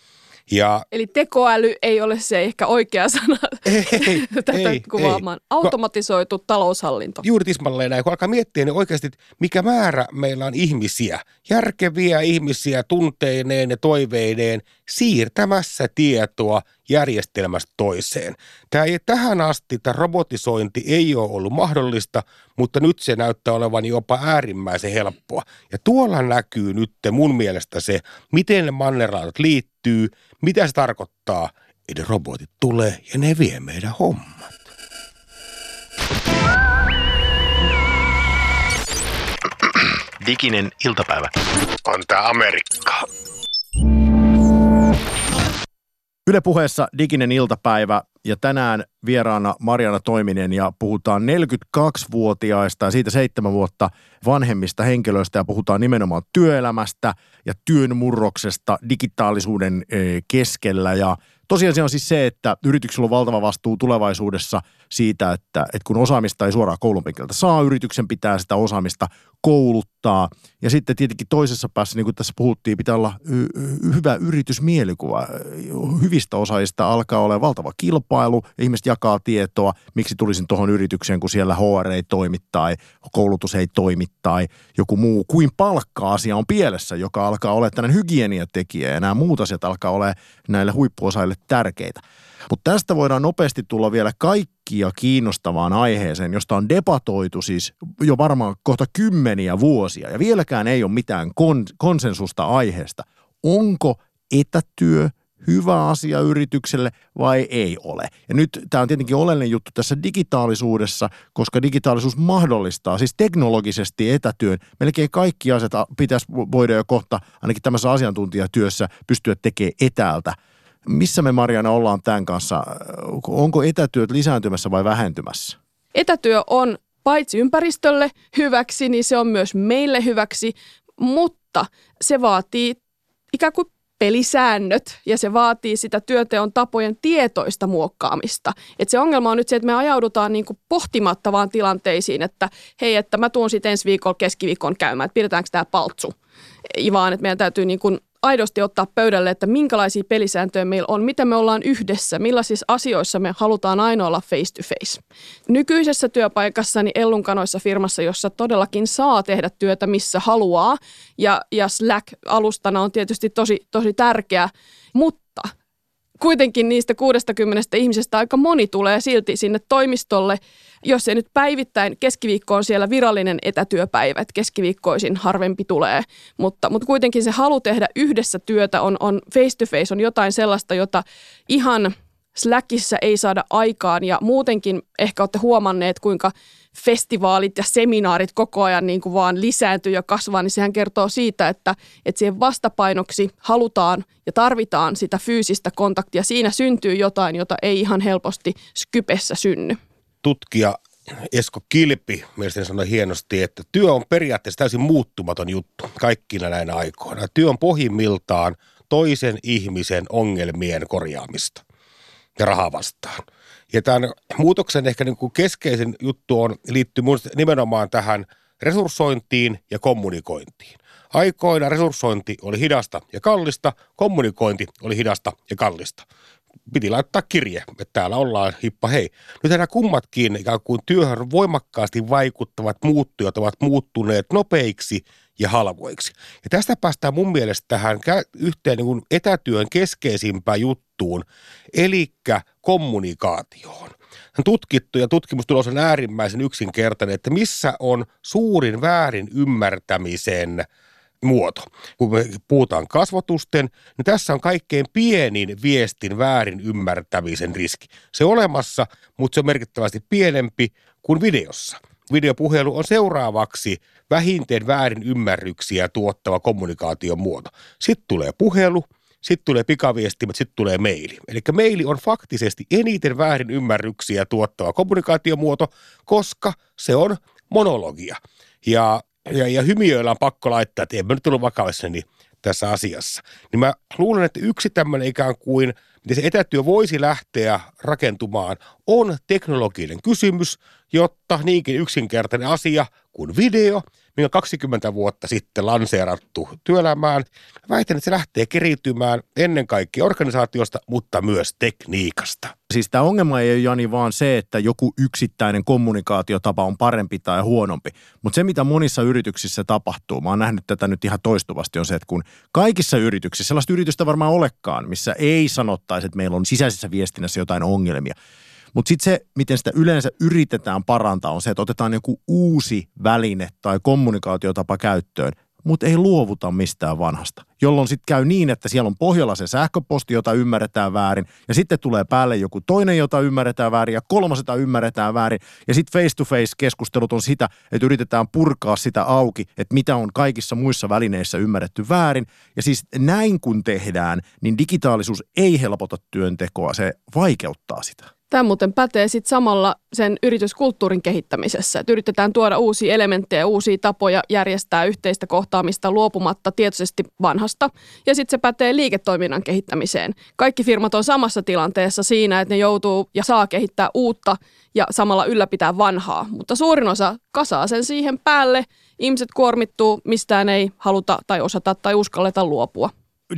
ja, 0.52 0.86
Eli 0.92 1.08
tekoäly 1.08 1.74
ei 1.82 2.02
ole 2.02 2.20
se 2.20 2.42
ehkä 2.42 2.68
oikea 2.68 3.10
sana 3.10 3.38
ei, 3.66 4.28
tätä 4.36 4.52
ei, 4.52 4.80
kuvaamaan. 4.80 5.38
Ei. 5.42 5.46
Automatisoitu 5.50 6.40
taloushallinto. 6.40 7.22
Juuri 7.26 7.46
tismalleen 7.46 7.90
näin. 7.90 8.04
Kun 8.04 8.12
alkaa 8.12 8.28
miettiä, 8.28 8.66
niin 8.66 8.76
oikeasti 8.76 9.10
mikä 9.40 9.62
määrä 9.62 10.06
meillä 10.12 10.46
on 10.46 10.54
ihmisiä, 10.54 11.20
järkeviä 11.50 12.22
ihmisiä 12.22 12.84
tunteineen 12.84 13.70
ja 13.70 13.78
toiveineen 13.78 14.62
siirtämässä 14.90 15.88
tietoa 15.96 16.62
järjestelmästä 16.90 17.74
toiseen. 17.78 18.36
Tämä 18.70 18.84
ei, 18.84 18.98
tähän 19.06 19.42
asti 19.42 19.80
tämä 19.80 19.94
robotisointi 19.94 20.84
ei 20.88 21.16
ole 21.16 21.32
ollut 21.32 21.54
mahdollista, 21.54 22.24
mutta 22.58 22.80
nyt 22.80 23.00
se 23.00 23.16
näyttää 23.16 23.54
olevan 23.54 23.86
jopa 23.86 24.20
äärimmäisen 24.24 24.92
helppoa. 24.92 25.42
Ja 25.72 25.78
tuolla 25.84 26.22
näkyy 26.22 26.74
nyt 26.74 26.94
mun 27.12 27.36
mielestä 27.36 27.80
se, 27.80 28.00
miten 28.32 28.66
ne 28.66 28.72
mannerlaatat 28.72 29.40
liittyy, 29.40 30.10
mitä 30.42 30.68
se 30.68 30.74
tarkoittaa, 30.74 31.50
että 31.90 32.04
robotit 32.08 32.50
tulee 32.60 32.98
ja 33.14 33.20
ne 33.20 33.36
vie 33.40 33.60
meidän 33.60 33.94
hommat. 34.00 34.54
Diginen 40.26 40.72
iltapäivä. 40.86 41.30
On 41.88 42.04
tää 42.08 42.30
Amerikka. 42.30 43.04
Yle 46.28 46.42
puheessa 46.42 46.88
Diginen 46.98 47.32
iltapäivä 47.32 48.02
ja 48.26 48.38
tänään 48.38 48.84
vieraana 49.06 49.56
Mariana 49.60 50.00
Toiminen 50.00 50.54
ja 50.54 50.72
puhutaan 50.80 51.24
42-vuotiaista 51.78 52.86
ja 52.86 52.92
siitä 52.92 53.10
seitsemän 53.10 53.52
vuotta 53.52 53.90
vanhemmista 54.26 54.84
henkilöistä 54.84 55.40
ja 55.40 55.46
puhutaan 55.46 55.82
nimenomaan 55.82 56.22
työelämästä 56.34 57.14
ja 57.46 57.54
työn 57.66 57.98
murroksesta 57.98 58.78
digitaalisuuden 58.90 59.84
eh, 59.90 60.24
keskellä. 60.28 60.94
Ja 60.94 61.18
Tosiaan 61.48 61.74
on 61.84 61.90
siis 61.90 62.08
se, 62.08 62.26
että 62.28 62.58
yrityksellä 62.66 63.06
on 63.06 63.10
valtava 63.10 63.42
vastuu 63.42 63.78
tulevaisuudessa 63.78 64.62
siitä, 64.92 65.32
että, 65.32 65.62
että 65.62 65.84
kun 65.84 65.98
osaamista 65.98 66.46
ei 66.46 66.52
suoraan 66.52 66.78
koulun 66.80 67.04
saa, 67.32 67.62
yrityksen 67.62 68.08
pitää 68.08 68.38
sitä 68.38 68.56
osaamista 68.56 69.08
kouluttaa. 69.46 70.30
Ja 70.62 70.70
sitten 70.70 70.96
tietenkin 70.96 71.28
toisessa 71.30 71.70
päässä, 71.70 71.96
niin 71.96 72.04
kuin 72.04 72.16
tässä 72.16 72.34
puhuttiin, 72.36 72.78
pitää 72.78 72.96
olla 72.96 73.14
hyvä 73.96 74.16
yritysmielikuva. 74.16 75.28
Hyvistä 76.02 76.38
osaajista 76.38 76.94
alkaa 76.94 77.20
olla 77.20 77.42
valtava 77.42 77.72
kilpailu, 77.78 78.42
ihmiset 78.62 78.86
jakaa 78.86 79.20
tietoa, 79.20 79.74
miksi 79.96 80.16
tulisin 80.16 80.48
tuohon 80.48 80.70
yritykseen, 80.70 81.20
kun 81.20 81.30
siellä 81.30 81.56
HR 81.56 81.88
ei 81.92 82.04
toimi 82.04 82.38
tai 82.52 82.76
koulutus 83.12 83.56
ei 83.56 83.68
toimi 83.68 84.06
tai 84.22 84.48
joku 84.78 84.98
muu 84.98 85.24
kuin 85.28 85.50
palkka-asia 85.58 86.38
on 86.38 86.46
pielessä, 86.48 86.96
joka 86.96 87.28
alkaa 87.28 87.54
olla 87.54 87.70
tällainen 87.70 87.98
hygieniatekijä 87.98 88.92
ja 88.92 89.00
nämä 89.00 89.14
muut 89.14 89.42
asiat 89.42 89.64
alkaa 89.64 89.92
olla 89.92 90.14
näille 90.50 90.72
huippuosaajille 90.72 91.36
tärkeitä. 91.48 92.02
Mutta 92.50 92.72
tästä 92.72 92.96
voidaan 92.96 93.22
nopeasti 93.22 93.64
tulla 93.68 93.92
vielä 93.92 94.12
kaikkia 94.18 94.92
kiinnostavaan 94.96 95.74
aiheeseen, 95.74 96.34
josta 96.34 96.56
on 96.56 96.70
debatoitu 96.70 97.42
siis 97.42 97.74
jo 98.02 98.18
varmaan 98.18 98.56
kohta 98.64 98.86
kymmeniä 98.94 99.60
vuosia 99.60 100.10
ja 100.10 100.20
vieläkään 100.20 100.68
ei 100.68 100.84
ole 100.84 100.92
mitään 100.92 101.28
kon- 101.28 101.76
konsensusta 101.78 102.46
aiheesta. 102.46 103.04
Onko 103.44 103.96
etätyö 104.32 105.10
hyvä 105.48 105.88
asia 105.88 106.20
yritykselle 106.20 106.92
vai 107.18 107.48
ei 107.50 107.78
ole. 107.84 108.08
Ja 108.30 108.36
nyt 108.36 108.50
tämä 108.70 108.82
on 108.82 108.88
tietenkin 108.88 109.16
oleellinen 109.16 109.52
juttu 109.52 109.72
tässä 109.74 110.04
digitaalisuudessa, 110.04 111.10
koska 111.34 111.62
digitaalisuus 111.62 112.18
mahdollistaa 112.18 112.98
siis 112.98 113.14
teknologisesti 113.18 114.12
etätyön. 114.12 114.58
Melkein 114.80 115.12
kaikki 115.12 115.52
asiat 115.52 115.72
pitäisi 115.98 116.26
voida 116.30 116.74
jo 116.74 116.84
kohta, 116.88 117.20
ainakin 117.42 117.62
tämmöisessä 117.62 117.92
asiantuntijatyössä, 117.92 118.90
pystyä 119.08 119.36
tekemään 119.42 119.74
etäältä– 119.82 120.34
missä 120.88 121.22
me 121.22 121.32
Mariana 121.32 121.72
ollaan 121.72 122.02
tämän 122.04 122.26
kanssa? 122.26 122.64
Onko 123.28 123.64
etätyöt 123.64 124.12
lisääntymässä 124.12 124.72
vai 124.72 124.84
vähentymässä? 124.84 125.58
Etätyö 125.96 126.44
on 126.48 126.78
paitsi 127.04 127.40
ympäristölle 127.40 128.12
hyväksi, 128.38 128.90
niin 128.90 129.04
se 129.04 129.18
on 129.18 129.28
myös 129.28 129.56
meille 129.56 130.06
hyväksi, 130.06 130.54
mutta 131.00 131.66
se 132.02 132.22
vaatii 132.22 132.76
ikään 133.34 133.54
kuin 133.54 133.68
pelisäännöt 134.00 135.00
ja 135.06 135.18
se 135.18 135.34
vaatii 135.34 135.78
sitä 135.78 136.02
työteon 136.02 136.54
tapojen 136.54 136.98
tietoista 137.02 137.68
muokkaamista. 137.68 138.52
Et 138.80 138.90
se 138.90 139.00
ongelma 139.00 139.32
on 139.32 139.38
nyt 139.38 139.48
se, 139.48 139.56
että 139.56 139.66
me 139.66 139.74
ajaudutaan 139.74 140.34
niin 140.34 140.46
kuin 140.46 140.60
pohtimatta 140.70 141.32
vaan 141.32 141.50
tilanteisiin, 141.50 142.22
että 142.22 142.50
hei, 142.82 142.96
että 142.96 143.18
mä 143.18 143.30
tuun 143.30 143.50
sitten 143.50 143.70
ensi 143.70 143.86
viikolla 143.86 144.16
keskiviikon 144.18 144.76
käymään, 144.78 145.06
että 145.06 145.14
pidetäänkö 145.14 145.50
tämä 145.52 145.66
paltsu. 145.66 146.14
Vaan, 146.92 147.14
että 147.14 147.22
meidän 147.22 147.38
täytyy 147.38 147.66
niin 147.66 147.80
kuin 147.80 148.00
aidosti 148.24 148.62
ottaa 148.62 148.88
pöydälle, 148.96 149.30
että 149.30 149.48
minkälaisia 149.48 150.04
pelisääntöjä 150.10 150.66
meillä 150.66 150.86
on, 150.90 151.04
miten 151.04 151.28
me 151.28 151.36
ollaan 151.36 151.64
yhdessä, 151.64 152.20
millaisissa 152.20 152.66
asioissa 152.68 153.20
me 153.20 153.34
halutaan 153.38 153.80
aina 153.80 154.08
olla 154.08 154.22
face 154.22 154.54
to 154.54 154.62
face. 154.64 155.02
Nykyisessä 155.50 156.10
työpaikassani 156.10 156.92
Ellunkanoissa 156.96 157.60
firmassa, 157.60 158.02
jossa 158.02 158.30
todellakin 158.30 158.88
saa 158.88 159.24
tehdä 159.24 159.50
työtä 159.60 159.88
missä 159.88 160.20
haluaa, 160.20 160.78
ja, 161.18 161.42
ja 161.52 161.68
Slack-alustana 161.68 162.82
on 162.82 162.92
tietysti 162.92 163.30
tosi, 163.30 163.60
tosi 163.72 163.94
tärkeä, 163.94 164.50
mutta 164.94 165.23
kuitenkin 166.20 166.70
niistä 166.70 166.96
60 166.96 167.78
ihmisestä 167.78 168.18
aika 168.18 168.38
moni 168.38 168.68
tulee 168.68 169.02
silti 169.02 169.38
sinne 169.38 169.60
toimistolle, 169.70 170.38
jos 170.86 171.08
ei 171.08 171.16
nyt 171.16 171.28
päivittäin, 171.34 171.98
keskiviikko 172.00 172.56
on 172.56 172.64
siellä 172.64 172.90
virallinen 172.90 173.38
etätyöpäivä, 173.42 174.22
että 174.22 174.34
keskiviikkoisin 174.34 175.16
harvempi 175.16 175.66
tulee, 175.66 176.02
mutta, 176.38 176.70
mutta 176.70 176.86
kuitenkin 176.86 177.24
se 177.24 177.32
halu 177.32 177.62
tehdä 177.62 177.88
yhdessä 177.96 178.40
työtä 178.40 178.82
on, 178.82 178.98
on 179.00 179.22
face 179.34 179.58
to 179.58 179.66
face, 179.66 179.94
on 179.94 180.00
jotain 180.00 180.32
sellaista, 180.32 180.74
jota 180.74 181.04
ihan 181.50 181.94
Slackissa 182.36 182.98
ei 183.02 183.18
saada 183.18 183.44
aikaan 183.50 184.04
ja 184.04 184.18
muutenkin 184.22 184.82
ehkä 185.00 185.24
olette 185.24 185.40
huomanneet, 185.40 186.00
kuinka 186.00 186.32
festivaalit 186.78 187.58
ja 187.58 187.64
seminaarit 187.68 188.34
koko 188.34 188.64
ajan 188.64 188.88
niin 188.88 189.02
kuin 189.02 189.14
vaan 189.14 189.42
lisääntyy 189.42 189.94
ja 189.94 190.04
kasvaa, 190.04 190.44
niin 190.44 190.52
sehän 190.52 190.74
kertoo 190.74 191.10
siitä, 191.10 191.50
että, 191.50 191.76
että 192.06 192.20
siihen 192.20 192.40
vastapainoksi 192.40 193.30
halutaan 193.38 194.06
ja 194.26 194.32
tarvitaan 194.32 194.96
sitä 194.96 195.18
fyysistä 195.18 195.70
kontaktia. 195.76 196.24
Siinä 196.24 196.52
syntyy 196.52 196.94
jotain, 196.94 197.36
jota 197.36 197.56
ei 197.62 197.80
ihan 197.80 198.02
helposti 198.02 198.54
Skypessä 198.78 199.36
synny. 199.36 199.78
Tutkija 200.22 200.78
Esko 201.32 201.60
Kilpi 201.70 202.26
mielestäni 202.38 202.66
sanoi 202.66 202.90
hienosti, 202.90 203.44
että 203.44 203.64
työ 203.72 203.94
on 203.94 204.04
periaatteessa 204.10 204.58
täysin 204.58 204.82
muuttumaton 204.82 205.50
juttu 205.50 205.90
kaikkina 206.00 206.50
näinä 206.50 206.76
aikoina. 206.76 207.28
Työ 207.34 207.50
on 207.50 207.58
pohjimmiltaan 207.60 208.56
toisen 208.90 209.38
ihmisen 209.44 210.06
ongelmien 210.10 210.82
korjaamista 210.90 211.63
ja 212.40 212.46
rahaa 212.46 212.72
vastaan. 212.72 213.24
Ja 213.74 213.82
tämän 213.82 214.12
muutoksen 214.38 214.88
ehkä 214.88 215.04
niin 215.04 215.18
kuin 215.18 215.32
keskeisin 215.32 215.96
juttu 216.02 216.42
on, 216.42 216.56
liittyy 216.68 217.04
nimenomaan 217.36 217.90
tähän 217.90 218.26
resurssointiin 218.62 219.60
ja 219.72 219.80
kommunikointiin. 219.80 220.78
Aikoina 221.14 221.70
resurssointi 221.70 222.38
oli 222.42 222.60
hidasta 222.60 223.02
ja 223.14 223.22
kallista, 223.22 223.74
kommunikointi 223.96 224.66
oli 224.82 224.98
hidasta 224.98 225.32
ja 225.50 225.56
kallista. 225.56 226.04
Piti 226.74 226.90
laittaa 226.90 227.22
kirje, 227.22 227.64
että 227.72 227.94
täällä 227.94 228.18
ollaan, 228.18 228.54
hippa 228.64 228.88
hei. 228.88 229.10
Nyt 229.44 229.52
nämä 229.52 229.68
kummatkin 229.68 230.36
ikään 230.36 230.60
kuin 230.64 230.80
työhön 230.86 231.32
voimakkaasti 231.32 232.10
vaikuttavat 232.10 232.78
muuttujat 232.84 233.38
ovat 233.38 233.54
muuttuneet 233.62 234.26
nopeiksi 234.34 235.04
ja 235.40 235.50
halvoiksi. 235.50 236.14
Ja 236.44 236.50
tästä 236.50 236.76
päästään 236.82 237.14
mun 237.14 237.32
mielestä 237.32 237.66
tähän 237.68 238.00
yhteen 238.38 238.78
niin 238.78 239.02
etätyön 239.12 239.68
keskeisimpään 239.72 240.62
juttuun, 240.62 241.24
eli 241.74 242.14
kommunikaatioon. 242.62 243.90
On 244.38 244.44
tutkittu 244.44 245.00
ja 245.00 245.08
tutkimustulos 245.08 245.68
on 245.68 245.78
äärimmäisen 245.78 246.42
yksinkertainen, 246.42 247.16
että 247.16 247.30
missä 247.30 247.74
on 247.80 248.06
suurin 248.22 248.82
väärin 248.82 249.28
ymmärtämisen 249.36 250.64
muoto. 251.24 251.62
Kun 251.98 252.12
me 252.12 252.26
puhutaan 252.48 252.88
kasvotusten, 252.88 253.70
niin 253.98 254.06
tässä 254.06 254.34
on 254.34 254.42
kaikkein 254.42 254.86
pienin 254.94 255.62
viestin 255.62 256.18
väärin 256.18 256.60
ymmärtämisen 256.60 257.56
riski. 257.56 257.88
Se 258.14 258.26
on 258.26 258.32
olemassa, 258.32 258.88
mutta 259.18 259.36
se 259.36 259.40
on 259.40 259.46
merkittävästi 259.46 260.00
pienempi 260.10 260.74
kuin 261.02 261.22
videossa. 261.22 261.78
Videopuhelu 262.14 262.78
on 262.78 262.84
seuraavaksi 262.84 263.78
vähintään 264.10 264.68
väärin 264.68 265.04
ymmärryksiä 265.04 265.90
tuottava 265.90 266.40
kommunikaation 266.40 267.20
muoto. 267.20 267.50
Sitten 267.80 268.06
tulee 268.08 268.32
puhelu, 268.38 268.84
sitten 269.22 269.46
tulee 269.46 269.64
pikaviestimet, 269.64 270.36
sitten 270.36 270.56
tulee 270.56 270.78
maili. 270.78 271.18
Eli 271.28 271.40
maili 271.52 271.86
on 271.86 271.98
faktisesti 271.98 272.66
eniten 272.72 273.18
väärin 273.18 273.50
ymmärryksiä 273.50 274.26
tuottava 274.26 274.74
kommunikaatiomuoto, 274.74 275.68
koska 276.06 276.54
se 276.80 276.96
on 276.96 277.18
monologia. 277.50 278.16
Ja, 278.66 279.02
ja, 279.32 279.48
ja 279.48 279.62
hymiöillä 279.62 280.12
on 280.12 280.18
pakko 280.20 280.52
laittaa, 280.52 280.84
että 280.84 280.98
en 280.98 281.08
mä 281.08 281.14
nyt 281.14 281.24
tullut 281.24 281.42
vakavissani 281.42 282.02
tässä 282.42 282.70
asiassa. 282.70 283.22
Niin 283.52 283.60
mä 283.60 283.74
luulen, 283.98 284.24
että 284.24 284.40
yksi 284.44 284.70
tämmöinen 284.70 285.08
ikään 285.08 285.36
kuin, 285.40 285.74
miten 286.04 286.16
se 286.24 286.28
etätyö 286.28 286.66
voisi 286.66 287.02
lähteä 287.02 287.60
rakentumaan, 287.82 288.58
on 288.88 289.18
teknologinen 289.28 290.02
kysymys, 290.04 290.60
jotta 290.94 291.40
niinkin 291.44 291.76
yksinkertainen 291.76 292.48
asia 292.48 292.86
kuin 293.12 293.36
video– 293.36 293.82
minkä 294.18 294.30
20 294.30 294.94
vuotta 294.94 295.28
sitten 295.28 295.66
lanseerattu 295.66 296.50
työelämään. 296.64 297.24
Väitän, 297.70 297.98
että 297.98 298.06
se 298.06 298.12
lähtee 298.12 298.46
keriytymään 298.46 299.20
ennen 299.38 299.68
kaikkea 299.68 300.06
organisaatiosta, 300.06 300.80
mutta 300.90 301.22
myös 301.22 301.56
tekniikasta. 301.60 302.48
Siis 302.74 302.90
tämä 302.90 303.04
ongelma 303.04 303.40
ei 303.40 303.52
ole 303.52 303.60
Jani 303.60 303.92
vaan 303.92 304.14
se, 304.14 304.38
että 304.38 304.60
joku 304.60 304.94
yksittäinen 304.98 305.64
kommunikaatiotapa 305.64 306.64
on 306.64 306.78
parempi 306.78 307.20
tai 307.20 307.42
huonompi. 307.42 307.90
Mutta 308.22 308.36
se, 308.36 308.44
mitä 308.44 308.64
monissa 308.64 309.02
yrityksissä 309.02 309.64
tapahtuu, 309.64 310.22
mä 310.22 310.30
oon 310.30 310.40
nähnyt 310.40 310.64
tätä 310.68 310.88
nyt 310.88 311.06
ihan 311.06 311.20
toistuvasti, 311.24 311.80
on 311.80 311.86
se, 311.86 311.96
että 311.96 312.06
kun 312.08 312.24
kaikissa 312.52 312.98
yrityksissä, 312.98 313.48
sellaista 313.48 313.74
yritystä 313.74 314.06
varmaan 314.06 314.32
olekaan, 314.32 314.90
missä 314.90 315.14
ei 315.14 315.50
sanottaisi, 315.50 316.06
että 316.06 316.18
meillä 316.18 316.36
on 316.36 316.46
sisäisessä 316.46 316.92
viestinnässä 316.92 317.40
jotain 317.40 317.64
ongelmia, 317.64 318.14
mutta 318.74 318.90
sitten 318.90 319.04
se, 319.04 319.26
miten 319.38 319.58
sitä 319.58 319.72
yleensä 319.76 320.10
yritetään 320.22 320.84
parantaa, 320.84 321.32
on 321.32 321.42
se, 321.42 321.50
että 321.50 321.62
otetaan 321.62 321.94
joku 321.94 322.22
uusi 322.28 322.90
väline 323.04 323.50
tai 323.62 323.80
kommunikaatiotapa 323.84 324.78
käyttöön, 324.78 325.32
mutta 325.64 325.86
ei 325.86 325.98
luovuta 325.98 326.52
mistään 326.52 327.00
vanhasta. 327.00 327.46
Jolloin 327.62 327.88
sitten 327.88 328.04
käy 328.08 328.26
niin, 328.26 328.50
että 328.50 328.70
siellä 328.70 328.88
on 328.88 328.98
pohjalla 328.98 329.36
se 329.36 329.48
sähköposti, 329.48 330.14
jota 330.14 330.34
ymmärretään 330.34 330.94
väärin, 330.94 331.26
ja 331.48 331.54
sitten 331.54 331.80
tulee 331.80 332.04
päälle 332.04 332.38
joku 332.38 332.62
toinen, 332.62 332.98
jota 332.98 333.20
ymmärretään 333.20 333.72
väärin, 333.72 333.94
ja 333.94 334.02
kolmas, 334.08 334.38
jota 334.38 334.56
ymmärretään 334.56 335.14
väärin. 335.14 335.40
Ja 335.68 335.74
sitten 335.74 336.02
face-to-face-keskustelut 336.02 337.14
on 337.14 337.22
sitä, 337.22 337.50
että 337.72 337.86
yritetään 337.86 338.28
purkaa 338.28 338.76
sitä 338.76 339.04
auki, 339.04 339.46
että 339.58 339.74
mitä 339.74 339.96
on 339.96 340.10
kaikissa 340.14 340.56
muissa 340.56 340.90
välineissä 340.90 341.38
ymmärretty 341.38 341.86
väärin. 341.90 342.26
Ja 342.56 342.64
siis 342.64 342.84
näin 342.98 343.40
kun 343.40 343.64
tehdään, 343.64 344.22
niin 344.42 344.58
digitaalisuus 344.58 345.24
ei 345.38 345.62
helpota 345.62 345.98
työntekoa, 346.12 346.74
se 346.74 346.94
vaikeuttaa 347.16 347.84
sitä. 347.84 348.23
Tämä 348.34 348.44
muuten 348.44 348.74
pätee 348.74 349.08
sitten 349.08 349.30
samalla 349.30 349.76
sen 349.94 350.18
yrityskulttuurin 350.24 351.02
kehittämisessä, 351.02 351.80
että 351.80 351.92
yritetään 351.92 352.34
tuoda 352.34 352.58
uusia 352.58 352.94
elementtejä, 352.94 353.48
uusia 353.48 353.78
tapoja 353.78 354.22
järjestää 354.30 354.86
yhteistä 354.86 355.28
kohtaamista 355.28 355.92
luopumatta 355.92 356.52
tietoisesti 356.52 357.04
vanhasta. 357.22 357.70
Ja 358.06 358.16
sitten 358.16 358.32
se 358.32 358.38
pätee 358.38 358.76
liiketoiminnan 358.76 359.44
kehittämiseen. 359.44 360.14
Kaikki 360.36 360.64
firmat 360.64 360.94
on 360.94 361.04
samassa 361.04 361.44
tilanteessa 361.44 362.04
siinä, 362.04 362.42
että 362.42 362.54
ne 362.54 362.58
joutuu 362.58 363.10
ja 363.14 363.24
saa 363.24 363.48
kehittää 363.48 363.90
uutta 363.94 364.36
ja 364.76 364.86
samalla 364.92 365.26
ylläpitää 365.26 365.78
vanhaa. 365.78 366.26
Mutta 366.30 366.56
suurin 366.56 366.88
osa 366.88 367.16
kasaa 367.32 367.68
sen 367.68 367.84
siihen 367.84 368.20
päälle. 368.20 368.64
Ihmiset 369.00 369.30
kuormittuu, 369.36 370.02
mistään 370.06 370.50
ei 370.50 370.72
haluta 370.78 371.20
tai 371.28 371.42
osata 371.42 371.76
tai 371.76 371.96
uskalleta 371.96 372.46
luopua 372.46 372.90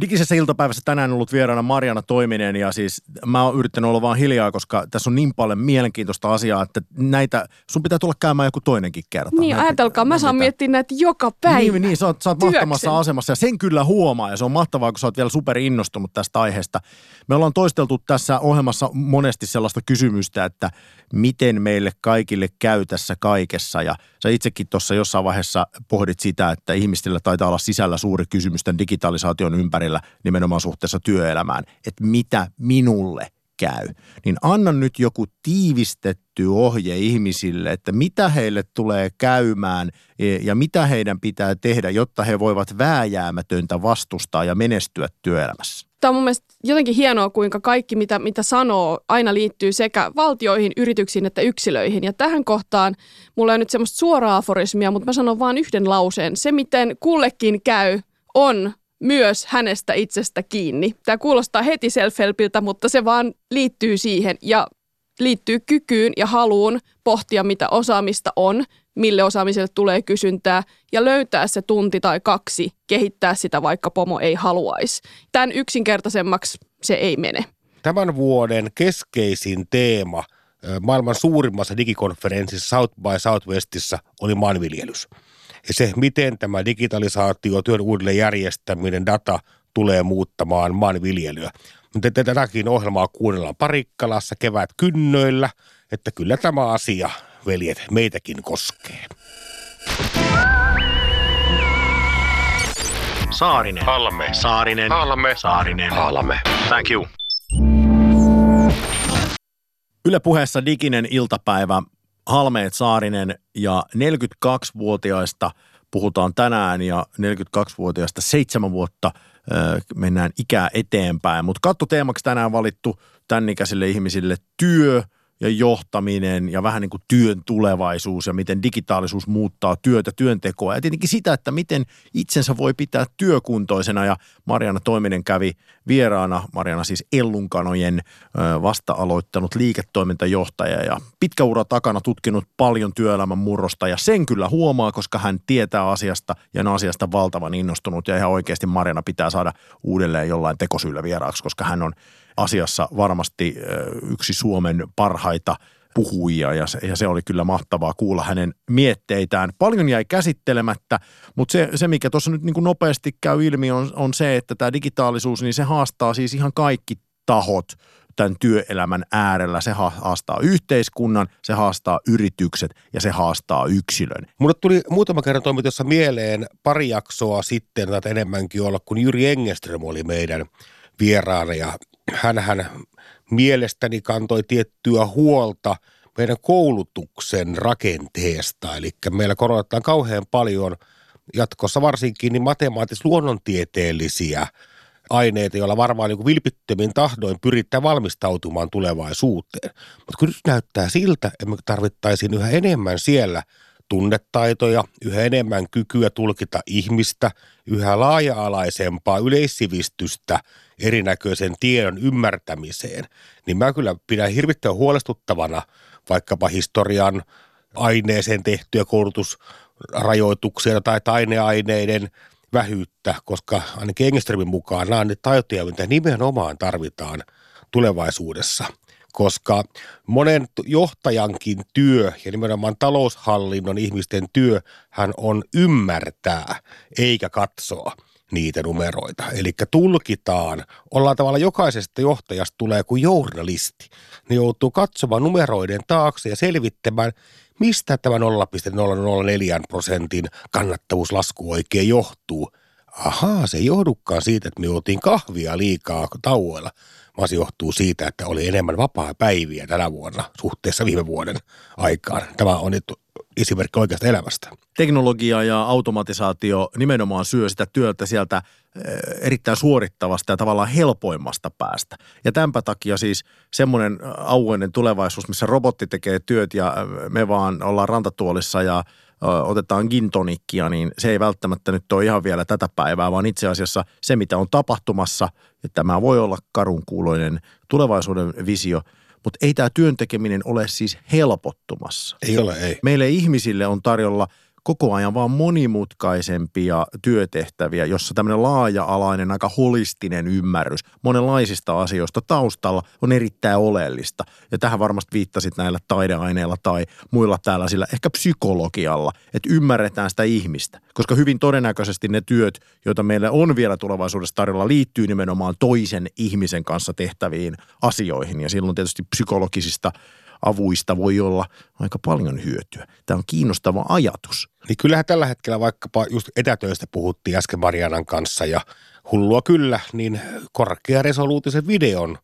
digisessä 0.02 0.36
iltapäivässä 0.36 0.82
tänään 0.86 1.12
ollut 1.12 1.34
vieraana 1.34 1.62
Mariana 1.62 2.02
Toiminen 2.02 2.56
ja 2.56 2.72
siis 2.72 3.04
mä 3.26 3.44
oon 3.44 3.60
yrittänyt 3.60 3.88
olla 3.88 4.02
vaan 4.02 4.18
hiljaa, 4.18 4.52
koska 4.52 4.88
tässä 4.92 5.10
on 5.10 5.16
niin 5.16 5.34
paljon 5.36 5.60
mielenkiintoista 5.60 6.34
asiaa, 6.34 6.64
että 6.64 6.82
näitä, 6.98 7.46
sun 7.72 7.84
pitää 7.84 8.00
tulla 8.00 8.14
käymään 8.20 8.48
joku 8.48 8.62
toinenkin 8.62 9.04
kerta. 9.10 9.32
Niin, 9.40 9.50
näitä, 9.50 9.68
ajatelkaa, 9.68 10.06
mä 10.06 10.20
saan 10.20 10.36
miettiä 10.36 10.68
näitä 10.68 10.96
joka 10.98 11.32
päivä. 11.42 11.60
Niin, 11.60 11.82
niin 11.82 11.98
sä 11.98 12.06
oot, 12.06 12.22
sä 12.22 12.30
oot 12.30 12.40
mahtavassa 12.40 13.00
asemassa 13.00 13.32
ja 13.32 13.36
sen 13.36 13.58
kyllä 13.58 13.84
huomaa 13.84 14.32
ja 14.32 14.38
se 14.38 14.46
on 14.46 14.52
mahtavaa, 14.52 14.92
kun 14.92 15.00
sä 15.00 15.08
oot 15.08 15.18
vielä 15.18 15.30
super 15.30 15.58
innostunut 15.58 16.14
tästä 16.14 16.42
aiheesta. 16.42 16.80
Me 17.28 17.36
ollaan 17.36 17.54
toisteltu 17.54 17.98
tässä 18.08 18.40
ohjelmassa 18.40 18.90
monesti 18.94 19.46
sellaista 19.46 19.80
kysymystä, 19.86 20.46
että 20.46 20.70
miten 21.14 21.62
meille 21.62 21.92
kaikille 22.02 22.48
käy 22.60 22.86
tässä 22.86 23.16
kaikessa 23.20 23.82
ja 23.82 23.96
sä 24.24 24.30
itsekin 24.30 24.68
tuossa 24.68 24.96
jossain 24.96 25.24
vaiheessa 25.24 25.68
pohdit 25.88 26.20
sitä, 26.20 26.52
että 26.52 26.74
ihmisillä 26.74 27.20
taitaa 27.20 27.48
olla 27.48 27.58
sisällä 27.58 27.98
suuri 27.98 28.26
kysymys 28.30 28.64
tämän 28.64 28.78
digitalisaation 28.78 29.54
ympärillä 29.54 29.85
nimenomaan 30.24 30.62
suhteessa 30.62 31.00
työelämään, 31.00 31.64
että 31.88 32.04
mitä 32.04 32.48
minulle 32.58 33.28
käy, 33.58 33.88
niin 34.26 34.36
anna 34.42 34.72
nyt 34.72 35.00
joku 35.00 35.26
tiivistetty 35.44 36.46
ohje 36.46 36.98
ihmisille, 36.98 37.72
että 37.72 37.92
mitä 37.92 38.30
heille 38.30 38.64
tulee 38.74 39.10
käymään 39.18 39.90
e, 40.20 40.36
ja 40.36 40.56
mitä 40.56 40.86
heidän 40.86 41.20
pitää 41.20 41.56
tehdä, 41.56 41.90
jotta 41.90 42.24
he 42.24 42.40
voivat 42.40 42.78
vääjäämätöntä 42.78 43.82
vastustaa 43.82 44.44
ja 44.44 44.56
menestyä 44.56 45.08
työelämässä. 45.22 45.88
Tämä 46.02 46.10
on 46.10 46.16
mun 46.16 46.24
mielestä 46.24 46.54
jotenkin 46.64 46.96
hienoa, 46.96 47.30
kuinka 47.30 47.60
kaikki, 47.60 47.96
mitä, 47.96 48.20
mitä 48.20 48.44
sanoo, 48.44 49.00
aina 49.08 49.34
liittyy 49.34 49.74
sekä 49.74 50.12
valtioihin, 50.16 50.72
yrityksiin 50.78 51.26
että 51.26 51.42
yksilöihin. 51.42 52.04
Ja 52.04 52.14
tähän 52.14 52.44
kohtaan 52.44 52.96
mulla 53.36 53.52
ei 53.52 53.60
nyt 53.60 53.70
semmoista 53.70 53.98
suoraa 53.98 54.38
aforismia, 54.38 54.92
mutta 54.92 55.06
mä 55.06 55.14
sanon 55.14 55.40
vain 55.40 55.58
yhden 55.58 55.90
lauseen. 55.90 56.38
Se, 56.38 56.52
miten 56.52 56.96
kullekin 57.00 57.62
käy, 57.62 58.00
on 58.34 58.74
myös 59.06 59.46
hänestä 59.46 59.94
itsestä 59.94 60.44
kiinni. 60.44 60.96
Tämä 61.06 61.18
kuulostaa 61.18 61.62
heti 61.62 61.90
self 61.90 62.16
mutta 62.62 62.90
se 62.90 63.06
vaan 63.06 63.34
liittyy 63.52 63.98
siihen 63.98 64.38
ja 64.42 64.68
liittyy 65.20 65.60
kykyyn 65.60 66.14
ja 66.18 66.26
haluun 66.26 66.80
pohtia, 67.04 67.44
mitä 67.44 67.70
osaamista 67.70 68.34
on, 68.36 68.64
mille 68.96 69.24
osaamiselle 69.24 69.68
tulee 69.76 70.02
kysyntää 70.02 70.64
ja 70.92 71.06
löytää 71.06 71.48
se 71.48 71.62
tunti 71.62 72.00
tai 72.00 72.20
kaksi, 72.20 72.70
kehittää 72.88 73.36
sitä 73.36 73.62
vaikka 73.62 73.92
pomo 73.92 74.20
ei 74.20 74.34
haluaisi. 74.34 75.02
Tämän 75.32 75.52
yksinkertaisemmaksi 75.52 76.58
se 76.84 76.94
ei 76.94 77.18
mene. 77.18 77.46
Tämän 77.82 78.16
vuoden 78.16 78.70
keskeisin 78.76 79.66
teema 79.70 80.24
maailman 80.82 81.16
suurimmassa 81.16 81.78
digikonferenssissa 81.78 82.78
South 82.78 82.94
by 82.96 83.20
Southwestissa 83.20 84.00
oli 84.22 84.36
maanviljelys. 84.36 85.08
Ja 85.68 85.74
se, 85.74 85.94
miten 85.96 86.38
tämä 86.38 86.66
digitalisaatio, 86.66 87.62
työn 87.62 87.82
uudelleen 87.82 88.18
järjestäminen, 88.18 89.06
data 89.06 89.40
tulee 89.74 90.04
muuttamaan 90.04 90.76
maanviljelyä. 90.76 91.52
Mutta 91.94 92.12
tätäkin 92.12 92.70
ohjelmaa 92.70 93.08
kuunnellaan 93.08 93.56
Parikkalassa 93.56 94.36
kevät 94.40 94.70
kynnöillä, 94.78 95.50
että 95.92 96.12
kyllä 96.12 96.38
tämä 96.38 96.68
asia, 96.68 97.10
veljet, 97.46 97.86
meitäkin 97.92 98.44
koskee. 98.44 99.06
Saarinen. 103.32 103.86
Halme. 103.86 104.30
Saarinen. 104.32 104.92
Halme. 104.92 105.34
Saarinen. 105.38 105.92
Halme. 105.92 106.40
Thank 106.68 106.92
you. 106.92 107.08
Yle 110.06 110.20
puheessa 110.20 110.66
diginen 110.66 111.08
iltapäivä. 111.10 111.84
Halmeet 112.28 112.74
Saarinen 112.74 113.36
ja 113.56 113.84
42-vuotiaista 113.96 115.52
puhutaan 115.92 116.34
tänään 116.34 116.82
ja 116.82 117.06
42-vuotiaista 117.22 118.22
seitsemän 118.22 118.72
vuotta 118.72 119.12
mennään 119.96 120.32
ikää 120.40 120.70
eteenpäin. 120.74 121.46
Mutta 121.46 121.60
kattoteemaksi 121.62 122.24
tänään 122.24 122.52
valittu 122.52 123.00
tämän 123.28 123.50
ikäisille 123.50 123.90
ihmisille 123.90 124.36
työ– 124.58 125.04
ja 125.40 125.50
johtaminen 125.50 126.50
ja 126.50 126.64
vähän 126.64 126.82
niin 126.82 126.90
kuin 126.90 127.04
työn 127.08 127.42
tulevaisuus 127.46 128.28
ja 128.28 128.34
miten 128.34 128.64
digitaalisuus 128.64 129.28
muuttaa 129.28 129.76
työtä, 129.76 130.12
työntekoa. 130.16 130.76
Ja 130.76 130.82
tietenkin 130.82 131.10
sitä, 131.10 131.34
että 131.34 131.52
miten 131.52 131.86
itsensä 132.14 132.58
voi 132.58 132.74
pitää 132.74 133.06
työkuntoisena. 133.18 134.06
Ja 134.06 134.18
Mariana 134.46 134.80
Toiminen 134.80 135.24
kävi 135.24 135.52
vieraana, 135.88 136.44
Mariana 136.54 136.84
siis 136.84 137.06
Ellunkanojen 137.12 138.02
vasta 138.62 138.94
aloittanut 138.94 139.56
liiketoimintajohtaja 139.56 140.84
ja 140.84 140.98
pitkä 141.20 141.44
ura 141.44 141.66
takana 141.66 142.02
tutkinut 142.02 142.46
paljon 142.58 142.94
työelämän 142.94 143.38
murrosta. 143.38 143.88
Ja 143.88 143.98
sen 143.98 144.26
kyllä 144.26 144.50
huomaa, 144.50 144.92
koska 144.92 145.18
hän 145.20 145.40
tietää 145.48 145.90
asiasta 145.90 146.36
ja 146.54 146.62
on 146.62 146.68
asiasta 146.68 147.12
valtavan 147.12 147.54
innostunut. 147.54 148.08
Ja 148.08 148.18
ihan 148.18 148.32
oikeasti 148.32 148.68
Mariana 148.68 149.04
pitää 149.04 149.30
saada 149.30 149.54
uudelleen 149.84 150.30
jollain 150.30 150.58
tekosyllä 150.58 151.04
vieraaksi, 151.04 151.44
koska 151.44 151.66
hän 151.66 151.82
on 151.82 151.94
asiassa 152.38 152.88
varmasti 152.98 153.56
yksi 154.12 154.34
Suomen 154.34 154.84
parhaita 154.96 155.56
puhujia 155.94 156.54
ja 156.54 156.68
se, 156.68 156.80
ja 156.88 156.96
se 156.96 157.08
oli 157.08 157.22
kyllä 157.22 157.44
mahtavaa 157.44 157.94
kuulla 157.94 158.24
hänen 158.24 158.54
mietteitään. 158.70 159.50
Paljon 159.60 159.90
jäi 159.90 160.06
käsittelemättä, 160.06 161.00
mutta 161.36 161.52
se, 161.52 161.70
se 161.76 161.88
mikä 161.88 162.10
tuossa 162.10 162.32
nyt 162.32 162.42
niin 162.42 162.54
kuin 162.54 162.64
nopeasti 162.64 163.18
käy 163.22 163.46
ilmi 163.46 163.72
on, 163.72 163.92
on 163.96 164.14
se, 164.14 164.36
että 164.36 164.56
tämä 164.56 164.74
digitaalisuus, 164.74 165.42
niin 165.42 165.54
se 165.54 165.64
haastaa 165.64 166.14
siis 166.14 166.34
ihan 166.34 166.54
kaikki 166.54 166.96
tahot 167.26 167.66
tämän 168.16 168.36
työelämän 168.40 169.04
äärellä. 169.12 169.62
Se 169.62 169.72
haastaa 169.72 170.40
yhteiskunnan, 170.42 171.28
se 171.42 171.54
haastaa 171.54 172.00
yritykset 172.08 172.72
ja 172.94 173.02
se 173.02 173.10
haastaa 173.10 173.66
yksilön. 173.66 174.26
Mulle 174.40 174.54
tuli 174.62 174.82
muutama 174.90 175.22
kerran 175.22 175.44
toimitussa 175.44 175.84
mieleen 175.84 176.46
pari 176.64 176.90
jaksoa 176.90 177.42
sitten, 177.42 177.90
tai 177.90 178.02
enemmänkin 178.06 178.62
olla, 178.62 178.80
kun 178.86 178.98
Jyri 178.98 179.26
Engeström 179.26 179.84
oli 179.84 180.04
meidän 180.04 180.46
vieraana 181.00 181.54
ja 181.54 181.78
hän 182.14 182.70
mielestäni 183.32 184.02
kantoi 184.02 184.44
tiettyä 184.44 185.06
huolta 185.06 185.76
meidän 186.18 186.38
koulutuksen 186.42 187.58
rakenteesta. 187.58 188.76
Eli 188.76 188.90
meillä 189.12 189.36
korotetaan 189.36 189.84
kauhean 189.84 190.24
paljon 190.32 190.76
jatkossa 191.36 191.82
varsinkin 191.82 192.34
niin 192.34 192.44
matemaatis-luonnontieteellisiä 192.44 194.48
aineita, 195.10 195.58
joilla 195.58 195.78
varmaan 195.78 196.10
niin 196.10 196.26
vilpittömin 196.26 196.94
tahdoin 196.94 197.38
pyritään 197.42 197.84
valmistautumaan 197.84 198.70
tulevaisuuteen. 198.70 199.72
Mutta 199.98 200.18
kun 200.20 200.28
nyt 200.28 200.38
näyttää 200.48 200.90
siltä, 200.90 201.28
että 201.28 201.46
me 201.46 201.56
tarvittaisiin 201.66 202.34
yhä 202.34 202.50
enemmän 202.50 203.00
siellä 203.00 203.44
tunnetaitoja, 203.90 204.84
yhä 205.06 205.22
enemmän 205.22 205.66
kykyä 205.72 206.10
tulkita 206.10 206.60
ihmistä, 206.68 207.32
yhä 207.66 208.00
laaja-alaisempaa 208.00 209.18
yleissivistystä– 209.18 210.40
erinäköisen 210.80 211.54
tiedon 211.60 211.98
ymmärtämiseen, 211.98 213.06
niin 213.48 213.58
mä 213.58 213.74
kyllä 213.74 213.96
pidän 214.08 214.32
hirvittävän 214.32 214.78
huolestuttavana 214.78 215.62
vaikkapa 216.10 216.48
historian 216.48 217.24
aineeseen 217.76 218.44
tehtyjä 218.44 218.86
koulutusrajoituksia 218.86 220.82
tai 220.82 221.02
taineaineiden 221.02 222.10
vähyyttä, 222.54 223.16
koska 223.26 223.62
ainakin 223.78 224.08
Engströmin 224.08 224.48
mukaan 224.48 224.88
nämä 224.90 225.02
on 225.02 225.08
ne 225.08 225.16
taitoja, 225.22 225.66
mitä 225.66 225.88
nimenomaan 225.88 226.58
tarvitaan 226.58 227.24
tulevaisuudessa 227.72 228.66
koska 229.16 229.64
monen 230.08 230.48
johtajankin 230.66 231.62
työ 231.74 232.12
ja 232.26 232.32
nimenomaan 232.32 232.76
taloushallinnon 232.80 233.78
ihmisten 233.78 234.24
työ 234.34 234.62
hän 234.90 235.14
on 235.18 235.44
ymmärtää 235.54 236.60
eikä 236.98 237.30
katsoa 237.30 237.94
niitä 238.32 238.64
numeroita. 238.64 239.24
Eli 239.32 239.52
tulkitaan, 239.72 240.66
ollaan 240.92 241.16
tavallaan 241.16 241.42
jokaisesta 241.42 242.02
johtajasta 242.02 242.56
tulee 242.58 242.84
kuin 242.84 243.02
journalisti. 243.02 243.90
Ne 244.30 244.36
joutuu 244.36 244.72
katsomaan 244.72 245.24
numeroiden 245.24 245.82
taakse 245.88 246.30
ja 246.30 246.36
selvittämään, 246.36 247.12
mistä 247.60 247.98
tämä 247.98 248.20
0,004 248.20 249.60
prosentin 249.70 250.26
kannattavuuslasku 250.52 251.52
oikein 251.52 251.88
johtuu. 251.88 252.52
Ahaa, 252.98 253.48
se 253.48 253.58
ei 253.58 253.66
johdukaan 253.66 254.22
siitä, 254.22 254.48
että 254.48 254.62
me 254.62 254.68
kahvia 255.02 255.58
liikaa 255.58 256.08
tauoilla, 256.22 256.72
vaan 257.18 257.28
se 257.28 257.36
johtuu 257.36 257.72
siitä, 257.72 258.08
että 258.08 258.28
oli 258.28 258.48
enemmän 258.48 258.78
vapaa-päiviä 258.78 259.68
tänä 259.68 259.92
vuonna 259.92 260.24
suhteessa 260.42 260.86
viime 260.86 261.06
vuoden 261.06 261.36
aikaan. 261.78 262.22
Tämä 262.38 262.58
on 262.58 262.72
nyt 262.72 262.84
esimerkki 263.38 263.80
oikeasta 263.80 264.08
elämästä. 264.08 264.50
Teknologia 264.78 265.44
ja 265.44 265.62
automatisaatio 265.62 266.70
nimenomaan 266.78 267.26
syö 267.26 267.50
sitä 267.50 267.66
työtä 267.74 268.06
sieltä 268.06 268.42
eh, 268.76 268.84
erittäin 269.22 269.58
suorittavasta 269.58 270.34
ja 270.34 270.38
tavallaan 270.38 270.68
helpoimmasta 270.68 271.50
päästä. 271.50 271.96
Ja 272.26 272.32
tämänpä 272.32 272.62
takia 272.62 272.98
siis 272.98 273.24
semmoinen 273.54 274.00
auoinen 274.18 274.72
tulevaisuus, 274.72 275.28
missä 275.28 275.46
robotti 275.46 275.88
tekee 275.88 276.20
työt 276.20 276.54
ja 276.54 276.76
eh, 276.78 277.10
me 277.10 277.28
vaan 277.28 277.64
ollaan 277.64 277.90
rantatuolissa 277.90 278.62
ja 278.64 278.84
otetaan 279.22 279.88
gintonikkia, 279.90 280.70
niin 280.70 280.92
se 280.98 281.12
ei 281.12 281.20
välttämättä 281.20 281.72
nyt 281.72 281.92
ole 281.92 282.06
ihan 282.06 282.24
vielä 282.24 282.46
tätä 282.46 282.70
päivää, 282.76 283.12
vaan 283.12 283.26
itse 283.26 283.48
asiassa 283.48 283.86
se, 284.02 284.16
mitä 284.16 284.38
on 284.38 284.48
tapahtumassa, 284.52 285.30
ja 285.64 285.70
tämä 285.70 286.02
voi 286.02 286.20
olla 286.20 286.38
karunkuuloinen 286.52 287.40
tulevaisuuden 287.68 288.34
visio– 288.46 288.82
mutta 289.26 289.46
ei 289.46 289.54
tämä 289.54 289.70
työntekeminen 289.74 290.42
ole 290.46 290.68
siis 290.68 290.98
helpottumassa. 291.12 292.18
Ei 292.22 292.38
ole, 292.38 292.58
ei. 292.58 292.80
Meille 292.84 293.10
ihmisille 293.10 293.68
on 293.68 293.82
tarjolla– 293.82 294.28
koko 294.66 294.94
ajan 294.94 295.14
vaan 295.14 295.32
monimutkaisempia 295.32 296.86
työtehtäviä, 297.02 297.86
jossa 297.86 298.14
tämmöinen 298.14 298.44
laaja-alainen, 298.44 299.32
aika 299.32 299.50
holistinen 299.58 300.28
ymmärrys 300.28 300.80
monenlaisista 301.02 301.82
asioista 301.82 302.22
taustalla 302.28 302.84
on 303.02 303.12
erittäin 303.12 303.58
oleellista. 303.58 304.24
Ja 304.52 304.58
tähän 304.58 304.80
varmasti 304.80 305.10
viittasit 305.14 305.58
näillä 305.58 305.80
taideaineilla 305.88 306.56
tai 306.64 306.86
muilla 307.12 307.38
tällaisilla, 307.44 307.86
ehkä 307.94 308.10
psykologialla, 308.10 309.12
että 309.34 309.50
ymmärretään 309.52 310.10
sitä 310.10 310.24
ihmistä. 310.24 310.80
Koska 310.94 311.16
hyvin 311.16 311.40
todennäköisesti 311.40 312.08
ne 312.08 312.22
työt, 312.22 312.60
joita 312.86 313.04
meillä 313.04 313.32
on 313.32 313.56
vielä 313.56 313.78
tulevaisuudessa 313.78 314.36
tarjolla, 314.36 314.68
liittyy 314.68 315.08
nimenomaan 315.08 315.56
toisen 315.60 316.08
ihmisen 316.18 316.64
kanssa 316.64 316.94
tehtäviin 316.94 317.56
asioihin. 317.82 318.42
Ja 318.42 318.50
silloin 318.50 318.76
tietysti 318.76 319.04
psykologisista 319.04 319.92
avuista 320.46 320.98
voi 320.98 321.20
olla 321.20 321.46
aika 321.80 322.00
paljon 322.06 322.44
hyötyä. 322.44 322.88
Tämä 323.06 323.18
on 323.18 323.24
kiinnostava 323.28 323.86
ajatus. 323.90 324.55
Niin 324.68 324.78
kyllähän 324.78 325.06
tällä 325.06 325.26
hetkellä 325.26 325.60
vaikkapa 325.60 326.06
just 326.10 326.30
etätöistä 326.36 326.86
puhuttiin 326.92 327.38
äsken 327.38 327.60
Marianan 327.60 328.06
kanssa 328.06 328.46
ja 328.46 328.62
hullua 329.12 329.42
kyllä, 329.42 329.80
niin 329.94 330.22
korkearesoluutisen 330.52 331.68
videon 331.68 332.18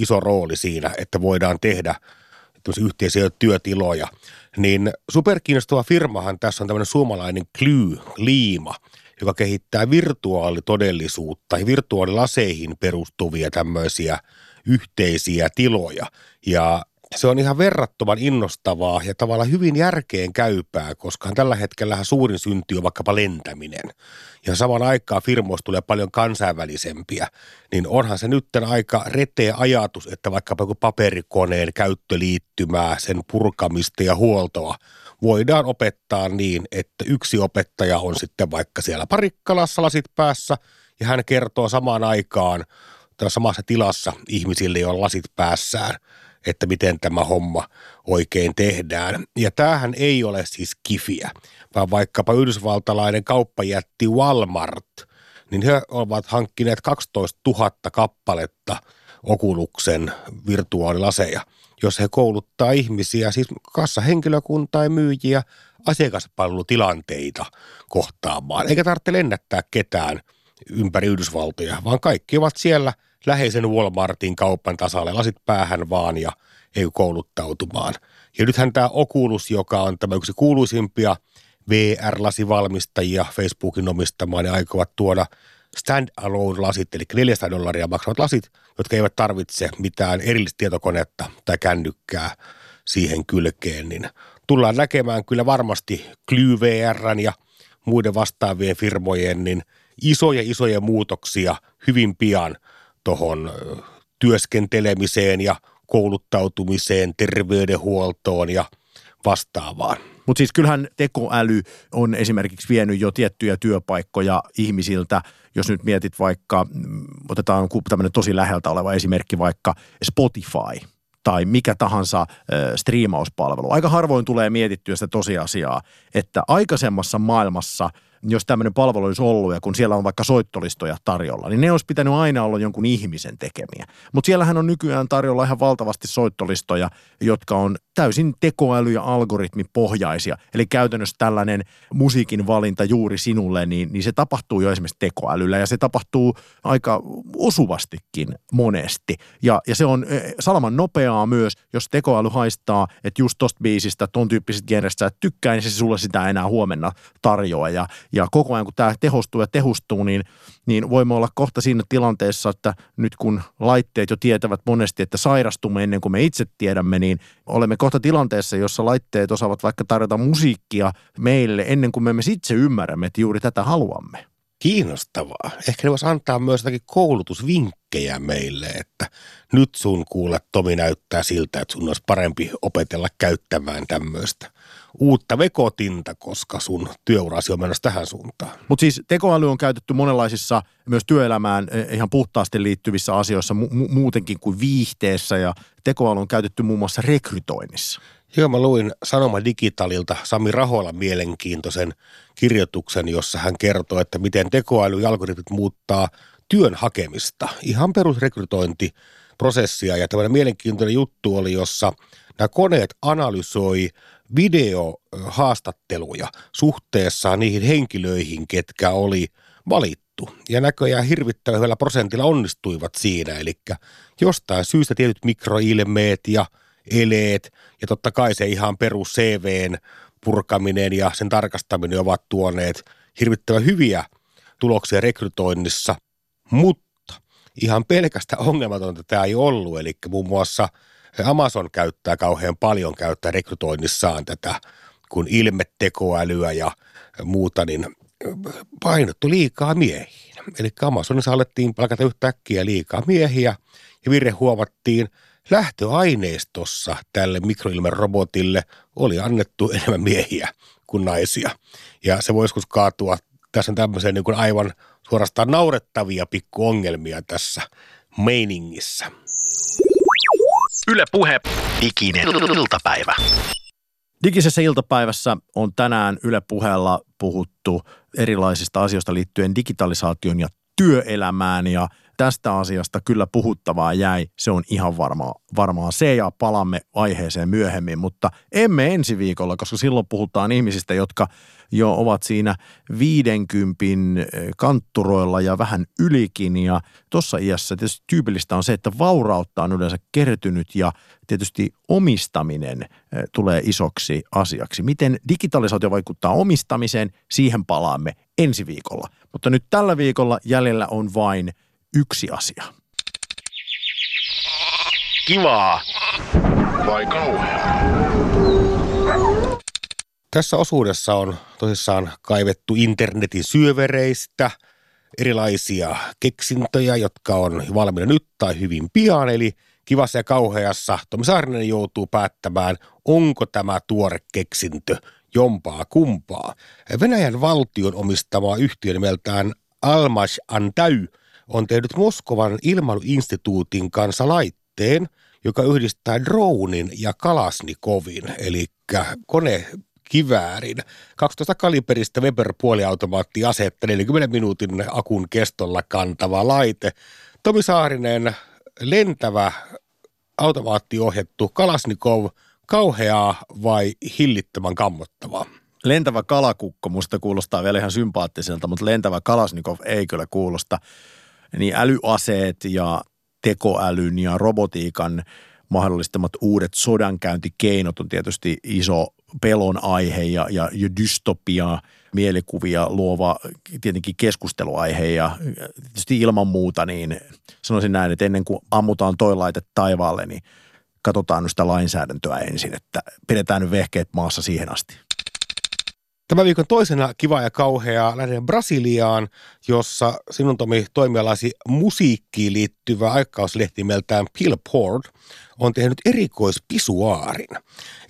iso 0.00 0.20
rooli 0.20 0.56
siinä, 0.56 0.90
että 0.98 1.20
voidaan 1.20 1.58
tehdä 1.60 1.94
yhteisiä 2.80 3.30
työtiloja. 3.38 4.06
Niin 4.56 4.92
superkiinnostava 5.10 5.82
firmahan 5.82 6.38
tässä 6.38 6.64
on 6.64 6.68
tämmöinen 6.68 6.86
suomalainen 6.86 7.42
Kly, 7.58 7.98
Liima, 8.16 8.74
joka 9.20 9.34
kehittää 9.34 9.90
virtuaalitodellisuutta 9.90 11.58
ja 11.58 11.66
virtuaalilaseihin 11.66 12.76
perustuvia 12.80 13.50
tämmöisiä 13.50 14.18
yhteisiä 14.66 15.48
tiloja. 15.54 16.06
Ja 16.46 16.82
se 17.16 17.26
on 17.26 17.38
ihan 17.38 17.58
verrattoman 17.58 18.18
innostavaa 18.18 19.00
ja 19.04 19.14
tavallaan 19.14 19.50
hyvin 19.50 19.76
järkeen 19.76 20.32
käypää, 20.32 20.94
koska 20.94 21.30
tällä 21.34 21.54
hetkellä 21.54 21.98
suurin 22.02 22.38
synti 22.38 22.76
on 22.76 22.82
vaikkapa 22.82 23.14
lentäminen. 23.14 23.90
Ja 24.46 24.56
saman 24.56 24.82
aikaan 24.82 25.22
firmoista 25.22 25.64
tulee 25.64 25.80
paljon 25.80 26.10
kansainvälisempiä, 26.10 27.28
niin 27.72 27.86
onhan 27.88 28.18
se 28.18 28.28
nyt 28.28 28.48
aika 28.66 29.04
reteä 29.06 29.54
ajatus, 29.56 30.06
että 30.12 30.30
vaikkapa 30.30 30.62
joku 30.62 30.74
paperikoneen 30.74 31.68
käyttöliittymää, 31.74 32.96
sen 32.98 33.20
purkamista 33.32 34.02
ja 34.02 34.16
huoltoa 34.16 34.76
voidaan 35.22 35.64
opettaa 35.64 36.28
niin, 36.28 36.62
että 36.72 37.04
yksi 37.06 37.38
opettaja 37.38 37.98
on 37.98 38.16
sitten 38.16 38.50
vaikka 38.50 38.82
siellä 38.82 39.06
parikkalassa 39.06 39.82
lasit 39.82 40.04
päässä 40.14 40.56
ja 41.00 41.06
hän 41.06 41.24
kertoo 41.26 41.68
samaan 41.68 42.04
aikaan 42.04 42.64
samassa 43.28 43.62
tilassa 43.66 44.12
ihmisille, 44.28 44.78
joilla 44.78 45.00
lasit 45.00 45.24
päässään– 45.36 45.94
että 46.46 46.66
miten 46.66 47.00
tämä 47.00 47.24
homma 47.24 47.68
oikein 48.06 48.54
tehdään. 48.54 49.24
Ja 49.36 49.50
tämähän 49.50 49.94
ei 49.96 50.24
ole 50.24 50.44
siis 50.46 50.76
kifiä, 50.82 51.30
vaan 51.74 51.90
vaikkapa 51.90 52.32
yhdysvaltalainen 52.32 53.24
kauppajätti 53.24 54.08
Walmart, 54.08 54.86
niin 55.50 55.62
he 55.62 55.82
ovat 55.88 56.26
hankkineet 56.26 56.80
12 56.80 57.40
000 57.46 57.70
kappaletta 57.92 58.76
Okuluksen 59.22 60.12
virtuaalilaseja, 60.46 61.40
jos 61.82 62.00
he 62.00 62.08
kouluttaa 62.10 62.72
ihmisiä, 62.72 63.30
siis 63.30 63.46
kassahenkilökuntaa 63.72 64.84
ja 64.84 64.90
myyjiä 64.90 65.42
asiakaspalvelutilanteita 65.86 67.44
kohtaamaan. 67.88 68.68
Eikä 68.68 68.84
tarvitse 68.84 69.12
lennättää 69.12 69.60
ketään 69.70 70.20
ympäri 70.70 71.06
Yhdysvaltoja, 71.06 71.82
vaan 71.84 72.00
kaikki 72.00 72.38
ovat 72.38 72.56
siellä– 72.56 72.92
läheisen 73.26 73.70
Walmartin 73.70 74.36
kaupan 74.36 74.76
tasalle, 74.76 75.12
lasit 75.12 75.36
päähän 75.46 75.90
vaan 75.90 76.18
ja 76.18 76.32
ei 76.76 76.88
kouluttautumaan. 76.92 77.94
Ja 78.38 78.46
nythän 78.46 78.72
tämä 78.72 78.88
Oculus, 78.88 79.50
joka 79.50 79.82
on 79.82 79.98
tämä 79.98 80.14
yksi 80.14 80.32
kuuluisimpia 80.36 81.16
VR-lasivalmistajia 81.70 83.26
Facebookin 83.32 83.88
omistamaan, 83.88 84.44
ne 84.44 84.50
aikovat 84.50 84.96
tuoda 84.96 85.26
stand-alone-lasit, 85.76 86.94
eli 86.94 87.04
400 87.14 87.50
dollaria 87.50 87.86
maksavat 87.86 88.18
lasit, 88.18 88.50
jotka 88.78 88.96
eivät 88.96 89.16
tarvitse 89.16 89.68
mitään 89.78 90.20
erillistä 90.20 90.58
tietokonetta 90.58 91.30
tai 91.44 91.58
kännykkää 91.58 92.36
siihen 92.84 93.26
kylkeen, 93.26 93.88
niin 93.88 94.08
tullaan 94.46 94.76
näkemään 94.76 95.24
kyllä 95.24 95.46
varmasti 95.46 96.06
KlyVRn 96.28 97.20
ja 97.20 97.32
muiden 97.84 98.14
vastaavien 98.14 98.76
firmojen 98.76 99.44
niin 99.44 99.62
isoja 100.02 100.42
isoja 100.44 100.80
muutoksia 100.80 101.56
hyvin 101.86 102.16
pian– 102.16 102.56
tuohon 103.04 103.52
työskentelemiseen 104.18 105.40
ja 105.40 105.56
kouluttautumiseen, 105.86 107.14
terveydenhuoltoon 107.16 108.50
ja 108.50 108.64
vastaavaan. 109.24 109.96
Mutta 110.26 110.38
siis 110.38 110.52
kyllähän 110.52 110.88
tekoäly 110.96 111.62
on 111.92 112.14
esimerkiksi 112.14 112.68
vienyt 112.68 113.00
jo 113.00 113.10
tiettyjä 113.10 113.56
työpaikkoja 113.60 114.42
ihmisiltä. 114.58 115.22
Jos 115.54 115.68
nyt 115.68 115.84
mietit 115.84 116.18
vaikka, 116.18 116.66
mm, 116.74 117.04
otetaan 117.28 117.68
tämmöinen 117.88 118.12
tosi 118.12 118.36
läheltä 118.36 118.70
oleva 118.70 118.92
esimerkki, 118.92 119.38
vaikka 119.38 119.74
Spotify 120.04 120.88
tai 121.24 121.44
mikä 121.44 121.74
tahansa 121.74 122.20
äh, 122.20 122.26
striimauspalvelu. 122.76 123.70
Aika 123.70 123.88
harvoin 123.88 124.24
tulee 124.24 124.50
mietittyä 124.50 124.96
sitä 124.96 125.08
tosiasiaa, 125.08 125.82
että 126.14 126.42
aikaisemmassa 126.48 127.18
maailmassa– 127.18 127.90
jos 128.24 128.46
tämmöinen 128.46 128.74
palvelu 128.74 129.04
olisi 129.04 129.22
ollut 129.22 129.54
ja 129.54 129.60
kun 129.60 129.74
siellä 129.74 129.96
on 129.96 130.04
vaikka 130.04 130.24
soittolistoja 130.24 130.96
tarjolla, 131.04 131.48
niin 131.48 131.60
ne 131.60 131.72
olisi 131.72 131.86
pitänyt 131.86 132.14
aina 132.14 132.44
olla 132.44 132.58
jonkun 132.58 132.86
ihmisen 132.86 133.38
tekemiä. 133.38 133.86
Mutta 134.12 134.26
siellähän 134.26 134.56
on 134.56 134.66
nykyään 134.66 135.08
tarjolla 135.08 135.44
ihan 135.44 135.60
valtavasti 135.60 136.08
soittolistoja, 136.08 136.90
jotka 137.20 137.56
on 137.56 137.76
täysin 137.94 138.34
tekoäly- 138.40 138.92
ja 138.92 139.02
algoritmipohjaisia. 139.02 140.36
Eli 140.54 140.66
käytännössä 140.66 141.14
tällainen 141.18 141.62
musiikin 141.94 142.46
valinta 142.46 142.84
juuri 142.84 143.18
sinulle, 143.18 143.66
niin, 143.66 143.92
niin 143.92 144.02
se 144.02 144.12
tapahtuu 144.12 144.60
jo 144.60 144.72
esimerkiksi 144.72 144.96
tekoälyllä 144.98 145.58
ja 145.58 145.66
se 145.66 145.76
tapahtuu 145.76 146.34
aika 146.64 147.02
osuvastikin 147.36 148.28
monesti. 148.52 149.16
Ja, 149.42 149.60
ja 149.66 149.74
se 149.74 149.84
on 149.84 150.04
eh, 150.08 150.34
salaman 150.40 150.76
nopeaa 150.76 151.26
myös, 151.26 151.52
jos 151.72 151.86
tekoäly 151.90 152.28
haistaa, 152.28 152.88
että 153.04 153.22
just 153.22 153.34
tosta 153.38 153.58
biisistä, 153.62 154.06
ton 154.06 154.28
tyyppisestä 154.28 154.66
genrestä 154.66 155.06
et 155.06 155.16
tykkää, 155.20 155.54
niin 155.54 155.62
se 155.62 155.70
sulle 155.70 155.98
sitä 155.98 156.28
enää 156.28 156.46
huomenna 156.46 156.92
tarjoaa. 157.22 157.70
Ja, 157.70 157.86
ja 158.14 158.26
koko 158.30 158.54
ajan 158.54 158.64
kun 158.64 158.74
tämä 158.76 158.94
tehostuu 159.00 159.40
ja 159.40 159.46
tehostuu, 159.46 160.04
niin, 160.04 160.22
niin 160.66 160.90
voimme 160.90 161.14
olla 161.14 161.28
kohta 161.34 161.60
siinä 161.60 161.82
tilanteessa, 161.88 162.50
että 162.50 162.74
nyt 162.96 163.16
kun 163.16 163.42
laitteet 163.60 164.10
jo 164.10 164.16
tietävät 164.20 164.60
monesti, 164.66 165.02
että 165.02 165.16
sairastumme 165.16 165.84
ennen 165.84 166.00
kuin 166.00 166.12
me 166.12 166.22
itse 166.22 166.44
tiedämme, 166.58 166.98
niin 166.98 167.18
olemme 167.46 167.76
kohta 167.76 168.00
tilanteessa, 168.00 168.56
jossa 168.56 168.84
laitteet 168.84 169.32
osaavat 169.32 169.62
vaikka 169.62 169.84
tarjota 169.88 170.16
musiikkia 170.16 170.92
meille 171.18 171.64
ennen 171.68 171.92
kuin 171.92 172.04
me 172.04 172.10
emme 172.10 172.22
itse 172.30 172.54
ymmärrämme, 172.54 173.06
että 173.06 173.20
juuri 173.20 173.40
tätä 173.40 173.62
haluamme. 173.62 174.26
Kiinnostavaa. 174.58 175.50
Ehkä 175.68 175.82
ne 175.82 175.90
voisi 175.90 176.06
antaa 176.06 176.38
myös 176.38 176.60
jotakin 176.60 176.80
koulutusvinkkejä 176.86 178.18
meille, 178.18 178.66
että 178.66 179.10
nyt 179.52 179.70
sun 179.76 180.04
kuule 180.10 180.38
Tomi 180.52 180.76
näyttää 180.76 181.22
siltä, 181.22 181.60
että 181.60 181.72
sun 181.72 181.88
olisi 181.88 182.02
parempi 182.06 182.50
opetella 182.62 183.08
käyttämään 183.18 183.86
tämmöistä 183.88 184.50
uutta 184.98 185.38
vekotinta, 185.38 186.14
koska 186.14 186.60
sun 186.60 186.88
työurasi 187.04 187.52
on 187.52 187.60
menossa 187.60 187.82
tähän 187.82 188.06
suuntaan. 188.06 188.52
Mutta 188.68 188.80
siis 188.80 189.02
tekoäly 189.08 189.50
on 189.50 189.58
käytetty 189.58 189.94
monenlaisissa 189.94 190.62
myös 190.88 191.02
työelämään 191.06 191.68
eh, 191.70 191.94
ihan 191.94 192.10
puhtaasti 192.10 192.62
liittyvissä 192.62 193.16
asioissa 193.16 193.54
mu- 193.54 193.92
muutenkin 193.92 194.40
kuin 194.40 194.60
viihteessä 194.60 195.36
ja 195.36 195.54
tekoäly 195.84 196.20
on 196.20 196.28
käytetty 196.28 196.62
muun 196.62 196.78
muassa 196.78 197.02
rekrytoinnissa. 197.02 198.00
Joo, 198.36 198.48
mä 198.48 198.58
luin 198.58 198.92
Sanoma 199.04 199.44
Digitalilta 199.44 200.16
Sami 200.24 200.52
Rahola 200.52 200.92
mielenkiintoisen 200.92 201.92
kirjoituksen, 202.34 203.08
jossa 203.08 203.38
hän 203.38 203.54
kertoo, 203.60 204.00
että 204.00 204.18
miten 204.18 204.50
tekoäly 204.50 205.00
ja 205.00 205.08
algoritmit 205.08 205.50
muuttaa 205.50 206.08
työn 206.48 206.74
hakemista. 206.74 207.48
Ihan 207.62 207.92
perusrekrytointiprosessia 207.92 209.96
ja 209.96 210.08
tämmöinen 210.08 210.32
mielenkiintoinen 210.32 210.94
juttu 210.94 211.36
oli, 211.36 211.52
jossa 211.52 211.92
nämä 212.38 212.48
koneet 212.48 212.94
analysoi 213.02 213.88
videohaastatteluja 214.36 216.28
suhteessa 216.52 217.36
niihin 217.36 217.62
henkilöihin, 217.62 218.48
ketkä 218.48 218.90
oli 218.90 219.26
valittu. 219.68 220.28
Ja 220.48 220.60
näköjään 220.60 221.04
hirvittävän 221.04 221.58
hyvällä 221.58 221.76
prosentilla 221.76 222.24
onnistuivat 222.24 222.94
siinä, 222.94 223.32
eli 223.32 223.52
jostain 224.20 224.64
syystä 224.64 224.94
tietyt 224.94 225.24
mikroilmeet 225.24 226.20
ja 226.28 226.46
eleet 226.90 227.52
ja 227.80 227.86
totta 227.86 228.12
kai 228.12 228.34
se 228.34 228.46
ihan 228.46 228.78
perus 228.78 229.12
CVn 229.12 229.76
purkaminen 230.24 230.92
ja 230.92 231.10
sen 231.14 231.28
tarkastaminen 231.28 232.00
ovat 232.00 232.22
tuoneet 232.28 232.84
hirvittävän 233.20 233.64
hyviä 233.64 234.04
tuloksia 234.60 235.00
rekrytoinnissa, 235.00 235.94
mutta 236.50 237.14
ihan 237.62 237.84
pelkästä 237.84 238.36
ongelmatonta 238.36 239.02
tämä 239.04 239.24
ei 239.24 239.34
ollut, 239.34 239.80
eli 239.80 239.92
muun 240.08 240.28
muassa– 240.28 240.68
Amazon 241.24 241.70
käyttää 241.70 242.16
kauhean 242.16 242.56
paljon 242.56 242.94
käyttää 242.94 243.30
rekrytoinnissaan 243.30 244.24
tätä, 244.24 244.60
kun 245.08 245.26
ilmetekoälyä 245.28 246.52
ja 246.52 246.72
muuta, 247.24 247.64
niin 247.64 247.86
painottu 248.84 249.28
liikaa 249.30 249.74
miehiin. 249.74 250.34
Eli 250.58 250.68
Amazonissa 250.82 251.32
alettiin 251.32 251.74
palkata 251.74 252.04
yhtäkkiä 252.04 252.64
liikaa 252.64 253.02
miehiä 253.06 253.56
ja 254.04 254.10
virhe 254.10 254.30
huomattiin 254.30 255.08
lähtöaineistossa 255.50 256.96
tälle 257.12 257.40
mikroilmerobotille 257.40 258.62
oli 258.96 259.18
annettu 259.20 259.70
enemmän 259.70 260.00
miehiä 260.00 260.48
kuin 260.86 261.04
naisia. 261.04 261.50
Ja 262.04 262.22
se 262.22 262.34
voisi 262.34 262.44
joskus 262.44 262.66
kaatua 262.66 263.16
tässä 263.52 263.72
on 263.72 263.76
tämmöiseen 263.76 264.14
niin 264.14 264.24
kuin 264.24 264.36
aivan 264.36 264.72
suorastaan 265.08 265.48
naurettavia 265.48 266.26
pikkuongelmia 266.26 267.22
tässä 267.22 267.62
meiningissä. 268.18 269.06
Yle 270.88 271.04
Puhe, 271.12 271.40
diginen 271.80 272.28
iltapäivä. 272.56 273.14
Digisessä 274.24 274.60
iltapäivässä 274.60 275.36
on 275.54 275.72
tänään 275.76 276.18
Yle 276.24 276.42
Puheella 276.48 277.00
puhuttu 277.18 277.82
erilaisista 278.18 278.82
asioista 278.82 279.14
liittyen 279.14 279.54
digitalisaation 279.54 280.40
ja 280.40 280.48
työelämään 280.76 281.66
ja 281.66 281.88
tästä 282.16 282.58
asiasta 282.58 283.00
kyllä 283.00 283.26
puhuttavaa 283.32 283.92
jäi. 283.92 284.26
Se 284.38 284.50
on 284.50 284.62
ihan 284.70 284.96
varmaa, 284.96 285.34
varmaa 285.56 285.90
se 285.90 286.14
ja 286.14 286.30
palamme 286.38 286.80
aiheeseen 286.94 287.48
myöhemmin, 287.48 287.98
mutta 287.98 288.30
emme 288.52 288.94
ensi 288.94 289.18
viikolla, 289.18 289.56
koska 289.56 289.76
silloin 289.76 290.06
puhutaan 290.08 290.52
ihmisistä, 290.52 290.94
jotka 290.94 291.26
jo 291.72 291.94
ovat 291.94 292.22
siinä 292.22 292.54
50 292.98 293.84
eh, 293.84 294.50
kantturoilla 294.56 295.40
ja 295.40 295.58
vähän 295.58 295.84
ylikin. 296.00 296.56
Ja 296.56 296.80
tuossa 297.10 297.38
iässä 297.38 297.76
tietysti 297.76 298.04
tyypillistä 298.06 298.56
on 298.56 298.62
se, 298.62 298.72
että 298.72 298.92
vaurautta 298.98 299.62
on 299.62 299.72
yleensä 299.72 299.96
kertynyt 300.12 300.74
ja 300.74 300.92
tietysti 301.26 301.70
omistaminen 301.88 302.82
eh, 302.82 302.88
tulee 303.34 303.60
isoksi 303.64 304.22
asiaksi. 304.34 304.82
Miten 304.82 305.18
digitalisaatio 305.28 305.90
vaikuttaa 305.90 306.32
omistamiseen, 306.32 307.10
siihen 307.30 307.64
palaamme 307.64 308.12
ensi 308.38 308.66
viikolla. 308.66 309.08
Mutta 309.32 309.50
nyt 309.50 309.64
tällä 309.70 309.96
viikolla 309.96 310.38
jäljellä 310.44 310.86
on 310.90 311.14
vain 311.14 311.50
yksi 311.94 312.30
asia. 312.30 312.64
Kivaa. 315.26 315.80
vai 316.86 317.06
kauhea? 317.06 317.64
Tässä 320.30 320.56
osuudessa 320.56 321.14
on 321.14 321.36
tosissaan 321.58 322.12
kaivettu 322.22 322.74
internetin 322.76 323.44
syövereistä 323.44 324.50
erilaisia 325.18 325.96
keksintöjä, 326.20 326.96
jotka 326.96 327.34
on 327.34 327.62
valmiina 327.74 328.06
nyt 328.06 328.26
tai 328.38 328.60
hyvin 328.60 328.90
pian. 328.92 329.28
Eli 329.28 329.52
kivassa 329.84 330.18
ja 330.18 330.24
kauheassa 330.24 330.98
Tomi 331.10 331.24
Saarinen 331.24 331.68
joutuu 331.68 332.06
päättämään, 332.06 332.76
onko 333.04 333.46
tämä 333.46 333.80
tuore 333.86 334.18
keksintö 334.32 334.96
jompaa 335.34 335.84
kumpaa. 335.84 336.54
Venäjän 337.00 337.40
valtion 337.40 337.94
omistama 337.94 338.56
yhtiö 338.56 338.92
nimeltään 338.92 339.52
Almash 339.82 340.38
Antäy 340.48 341.06
on 341.48 341.66
tehnyt 341.66 341.96
Moskovan 341.96 342.58
ilmailuinstituutin 342.62 343.90
kanssa 343.90 344.28
laitteen, 344.28 345.08
joka 345.44 345.62
yhdistää 345.62 346.24
dronin 346.24 346.90
ja 346.98 347.12
kalasnikovin, 347.12 348.22
eli 348.38 348.66
kone 349.26 349.66
kiväärin. 350.10 350.76
12 351.16 351.54
kaliberistä 351.54 352.20
Weber 352.20 352.54
puoliautomaatti 352.60 353.44
asetta 353.44 353.86
40 353.86 354.32
minuutin 354.32 354.84
akun 354.90 355.26
kestolla 355.30 355.82
kantava 355.88 356.48
laite. 356.48 356.90
Tomi 357.42 357.62
Saarinen, 357.62 358.36
lentävä 358.80 359.52
automaattiohjattu 360.38 361.48
Kalasnikov, 361.48 362.26
kauheaa 362.66 363.34
vai 363.62 363.92
hillittömän 364.18 364.74
kammottavaa? 364.74 365.46
Lentävä 365.84 366.22
kalakukko 366.22 366.88
musta 366.88 367.18
kuulostaa 367.18 367.64
vielä 367.64 367.78
ihan 367.78 367.90
sympaattiselta, 367.90 368.66
mutta 368.66 368.84
lentävä 368.84 369.20
Kalasnikov 369.20 369.76
ei 369.84 370.06
kyllä 370.06 370.26
kuulosta. 370.30 370.78
Niin 371.58 371.74
älyaseet 371.76 372.56
ja 372.64 373.02
tekoälyn 373.42 374.18
ja 374.18 374.38
robotiikan 374.38 375.22
mahdollistamat 375.68 376.32
uudet 376.40 376.74
sodankäyntikeinot 376.74 378.00
on 378.00 378.08
tietysti 378.08 378.58
iso 378.64 379.06
pelon 379.40 379.84
aihe 379.84 380.22
ja, 380.22 380.46
ja, 380.50 380.68
ja 380.72 380.96
dystopia, 380.96 381.78
mielikuvia 382.14 382.90
luova 382.90 383.36
tietenkin 383.80 384.14
keskusteluaihe 384.16 385.06
ja 385.06 385.38
tietysti 385.82 386.20
ilman 386.20 386.46
muuta 386.46 386.86
niin 386.86 387.20
sanoisin 387.62 387.92
näin, 387.92 388.12
että 388.12 388.24
ennen 388.24 388.44
kuin 388.44 388.58
ammutaan 388.70 389.14
toi 389.18 389.36
laite 389.36 389.60
taivaalle, 389.74 390.26
niin 390.26 390.42
katsotaan 391.02 391.48
sitä 391.48 391.66
lainsäädäntöä 391.66 392.38
ensin, 392.38 392.74
että 392.74 393.00
pidetään 393.26 393.62
nyt 393.62 393.70
vehkeet 393.70 394.08
maassa 394.12 394.42
siihen 394.42 394.72
asti. 394.72 394.94
Tämän 396.28 396.44
viikon 396.44 396.66
toisena 396.66 397.14
kiva 397.18 397.42
ja 397.42 397.50
kauhea 397.50 398.16
lähden 398.16 398.46
Brasiliaan, 398.46 399.28
jossa 399.68 400.14
sinun 400.30 400.56
Tomi 400.56 400.86
toimialasi 400.94 401.50
musiikkiin 401.68 402.52
liittyvä 402.52 403.12
aikauslehti 403.12 403.82
nimeltään 403.82 404.26
Billboard 404.38 405.02
on 405.58 405.72
tehnyt 405.72 405.98
erikoispisuaarin. 406.04 407.56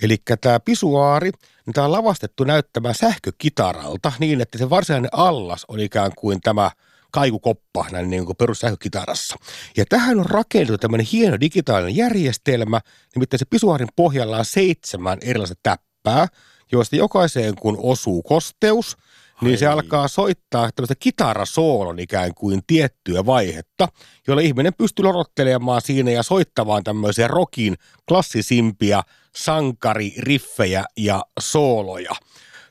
Eli 0.03 0.17
tämä 0.41 0.61
pisuaari, 0.61 1.31
niin 1.67 1.75
tämä 1.75 1.85
on 1.85 1.93
lavastettu 1.93 2.45
näyttämään 2.45 2.95
sähkökitaralta 2.95 4.13
niin, 4.19 4.41
että 4.41 4.59
se 4.59 4.71
varsinainen 4.71 5.11
allas 5.13 5.65
on 5.69 5.81
ikään 5.81 6.13
kuin 6.19 6.41
tämä 6.41 6.71
kaikukoppa 7.11 7.87
näin 7.93 8.11
niin 8.11 8.27
kuin 8.27 8.37
perussähkökitarassa. 8.37 9.37
Ja 9.77 9.85
tähän 9.89 10.19
on 10.19 10.27
rakennettu 10.27 10.79
tämmöinen 10.79 11.07
hieno 11.13 11.41
digitaalinen 11.41 11.97
järjestelmä, 11.97 12.81
nimittäin 13.15 13.39
se 13.39 13.45
pisuaarin 13.51 13.89
pohjalla 13.97 14.39
on 14.39 14.45
seitsemän 14.45 15.19
erilaista 15.23 15.55
täppää, 15.63 16.29
joista 16.75 16.97
jokaiseen 16.97 17.55
kun 17.55 17.79
osuu 17.83 18.23
kosteus, 18.23 18.97
niin 19.41 19.51
Ai. 19.51 19.57
se 19.57 19.67
alkaa 19.67 20.09
soittaa 20.09 20.71
tämmöistä 20.75 20.95
kitarasoolon 20.99 21.99
ikään 21.99 22.35
kuin 22.35 22.61
tiettyä 22.67 23.27
vaihetta, 23.27 23.89
jolla 24.29 24.43
ihminen 24.43 24.75
pystyy 24.75 25.03
lorottelemaan 25.03 25.83
siinä 25.83 26.11
ja 26.11 26.23
soittamaan 26.23 26.85
tämmöisiä 26.85 27.29
rokin 27.29 27.75
klassisimpia 28.09 29.03
sankaririffejä 29.37 30.85
ja 30.97 31.23
sooloja. 31.41 32.13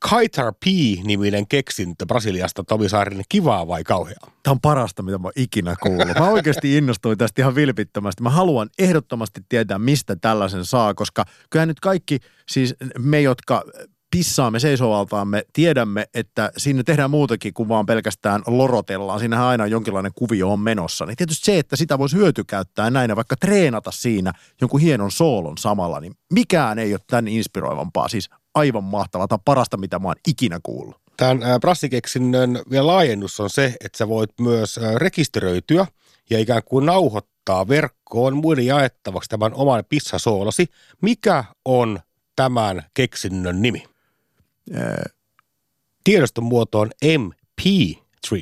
Kaitar 0.09 0.53
P-niminen 0.53 1.47
keksintö 1.47 2.05
Brasiliasta, 2.05 2.63
Tomi 2.63 2.89
Saarinen, 2.89 3.25
kivaa 3.29 3.67
vai 3.67 3.83
kauheaa? 3.83 4.31
Tämä 4.43 4.51
on 4.51 4.61
parasta, 4.61 5.03
mitä 5.03 5.17
mä 5.17 5.29
ikinä 5.35 5.75
kuullut. 5.83 6.19
Mä 6.19 6.29
oikeasti 6.29 6.77
innostuin 6.77 7.17
tästä 7.17 7.41
ihan 7.41 7.55
vilpittömästi. 7.55 8.23
Mä 8.23 8.29
haluan 8.29 8.69
ehdottomasti 8.79 9.41
tietää, 9.49 9.79
mistä 9.79 10.15
tällaisen 10.15 10.65
saa, 10.65 10.93
koska 10.93 11.25
kyllä 11.49 11.65
nyt 11.65 11.79
kaikki, 11.79 12.19
siis 12.49 12.75
me, 12.99 13.21
jotka 13.21 13.63
pissaamme 14.13 14.59
seisovaltaamme, 14.59 15.45
tiedämme, 15.53 16.05
että 16.13 16.51
sinne 16.57 16.83
tehdään 16.83 17.11
muutakin 17.11 17.53
kuin 17.53 17.69
vaan 17.69 17.85
pelkästään 17.85 18.41
lorotellaan. 18.47 19.19
Siinähän 19.19 19.45
aina 19.45 19.67
jonkinlainen 19.67 20.11
kuvio 20.15 20.53
on 20.53 20.59
menossa. 20.59 21.05
Niin 21.05 21.15
tietysti 21.15 21.45
se, 21.45 21.59
että 21.59 21.75
sitä 21.75 21.99
voisi 21.99 22.15
hyötykäyttää 22.15 22.89
näin 22.89 23.15
vaikka 23.15 23.35
treenata 23.35 23.91
siinä 23.91 24.33
jonkun 24.61 24.79
hienon 24.79 25.11
soolon 25.11 25.57
samalla, 25.57 25.99
niin 25.99 26.13
mikään 26.33 26.79
ei 26.79 26.93
ole 26.93 26.99
tämän 27.07 27.27
inspiroivampaa. 27.27 28.07
Siis 28.07 28.29
aivan 28.55 28.83
mahtavaa. 28.83 29.27
Tämä 29.27 29.35
on 29.35 29.43
parasta, 29.45 29.77
mitä 29.77 29.99
mä 29.99 30.07
oon 30.07 30.15
ikinä 30.27 30.59
kuullut. 30.63 30.95
Tämän 31.17 31.39
brassikeksinnön 31.61 32.59
vielä 32.69 32.87
laajennus 32.87 33.39
on 33.39 33.49
se, 33.49 33.75
että 33.85 33.97
sä 33.97 34.07
voit 34.07 34.31
myös 34.39 34.79
rekisteröityä 34.95 35.87
ja 36.29 36.39
ikään 36.39 36.61
kuin 36.65 36.85
nauhoittaa 36.85 37.67
verkkoon 37.67 38.37
muiden 38.37 38.65
jaettavaksi 38.65 39.29
tämän 39.29 39.53
oman 39.53 39.83
pissasoolosi. 39.89 40.65
Mikä 41.01 41.43
on 41.65 41.99
tämän 42.35 42.83
keksinnön 42.93 43.61
nimi? 43.61 43.92
Tiedoston 46.03 46.43
muoto 46.43 46.79
on 46.79 46.91
MP3. 47.05 48.41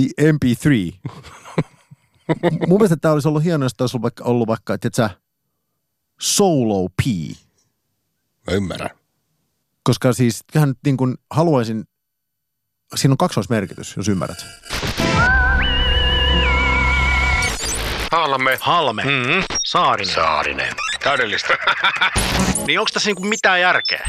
MP3. 0.00 1.08
Mun 2.68 2.78
mielestä 2.78 2.96
tämä 2.96 3.14
olisi 3.14 3.28
ollut 3.28 3.44
hienoa, 3.44 3.64
jos 3.64 3.72
olisi 3.80 3.96
ollut 3.96 4.02
vaikka, 4.02 4.24
ollut 4.24 4.48
vaikka 4.48 4.74
että 4.74 4.88
sä, 4.94 5.10
Solo 6.20 6.88
P. 6.88 7.06
Mä 8.46 8.54
ymmärrän. 8.54 8.90
Koska 9.82 10.12
siis 10.12 10.44
ihan 10.54 10.68
nyt 10.68 10.78
niin 10.84 10.96
kuin 10.96 11.14
haluaisin, 11.30 11.84
siinä 12.94 13.12
on 13.12 13.18
kaksoismerkitys, 13.18 13.96
jos 13.96 14.08
ymmärrät. 14.08 14.46
Halme. 18.12 18.58
Halme. 18.60 19.04
Mm-hmm. 19.04 19.44
Saarinen. 19.66 20.14
Saarinen. 20.14 20.74
Täydellistä. 21.04 21.54
Niin 22.66 22.80
onko 22.80 22.90
tässä 22.92 23.08
niinku 23.08 23.24
mitään 23.24 23.60
järkeä? 23.60 24.08